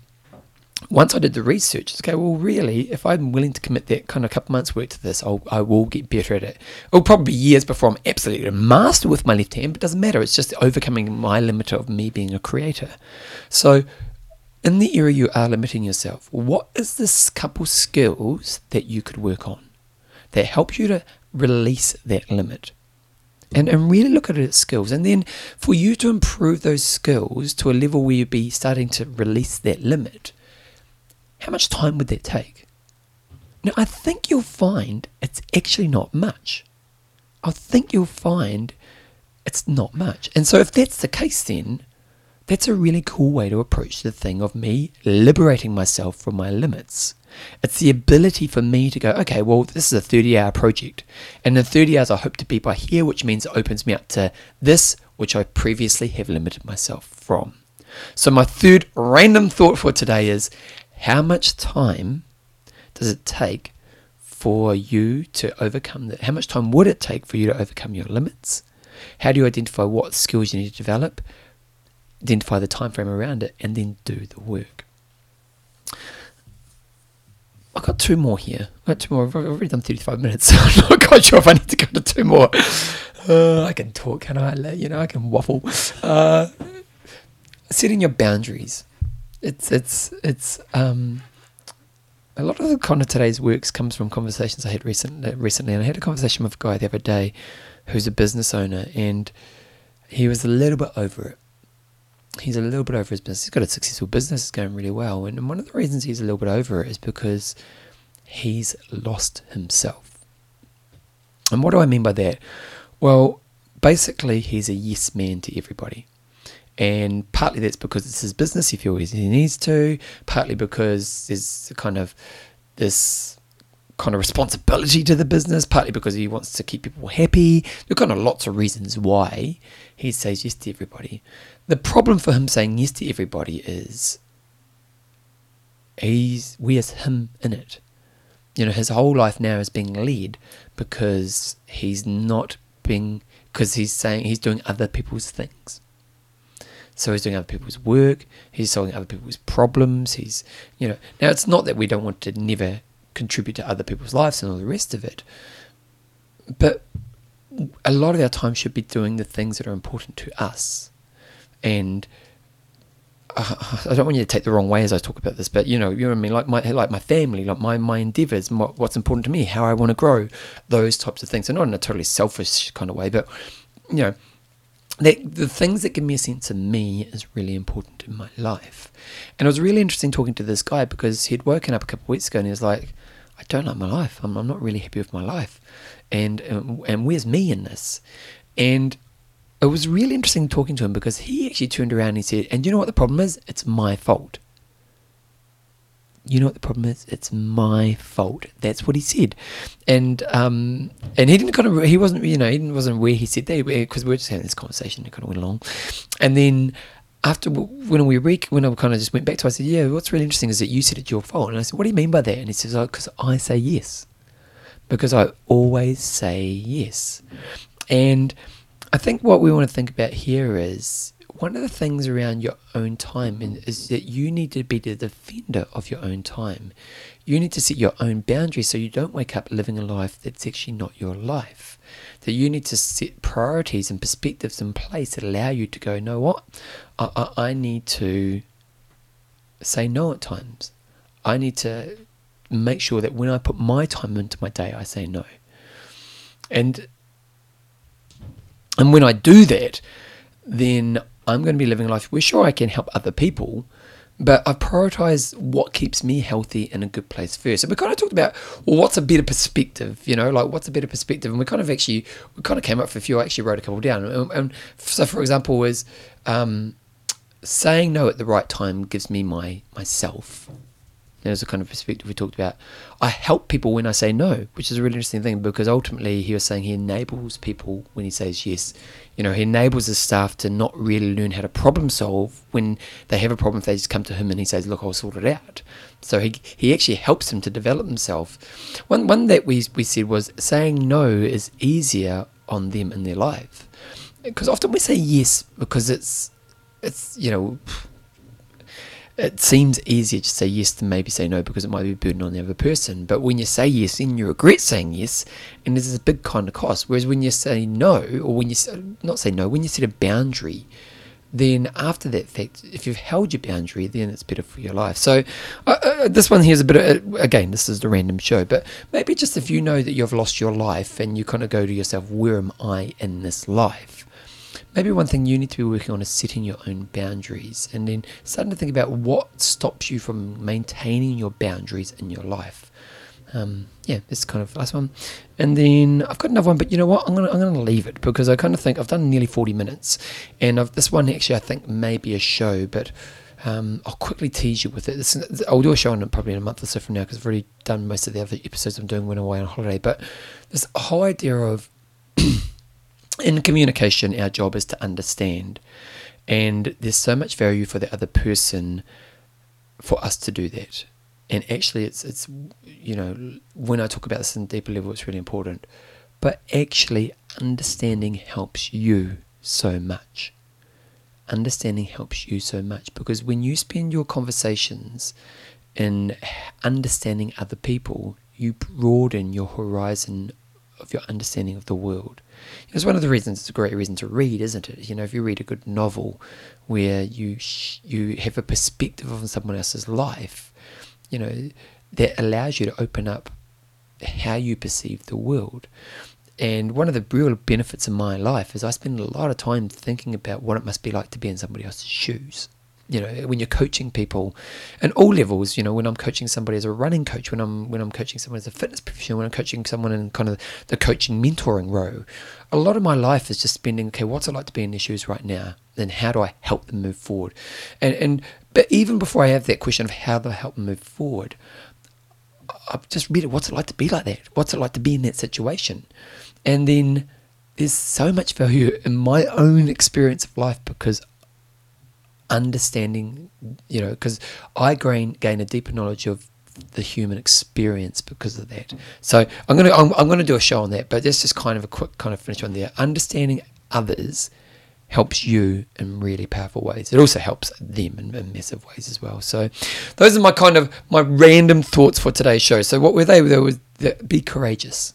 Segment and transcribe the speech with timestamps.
[0.91, 4.07] once I did the research, it's okay, well, really, if I'm willing to commit that
[4.07, 6.59] kind of couple months' work to this, I'll, I will get better at it.
[6.89, 9.81] It'll probably be years before I'm absolutely a master with my left hand, but it
[9.81, 10.21] doesn't matter.
[10.21, 12.91] It's just overcoming my limit of me being a creator.
[13.49, 13.85] So,
[14.63, 19.19] in the area you are limiting yourself, what is this couple skills that you could
[19.19, 19.69] work on
[20.33, 22.73] that help you to release that limit?
[23.55, 24.91] And, and really look at it as skills.
[24.91, 25.25] And then
[25.57, 29.59] for you to improve those skills to a level where you'd be starting to release
[29.59, 30.33] that limit,
[31.45, 32.65] how much time would that take?
[33.63, 36.65] Now, I think you'll find it's actually not much.
[37.43, 38.73] I think you'll find
[39.47, 40.31] it's not much.
[40.35, 41.85] And so, if that's the case, then
[42.47, 46.51] that's a really cool way to approach the thing of me liberating myself from my
[46.51, 47.15] limits.
[47.63, 51.05] It's the ability for me to go, okay, well, this is a 30 hour project.
[51.45, 53.95] And in 30 hours, I hope to be by here, which means it opens me
[53.95, 54.31] up to
[54.63, 57.55] this, which I previously have limited myself from.
[58.15, 60.51] So, my third random thought for today is
[61.05, 62.25] how much time
[62.95, 63.75] does it take
[64.17, 66.23] for you to overcome that?
[66.23, 68.63] How much time would it take for you to overcome your limits?
[69.19, 71.21] How do you identify what skills you need to develop?
[72.23, 74.87] Identify the time frame around it and then do the work.
[77.77, 78.69] I've got two more here.
[78.79, 79.27] I've got two more.
[79.27, 80.47] I've already done 35 minutes.
[80.47, 82.49] So I'm not quite sure if I need to go to two more.
[83.29, 84.73] Uh, I can talk, can I?
[84.73, 85.61] You know, I can waffle.
[86.03, 86.49] Uh,
[87.69, 88.85] setting your boundaries
[89.45, 91.23] it's it's it's um
[92.37, 95.35] a lot of the kind of today's works comes from conversations I had recently.
[95.35, 97.33] Recently, and I had a conversation with a guy the other day,
[97.87, 99.31] who's a business owner, and
[100.09, 101.39] he was a little bit over it.
[102.43, 103.45] He's a little bit over his business.
[103.45, 106.21] He's got a successful business, it's going really well, and one of the reasons he's
[106.21, 107.55] a little bit over it is because
[108.25, 110.19] he's lost himself.
[111.53, 112.39] And what do I mean by that?
[112.99, 113.41] Well,
[113.81, 116.07] basically, he's a yes man to everybody.
[116.77, 121.73] And partly that's because it's his business, he feels he needs to, partly because there's
[121.77, 122.15] kind of
[122.77, 123.39] this
[123.97, 127.61] kind of responsibility to the business, partly because he wants to keep people happy.
[127.61, 129.59] There are kind of lots of reasons why
[129.95, 131.23] he says yes to everybody.
[131.69, 134.19] The problem for him saying yes to everybody is
[135.99, 137.81] he's where's him in it?
[138.57, 140.39] You know, his whole life now is being led
[140.77, 143.23] because he's not being
[143.53, 145.81] because he's saying he's doing other people's things.
[146.95, 148.27] So he's doing other people's work.
[148.51, 150.15] He's solving other people's problems.
[150.15, 150.45] He's,
[150.79, 152.81] you know, now it's not that we don't want to never
[153.15, 155.23] contribute to other people's lives and all the rest of it,
[156.59, 156.83] but
[157.85, 160.91] a lot of our time should be doing the things that are important to us.
[161.63, 162.07] And
[163.37, 163.55] uh,
[163.91, 165.67] I don't want you to take the wrong way as I talk about this, but
[165.67, 167.99] you know, you know what I mean, like my like my family, like my my
[167.99, 170.29] endeavors, my, what's important to me, how I want to grow,
[170.69, 171.49] those types of things.
[171.49, 173.27] And not in a totally selfish kind of way, but
[173.91, 174.15] you know,
[174.99, 178.29] the, the things that give me a sense of me is really important in my
[178.37, 178.93] life.
[179.39, 182.05] And it was really interesting talking to this guy because he'd woken up a couple
[182.05, 182.95] of weeks ago and he was like,
[183.39, 184.21] I don't like my life.
[184.23, 185.61] I'm, I'm not really happy with my life.
[186.13, 188.01] And, uh, and, and where's me in this?
[188.57, 188.97] And
[189.61, 192.47] it was really interesting talking to him because he actually turned around and he said,
[192.51, 193.41] And you know what the problem is?
[193.49, 194.39] It's my fault
[196.27, 197.05] you know what the problem is?
[197.09, 198.47] It's my fault.
[198.61, 199.35] That's what he said,
[199.87, 203.27] and um, and he didn't kind of he wasn't you know he wasn't where he
[203.27, 205.03] said that because we were just having this conversation.
[205.03, 205.63] And it kind of went along,
[206.21, 206.73] and then
[207.25, 209.87] after when we re- when I kind of just went back to, I said, yeah,
[209.89, 211.89] what's really interesting is that you said it's your fault, and I said, what do
[211.89, 212.39] you mean by that?
[212.39, 214.07] And he says, oh, because I say yes,
[214.89, 217.23] because I always say yes,
[217.89, 218.35] and
[218.93, 222.43] I think what we want to think about here is one of the things around
[222.43, 226.73] your own time is that you need to be the defender of your own time.
[227.25, 230.21] You need to set your own boundaries so you don't wake up living a life
[230.23, 231.77] that's actually not your life.
[232.21, 235.99] That you need to set priorities and perspectives in place that allow you to go,
[235.99, 236.45] know what?
[236.99, 238.43] I, I, I need to
[239.61, 240.71] say no at times.
[241.25, 241.97] I need to
[242.49, 245.25] make sure that when I put my time into my day, I say no.
[246.49, 246.87] And
[248.79, 249.81] and when I do that,
[250.47, 253.67] then I'm going to be living a life where sure I can help other people,
[254.19, 257.63] but I prioritize what keeps me healthy in a good place first.
[257.63, 260.69] So we kind of talked about well, what's a better perspective, you know, like what's
[260.69, 262.05] a better perspective, and we kind of actually
[262.37, 263.21] we kind of came up with a few.
[263.21, 265.85] I actually wrote a couple down, and, and so for example was
[266.27, 266.77] um,
[267.43, 270.49] saying no at the right time gives me my myself
[271.25, 272.57] there's a kind of perspective we talked about.
[273.01, 276.23] I help people when I say no, which is a really interesting thing because ultimately
[276.23, 278.75] he was saying he enables people when he says yes.
[279.17, 282.79] You know, he enables his staff to not really learn how to problem solve when
[283.09, 283.59] they have a problem.
[283.59, 285.63] If they just come to him and he says, "Look, I'll sort it out."
[286.01, 288.39] So he he actually helps them to develop themselves.
[288.89, 293.15] One one that we we said was saying no is easier on them in their
[293.15, 293.67] life
[294.23, 296.31] because often we say yes because it's
[296.83, 297.59] it's you know
[299.17, 301.97] it seems easier to say yes than maybe say no because it might be a
[301.97, 303.05] burden on the other person.
[303.05, 305.25] But when you say yes, then you regret saying yes,
[305.65, 306.89] and there's a big kind of cost.
[306.89, 309.85] Whereas when you say no, or when you say, not say no, when you set
[309.85, 310.67] a boundary,
[311.33, 314.97] then after that fact, if you've held your boundary, then it's better for your life.
[314.97, 315.25] So
[315.67, 318.19] uh, uh, this one here is a bit of, uh, again, this is the random
[318.19, 321.43] show, but maybe just if you know that you've lost your life and you kind
[321.43, 323.94] of go to yourself, where am I in this life?
[324.75, 327.89] Maybe one thing you need to be working on is setting your own boundaries and
[327.89, 332.71] then starting to think about what stops you from maintaining your boundaries in your life.
[333.33, 334.91] Um, yeah, this is kind of last one.
[335.39, 337.07] And then I've got another one, but you know what?
[337.09, 339.53] I'm gonna I'm gonna leave it because I kind of think I've done nearly 40
[339.53, 339.99] minutes,
[340.41, 342.93] and I've, this one actually I think may be a show, but
[343.45, 344.97] um, I'll quickly tease you with it.
[344.97, 345.17] This,
[345.49, 347.19] I'll do a show on it probably in a month or so from now because
[347.19, 349.79] I've already done most of the other episodes I'm doing when I'm away on holiday.
[349.79, 350.01] But
[350.51, 351.69] this whole idea of
[353.23, 355.61] in communication, our job is to understand.
[356.27, 358.83] And there's so much value for the other person
[359.81, 360.87] for us to do that.
[361.31, 362.29] And actually, it's, it's
[362.65, 365.67] you know, when I talk about this in deeper level, it's really important.
[366.21, 370.33] But actually, understanding helps you so much.
[371.29, 375.15] Understanding helps you so much because when you spend your conversations
[375.75, 376.17] in
[376.63, 380.33] understanding other people, you broaden your horizon
[380.81, 382.21] of your understanding of the world.
[382.73, 384.89] It's one of the reasons it's a great reason to read, isn't it?
[384.89, 386.21] You know, if you read a good novel
[386.67, 390.53] where you sh- you have a perspective of someone else's life,
[391.11, 391.51] you know,
[391.93, 393.31] that allows you to open up
[394.03, 395.69] how you perceive the world.
[396.39, 399.37] And one of the real benefits of my life is I spend a lot of
[399.37, 402.49] time thinking about what it must be like to be in somebody else's shoes
[402.89, 404.37] you know when you're coaching people
[404.83, 407.71] and all levels you know when i'm coaching somebody as a running coach when i'm
[407.71, 410.39] when i'm coaching someone as a fitness professional when i'm coaching someone in kind of
[410.67, 412.05] the coaching mentoring row
[412.53, 414.71] a lot of my life is just spending okay what's it like to be in
[414.71, 415.57] their shoes right now?
[415.77, 417.35] And how do i help them move forward?
[417.81, 418.23] And and
[418.53, 421.37] but even before i have that question of how do i help them move forward
[422.73, 424.21] i've just read it what's it like to be like that?
[424.35, 425.87] What's it like to be in that situation?
[426.45, 427.09] And then
[427.57, 431.01] there's so much value in my own experience of life because
[432.31, 433.31] understanding,
[433.69, 434.21] you know, because
[434.57, 436.29] I gain, gain a deeper knowledge of
[436.73, 438.75] the human experience because of that.
[439.01, 441.57] So I'm gonna I'm, I'm gonna do a show on that, but that's just kind
[441.57, 442.71] of a quick kind of finish on there.
[442.79, 444.31] Understanding others
[444.89, 446.93] helps you in really powerful ways.
[446.93, 449.21] It also helps them in, in, massive ways as well.
[449.21, 449.51] So
[449.97, 452.63] those are my kind of my random thoughts for today's show.
[452.63, 453.21] So what were they?
[453.21, 453.53] They were
[454.07, 454.95] be courageous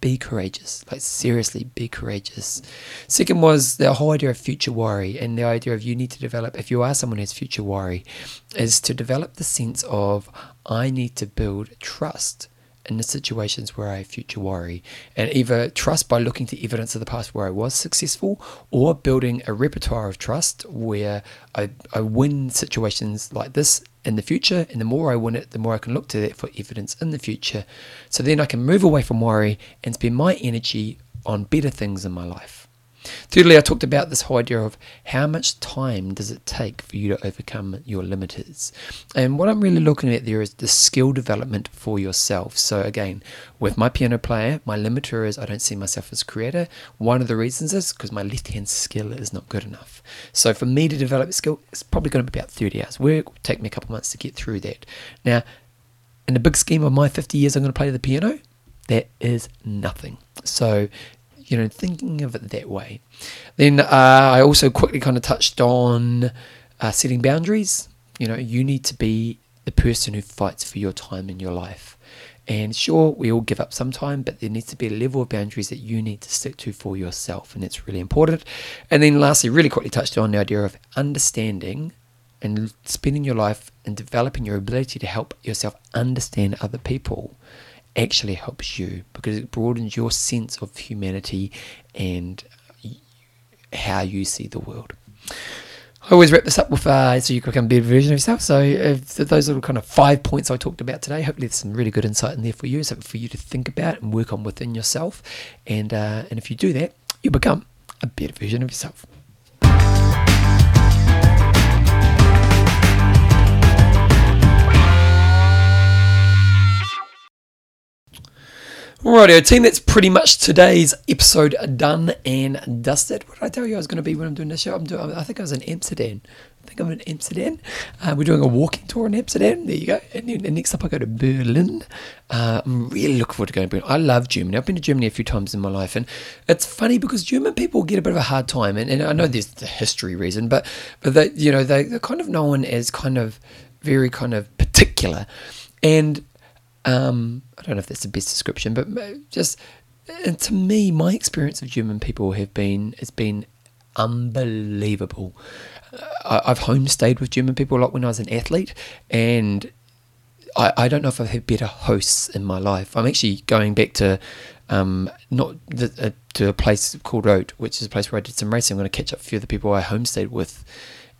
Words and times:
be 0.00 0.16
courageous. 0.16 0.84
Like 0.90 1.00
seriously, 1.00 1.64
be 1.64 1.88
courageous. 1.88 2.62
Second 3.06 3.40
was 3.40 3.76
the 3.76 3.94
whole 3.94 4.12
idea 4.12 4.30
of 4.30 4.38
future 4.38 4.72
worry 4.72 5.18
and 5.18 5.36
the 5.36 5.44
idea 5.44 5.74
of 5.74 5.82
you 5.82 5.94
need 5.94 6.10
to 6.12 6.18
develop, 6.18 6.58
if 6.58 6.70
you 6.70 6.82
are 6.82 6.94
someone 6.94 7.18
who 7.18 7.22
has 7.22 7.32
future 7.32 7.62
worry, 7.62 8.04
is 8.56 8.80
to 8.82 8.94
develop 8.94 9.34
the 9.34 9.44
sense 9.44 9.82
of 9.84 10.30
I 10.66 10.90
need 10.90 11.16
to 11.16 11.26
build 11.26 11.70
trust 11.80 12.48
in 12.86 12.96
the 12.96 13.02
situations 13.02 13.76
where 13.76 13.90
I 13.90 14.02
future 14.02 14.40
worry. 14.40 14.82
And 15.16 15.32
either 15.32 15.70
trust 15.70 16.08
by 16.08 16.18
looking 16.18 16.46
to 16.46 16.64
evidence 16.64 16.94
of 16.94 17.00
the 17.00 17.06
past 17.06 17.34
where 17.34 17.46
I 17.46 17.50
was 17.50 17.74
successful 17.74 18.40
or 18.70 18.94
building 18.94 19.42
a 19.46 19.52
repertoire 19.52 20.08
of 20.08 20.18
trust 20.18 20.64
where 20.68 21.22
I, 21.54 21.70
I 21.92 22.00
win 22.00 22.50
situations 22.50 23.32
like 23.32 23.52
this 23.52 23.82
in 24.04 24.16
the 24.16 24.22
future. 24.22 24.66
And 24.70 24.80
the 24.80 24.84
more 24.84 25.12
I 25.12 25.16
win 25.16 25.36
it, 25.36 25.50
the 25.50 25.58
more 25.58 25.74
I 25.74 25.78
can 25.78 25.94
look 25.94 26.08
to 26.08 26.20
that 26.20 26.36
for 26.36 26.50
evidence 26.58 26.96
in 27.00 27.10
the 27.10 27.18
future. 27.18 27.64
So 28.08 28.22
then 28.22 28.40
I 28.40 28.46
can 28.46 28.64
move 28.64 28.82
away 28.82 29.02
from 29.02 29.20
worry 29.20 29.58
and 29.84 29.94
spend 29.94 30.16
my 30.16 30.34
energy 30.34 30.98
on 31.26 31.44
better 31.44 31.70
things 31.70 32.04
in 32.04 32.12
my 32.12 32.24
life. 32.24 32.66
Thirdly, 33.02 33.56
I 33.56 33.60
talked 33.60 33.82
about 33.82 34.10
this 34.10 34.22
whole 34.22 34.36
idea 34.36 34.60
of 34.60 34.76
how 35.06 35.26
much 35.26 35.58
time 35.60 36.12
does 36.12 36.30
it 36.30 36.44
take 36.44 36.82
for 36.82 36.96
you 36.96 37.08
to 37.08 37.26
overcome 37.26 37.80
your 37.84 38.02
limiters. 38.02 38.72
And 39.14 39.38
what 39.38 39.48
I'm 39.48 39.60
really 39.60 39.80
looking 39.80 40.12
at 40.12 40.26
there 40.26 40.42
is 40.42 40.54
the 40.54 40.68
skill 40.68 41.12
development 41.12 41.68
for 41.72 41.98
yourself. 41.98 42.58
So 42.58 42.82
again, 42.82 43.22
with 43.58 43.78
my 43.78 43.88
piano 43.88 44.18
player, 44.18 44.60
my 44.64 44.76
limiter 44.76 45.26
is 45.26 45.38
I 45.38 45.46
don't 45.46 45.62
see 45.62 45.76
myself 45.76 46.12
as 46.12 46.22
creator. 46.22 46.68
One 46.98 47.20
of 47.20 47.28
the 47.28 47.36
reasons 47.36 47.72
is 47.72 47.92
because 47.92 48.12
my 48.12 48.22
left 48.22 48.48
hand 48.48 48.68
skill 48.68 49.12
is 49.12 49.32
not 49.32 49.48
good 49.48 49.64
enough. 49.64 50.02
So 50.32 50.52
for 50.52 50.66
me 50.66 50.88
to 50.88 50.96
develop 50.96 51.28
a 51.28 51.32
skill, 51.32 51.60
it's 51.72 51.82
probably 51.82 52.10
going 52.10 52.24
to 52.24 52.30
be 52.30 52.38
about 52.38 52.50
30 52.50 52.84
hours 52.84 53.00
work. 53.00 53.42
Take 53.42 53.62
me 53.62 53.68
a 53.68 53.70
couple 53.70 53.92
months 53.92 54.10
to 54.12 54.18
get 54.18 54.34
through 54.34 54.60
that. 54.60 54.84
Now, 55.24 55.42
in 56.28 56.34
the 56.34 56.40
big 56.40 56.56
scheme 56.56 56.84
of 56.84 56.92
my 56.92 57.08
50 57.08 57.38
years 57.38 57.56
I'm 57.56 57.62
going 57.62 57.72
to 57.72 57.78
play 57.78 57.90
the 57.90 57.98
piano, 57.98 58.38
that 58.88 59.08
is 59.20 59.48
nothing. 59.64 60.18
So 60.44 60.88
you 61.50 61.56
know, 61.56 61.68
thinking 61.68 62.22
of 62.22 62.34
it 62.36 62.50
that 62.50 62.70
way. 62.70 63.00
Then 63.56 63.80
uh, 63.80 63.86
I 63.90 64.40
also 64.40 64.70
quickly 64.70 65.00
kind 65.00 65.16
of 65.16 65.24
touched 65.24 65.60
on 65.60 66.30
uh, 66.80 66.92
setting 66.92 67.20
boundaries. 67.20 67.88
You 68.20 68.28
know, 68.28 68.36
you 68.36 68.62
need 68.62 68.84
to 68.84 68.94
be 68.94 69.40
the 69.64 69.72
person 69.72 70.14
who 70.14 70.22
fights 70.22 70.70
for 70.70 70.78
your 70.78 70.92
time 70.92 71.28
in 71.28 71.40
your 71.40 71.52
life. 71.52 71.98
And 72.46 72.74
sure, 72.74 73.10
we 73.10 73.32
all 73.32 73.40
give 73.40 73.60
up 73.60 73.72
sometime, 73.72 74.22
but 74.22 74.38
there 74.38 74.48
needs 74.48 74.66
to 74.66 74.76
be 74.76 74.86
a 74.86 74.90
level 74.90 75.22
of 75.22 75.28
boundaries 75.28 75.68
that 75.70 75.78
you 75.78 76.00
need 76.00 76.20
to 76.22 76.30
stick 76.30 76.56
to 76.58 76.72
for 76.72 76.96
yourself, 76.96 77.54
and 77.54 77.64
it's 77.64 77.86
really 77.86 78.00
important. 78.00 78.44
And 78.90 79.02
then 79.02 79.20
lastly, 79.20 79.50
really 79.50 79.68
quickly 79.68 79.90
touched 79.90 80.16
on 80.16 80.30
the 80.30 80.38
idea 80.38 80.62
of 80.62 80.76
understanding 80.96 81.92
and 82.42 82.72
spending 82.84 83.24
your 83.24 83.34
life 83.34 83.70
and 83.84 83.96
developing 83.96 84.44
your 84.44 84.56
ability 84.56 84.98
to 85.00 85.06
help 85.06 85.34
yourself 85.42 85.74
understand 85.94 86.56
other 86.60 86.78
people 86.78 87.36
actually 87.96 88.34
helps 88.34 88.78
you 88.78 89.04
because 89.12 89.36
it 89.36 89.50
broadens 89.50 89.96
your 89.96 90.10
sense 90.10 90.58
of 90.62 90.76
humanity 90.76 91.52
and 91.94 92.44
how 93.72 94.00
you 94.00 94.24
see 94.24 94.46
the 94.46 94.60
world. 94.60 94.94
I 96.02 96.12
always 96.12 96.32
wrap 96.32 96.44
this 96.44 96.58
up 96.58 96.70
with 96.70 96.86
uh, 96.86 97.20
so 97.20 97.34
you 97.34 97.42
can 97.42 97.50
become 97.50 97.64
a 97.66 97.68
better 97.68 97.82
version 97.82 98.12
of 98.12 98.16
yourself. 98.16 98.40
So 98.40 98.60
if 98.60 99.14
those 99.16 99.48
little 99.48 99.60
kind 99.60 99.76
of 99.76 99.84
five 99.84 100.22
points 100.22 100.50
I 100.50 100.56
talked 100.56 100.80
about 100.80 101.02
today, 101.02 101.22
hopefully 101.22 101.46
there's 101.46 101.56
some 101.56 101.74
really 101.74 101.90
good 101.90 102.06
insight 102.06 102.36
in 102.36 102.42
there 102.42 102.54
for 102.54 102.66
you, 102.66 102.82
something 102.82 103.02
for 103.02 103.18
you 103.18 103.28
to 103.28 103.36
think 103.36 103.68
about 103.68 104.00
and 104.00 104.12
work 104.12 104.32
on 104.32 104.42
within 104.42 104.74
yourself. 104.74 105.22
And 105.66 105.92
uh, 105.92 106.24
and 106.30 106.38
if 106.38 106.50
you 106.50 106.56
do 106.56 106.72
that, 106.72 106.94
you 107.22 107.30
become 107.30 107.66
a 108.02 108.06
better 108.06 108.32
version 108.32 108.62
of 108.62 108.70
yourself. 108.70 109.06
Alrighty, 119.02 119.46
team, 119.46 119.62
that's 119.62 119.80
pretty 119.80 120.10
much 120.10 120.36
today's 120.36 120.92
episode 121.08 121.56
done 121.78 122.12
and 122.26 122.84
dusted. 122.84 123.26
What 123.26 123.38
did 123.38 123.44
I 123.46 123.48
tell 123.48 123.66
you 123.66 123.76
I 123.76 123.78
was 123.78 123.86
going 123.86 123.96
to 123.96 124.02
be 124.02 124.14
when 124.14 124.28
I'm 124.28 124.34
doing 124.34 124.50
this 124.50 124.60
show? 124.60 124.74
I'm 124.74 124.84
doing, 124.84 125.14
I 125.14 125.22
think 125.22 125.40
I 125.40 125.42
was 125.42 125.52
in 125.52 125.62
Amsterdam. 125.62 126.20
I 126.62 126.66
think 126.66 126.80
I'm 126.80 126.90
in 126.90 127.00
Amsterdam. 127.00 127.60
Uh, 128.02 128.14
we're 128.14 128.24
doing 128.24 128.42
a 128.42 128.46
walking 128.46 128.86
tour 128.88 129.06
in 129.06 129.14
Amsterdam. 129.14 129.64
There 129.64 129.74
you 129.74 129.86
go. 129.86 130.00
And, 130.12 130.28
then, 130.28 130.52
next 130.52 130.74
up, 130.74 130.84
I 130.84 130.88
go 130.88 130.98
to 130.98 131.06
Berlin. 131.06 131.82
Uh, 132.28 132.60
I'm 132.62 132.90
really 132.90 133.16
looking 133.16 133.36
forward 133.36 133.46
to 133.46 133.54
going 133.54 133.70
to 133.70 133.80
Berlin. 133.80 133.90
I 133.90 133.96
love 133.96 134.28
Germany. 134.28 134.58
I've 134.58 134.66
been 134.66 134.76
to 134.76 134.82
Germany 134.82 135.06
a 135.06 135.10
few 135.10 135.24
times 135.24 135.54
in 135.54 135.60
my 135.60 135.70
life. 135.70 135.96
And 135.96 136.04
it's 136.46 136.66
funny 136.66 136.98
because 136.98 137.24
German 137.24 137.54
people 137.54 137.84
get 137.84 137.98
a 137.98 138.02
bit 138.02 138.10
of 138.10 138.18
a 138.18 138.22
hard 138.22 138.48
time. 138.48 138.76
And, 138.76 138.90
and 138.90 139.02
I 139.02 139.14
know 139.14 139.26
there's 139.26 139.46
the 139.46 139.66
history 139.66 140.14
reason, 140.14 140.46
but, 140.46 140.66
but 141.00 141.14
they, 141.14 141.30
you 141.30 141.50
know, 141.50 141.64
they, 141.64 141.84
they're 141.84 142.00
kind 142.00 142.20
of 142.20 142.28
known 142.28 142.66
as 142.66 142.90
kind 142.90 143.16
of 143.16 143.40
very 143.80 144.10
kind 144.10 144.34
of 144.34 144.54
particular. 144.58 145.26
And 145.82 146.22
um, 146.84 147.42
I 147.58 147.62
don't 147.62 147.76
know 147.76 147.80
if 147.80 147.86
that's 147.86 148.02
the 148.02 148.08
best 148.08 148.28
description, 148.28 148.74
but 148.74 148.88
just 149.30 149.58
and 150.24 150.38
to 150.40 150.54
me, 150.54 150.90
my 150.90 151.14
experience 151.14 151.62
of 151.62 151.68
German 151.68 152.00
people 152.00 152.32
have 152.32 152.52
been 152.54 152.94
has 152.98 153.10
been 153.10 153.46
unbelievable. 153.96 155.36
Uh, 156.24 156.40
I've 156.44 156.60
homestayed 156.60 157.20
with 157.20 157.30
German 157.30 157.54
people 157.54 157.78
a 157.78 157.80
lot 157.80 157.92
when 157.92 158.04
I 158.04 158.08
was 158.08 158.20
an 158.20 158.32
athlete, 158.32 158.74
and 159.10 159.70
I, 160.56 160.72
I 160.76 160.88
don't 160.88 161.02
know 161.02 161.08
if 161.08 161.20
I've 161.20 161.30
had 161.30 161.46
better 161.46 161.66
hosts 161.66 162.28
in 162.28 162.44
my 162.44 162.58
life. 162.58 162.96
I'm 162.96 163.06
actually 163.06 163.42
going 163.46 163.74
back 163.74 163.92
to 163.94 164.18
um, 164.68 165.10
not 165.30 165.56
the, 165.66 165.92
uh, 166.00 166.10
to 166.34 166.48
a 166.48 166.52
place 166.52 166.96
called 167.02 167.26
Roth, 167.26 167.50
which 167.58 167.80
is 167.80 167.86
a 167.86 167.90
place 167.90 168.10
where 168.10 168.18
I 168.18 168.20
did 168.20 168.36
some 168.36 168.52
racing. 168.52 168.74
I'm 168.74 168.78
going 168.78 168.90
to 168.90 168.96
catch 168.96 169.12
up 169.12 169.20
a 169.20 169.22
few 169.22 169.36
of 169.36 169.42
the 169.42 169.48
people 169.48 169.72
I 169.72 169.82
homestayed 169.82 170.28
with, 170.28 170.64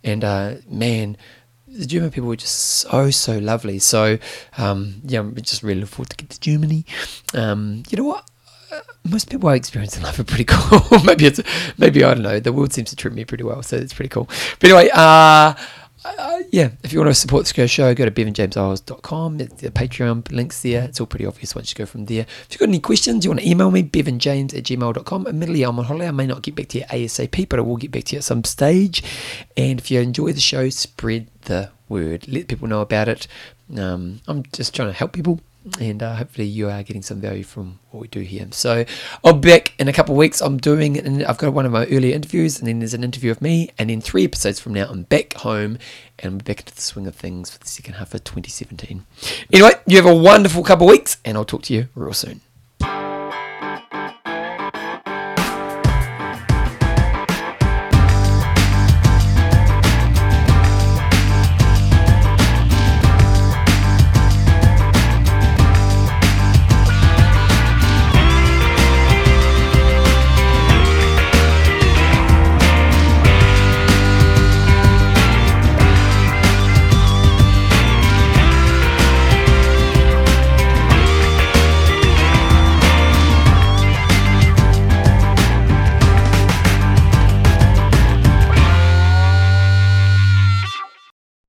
and 0.03 0.23
uh, 0.23 0.55
man, 0.67 1.17
the 1.71 1.85
German 1.85 2.11
people 2.11 2.27
were 2.29 2.35
just 2.35 2.55
so 2.55 3.09
so 3.11 3.37
lovely. 3.37 3.79
So 3.79 4.17
um, 4.57 5.01
yeah, 5.03 5.19
I'm 5.19 5.35
just 5.35 5.63
really 5.63 5.81
looking 5.81 5.91
forward 5.93 6.09
to 6.09 6.17
get 6.17 6.29
to 6.29 6.39
Germany. 6.39 6.85
Um, 7.33 7.83
you 7.89 7.97
know 7.97 8.05
what? 8.05 8.29
Uh, 8.71 8.79
most 9.03 9.29
people 9.29 9.49
I 9.49 9.55
experience 9.55 9.97
in 9.97 10.03
life 10.03 10.19
are 10.19 10.23
pretty 10.23 10.45
cool. 10.47 10.99
maybe 11.03 11.25
it's 11.25 11.41
maybe 11.77 12.03
I 12.03 12.13
don't 12.13 12.23
know. 12.23 12.39
The 12.39 12.53
world 12.53 12.73
seems 12.73 12.89
to 12.89 12.95
treat 12.95 13.13
me 13.13 13.25
pretty 13.25 13.43
well, 13.43 13.63
so 13.63 13.77
it's 13.77 13.93
pretty 13.93 14.09
cool. 14.09 14.29
But 14.59 14.69
anyway, 14.69 14.89
uh, 14.93 15.53
uh, 16.03 16.39
yeah, 16.51 16.69
if 16.83 16.91
you 16.91 16.99
want 16.99 17.09
to 17.09 17.15
support 17.15 17.45
the 17.45 17.67
show, 17.67 17.93
go 17.93 18.05
to 18.05 18.11
bevanjameseyles.com. 18.11 19.37
The 19.37 19.71
Patreon 19.71 20.31
links 20.31 20.61
there. 20.61 20.83
It's 20.83 20.99
all 20.99 21.05
pretty 21.05 21.25
obvious 21.25 21.55
once 21.55 21.71
you 21.71 21.75
go 21.75 21.85
from 21.85 22.05
there. 22.05 22.21
If 22.21 22.47
you've 22.51 22.59
got 22.59 22.69
any 22.69 22.79
questions, 22.79 23.23
you 23.23 23.31
want 23.31 23.41
to 23.41 23.49
email 23.49 23.71
me, 23.71 23.83
bevanjames 23.83 24.57
at 24.57 24.63
gmail.com. 24.63 25.27
Admittedly, 25.27 25.63
I'm 25.63 25.77
on 25.77 25.85
holiday. 25.85 26.07
I 26.07 26.11
may 26.11 26.27
not 26.27 26.41
get 26.41 26.55
back 26.55 26.69
to 26.69 26.79
you 26.79 26.85
ASAP, 26.85 27.49
but 27.49 27.59
I 27.59 27.61
will 27.61 27.77
get 27.77 27.91
back 27.91 28.05
to 28.05 28.15
you 28.15 28.17
at 28.17 28.23
some 28.23 28.43
stage. 28.43 29.03
And 29.55 29.79
if 29.79 29.91
you 29.91 29.99
enjoy 29.99 30.33
the 30.33 30.39
show, 30.39 30.69
spread 30.69 31.27
the 31.41 31.69
word. 31.87 32.27
Let 32.27 32.47
people 32.47 32.67
know 32.67 32.81
about 32.81 33.07
it. 33.07 33.27
Um, 33.77 34.21
I'm 34.27 34.43
just 34.53 34.75
trying 34.75 34.89
to 34.89 34.93
help 34.93 35.13
people 35.13 35.39
and 35.79 36.01
uh, 36.01 36.15
hopefully 36.15 36.47
you 36.47 36.69
are 36.69 36.83
getting 36.83 37.01
some 37.01 37.21
value 37.21 37.43
from 37.43 37.79
what 37.91 38.01
we 38.01 38.07
do 38.07 38.21
here. 38.21 38.47
So 38.51 38.85
I'll 39.23 39.33
be 39.33 39.49
back 39.49 39.73
in 39.79 39.87
a 39.87 39.93
couple 39.93 40.15
of 40.15 40.17
weeks. 40.17 40.41
I'm 40.41 40.57
doing, 40.57 40.97
and 40.97 41.23
I've 41.23 41.37
got 41.37 41.53
one 41.53 41.65
of 41.65 41.71
my 41.71 41.85
earlier 41.87 42.15
interviews, 42.15 42.59
and 42.59 42.67
then 42.67 42.79
there's 42.79 42.93
an 42.93 43.03
interview 43.03 43.31
of 43.31 43.41
me, 43.41 43.69
and 43.77 43.89
then 43.89 44.01
three 44.01 44.23
episodes 44.23 44.59
from 44.59 44.73
now, 44.73 44.87
I'm 44.89 45.03
back 45.03 45.33
home, 45.33 45.77
and 46.19 46.33
I'm 46.33 46.37
back 46.39 46.61
into 46.61 46.73
the 46.73 46.81
swing 46.81 47.07
of 47.07 47.15
things 47.15 47.51
for 47.51 47.59
the 47.59 47.67
second 47.67 47.95
half 47.95 48.13
of 48.13 48.23
2017. 48.23 49.05
Anyway, 49.51 49.71
you 49.85 49.97
have 49.97 50.05
a 50.05 50.15
wonderful 50.15 50.63
couple 50.63 50.87
of 50.87 50.91
weeks, 50.91 51.17
and 51.23 51.37
I'll 51.37 51.45
talk 51.45 51.63
to 51.63 51.73
you 51.73 51.87
real 51.95 52.13
soon. 52.13 52.41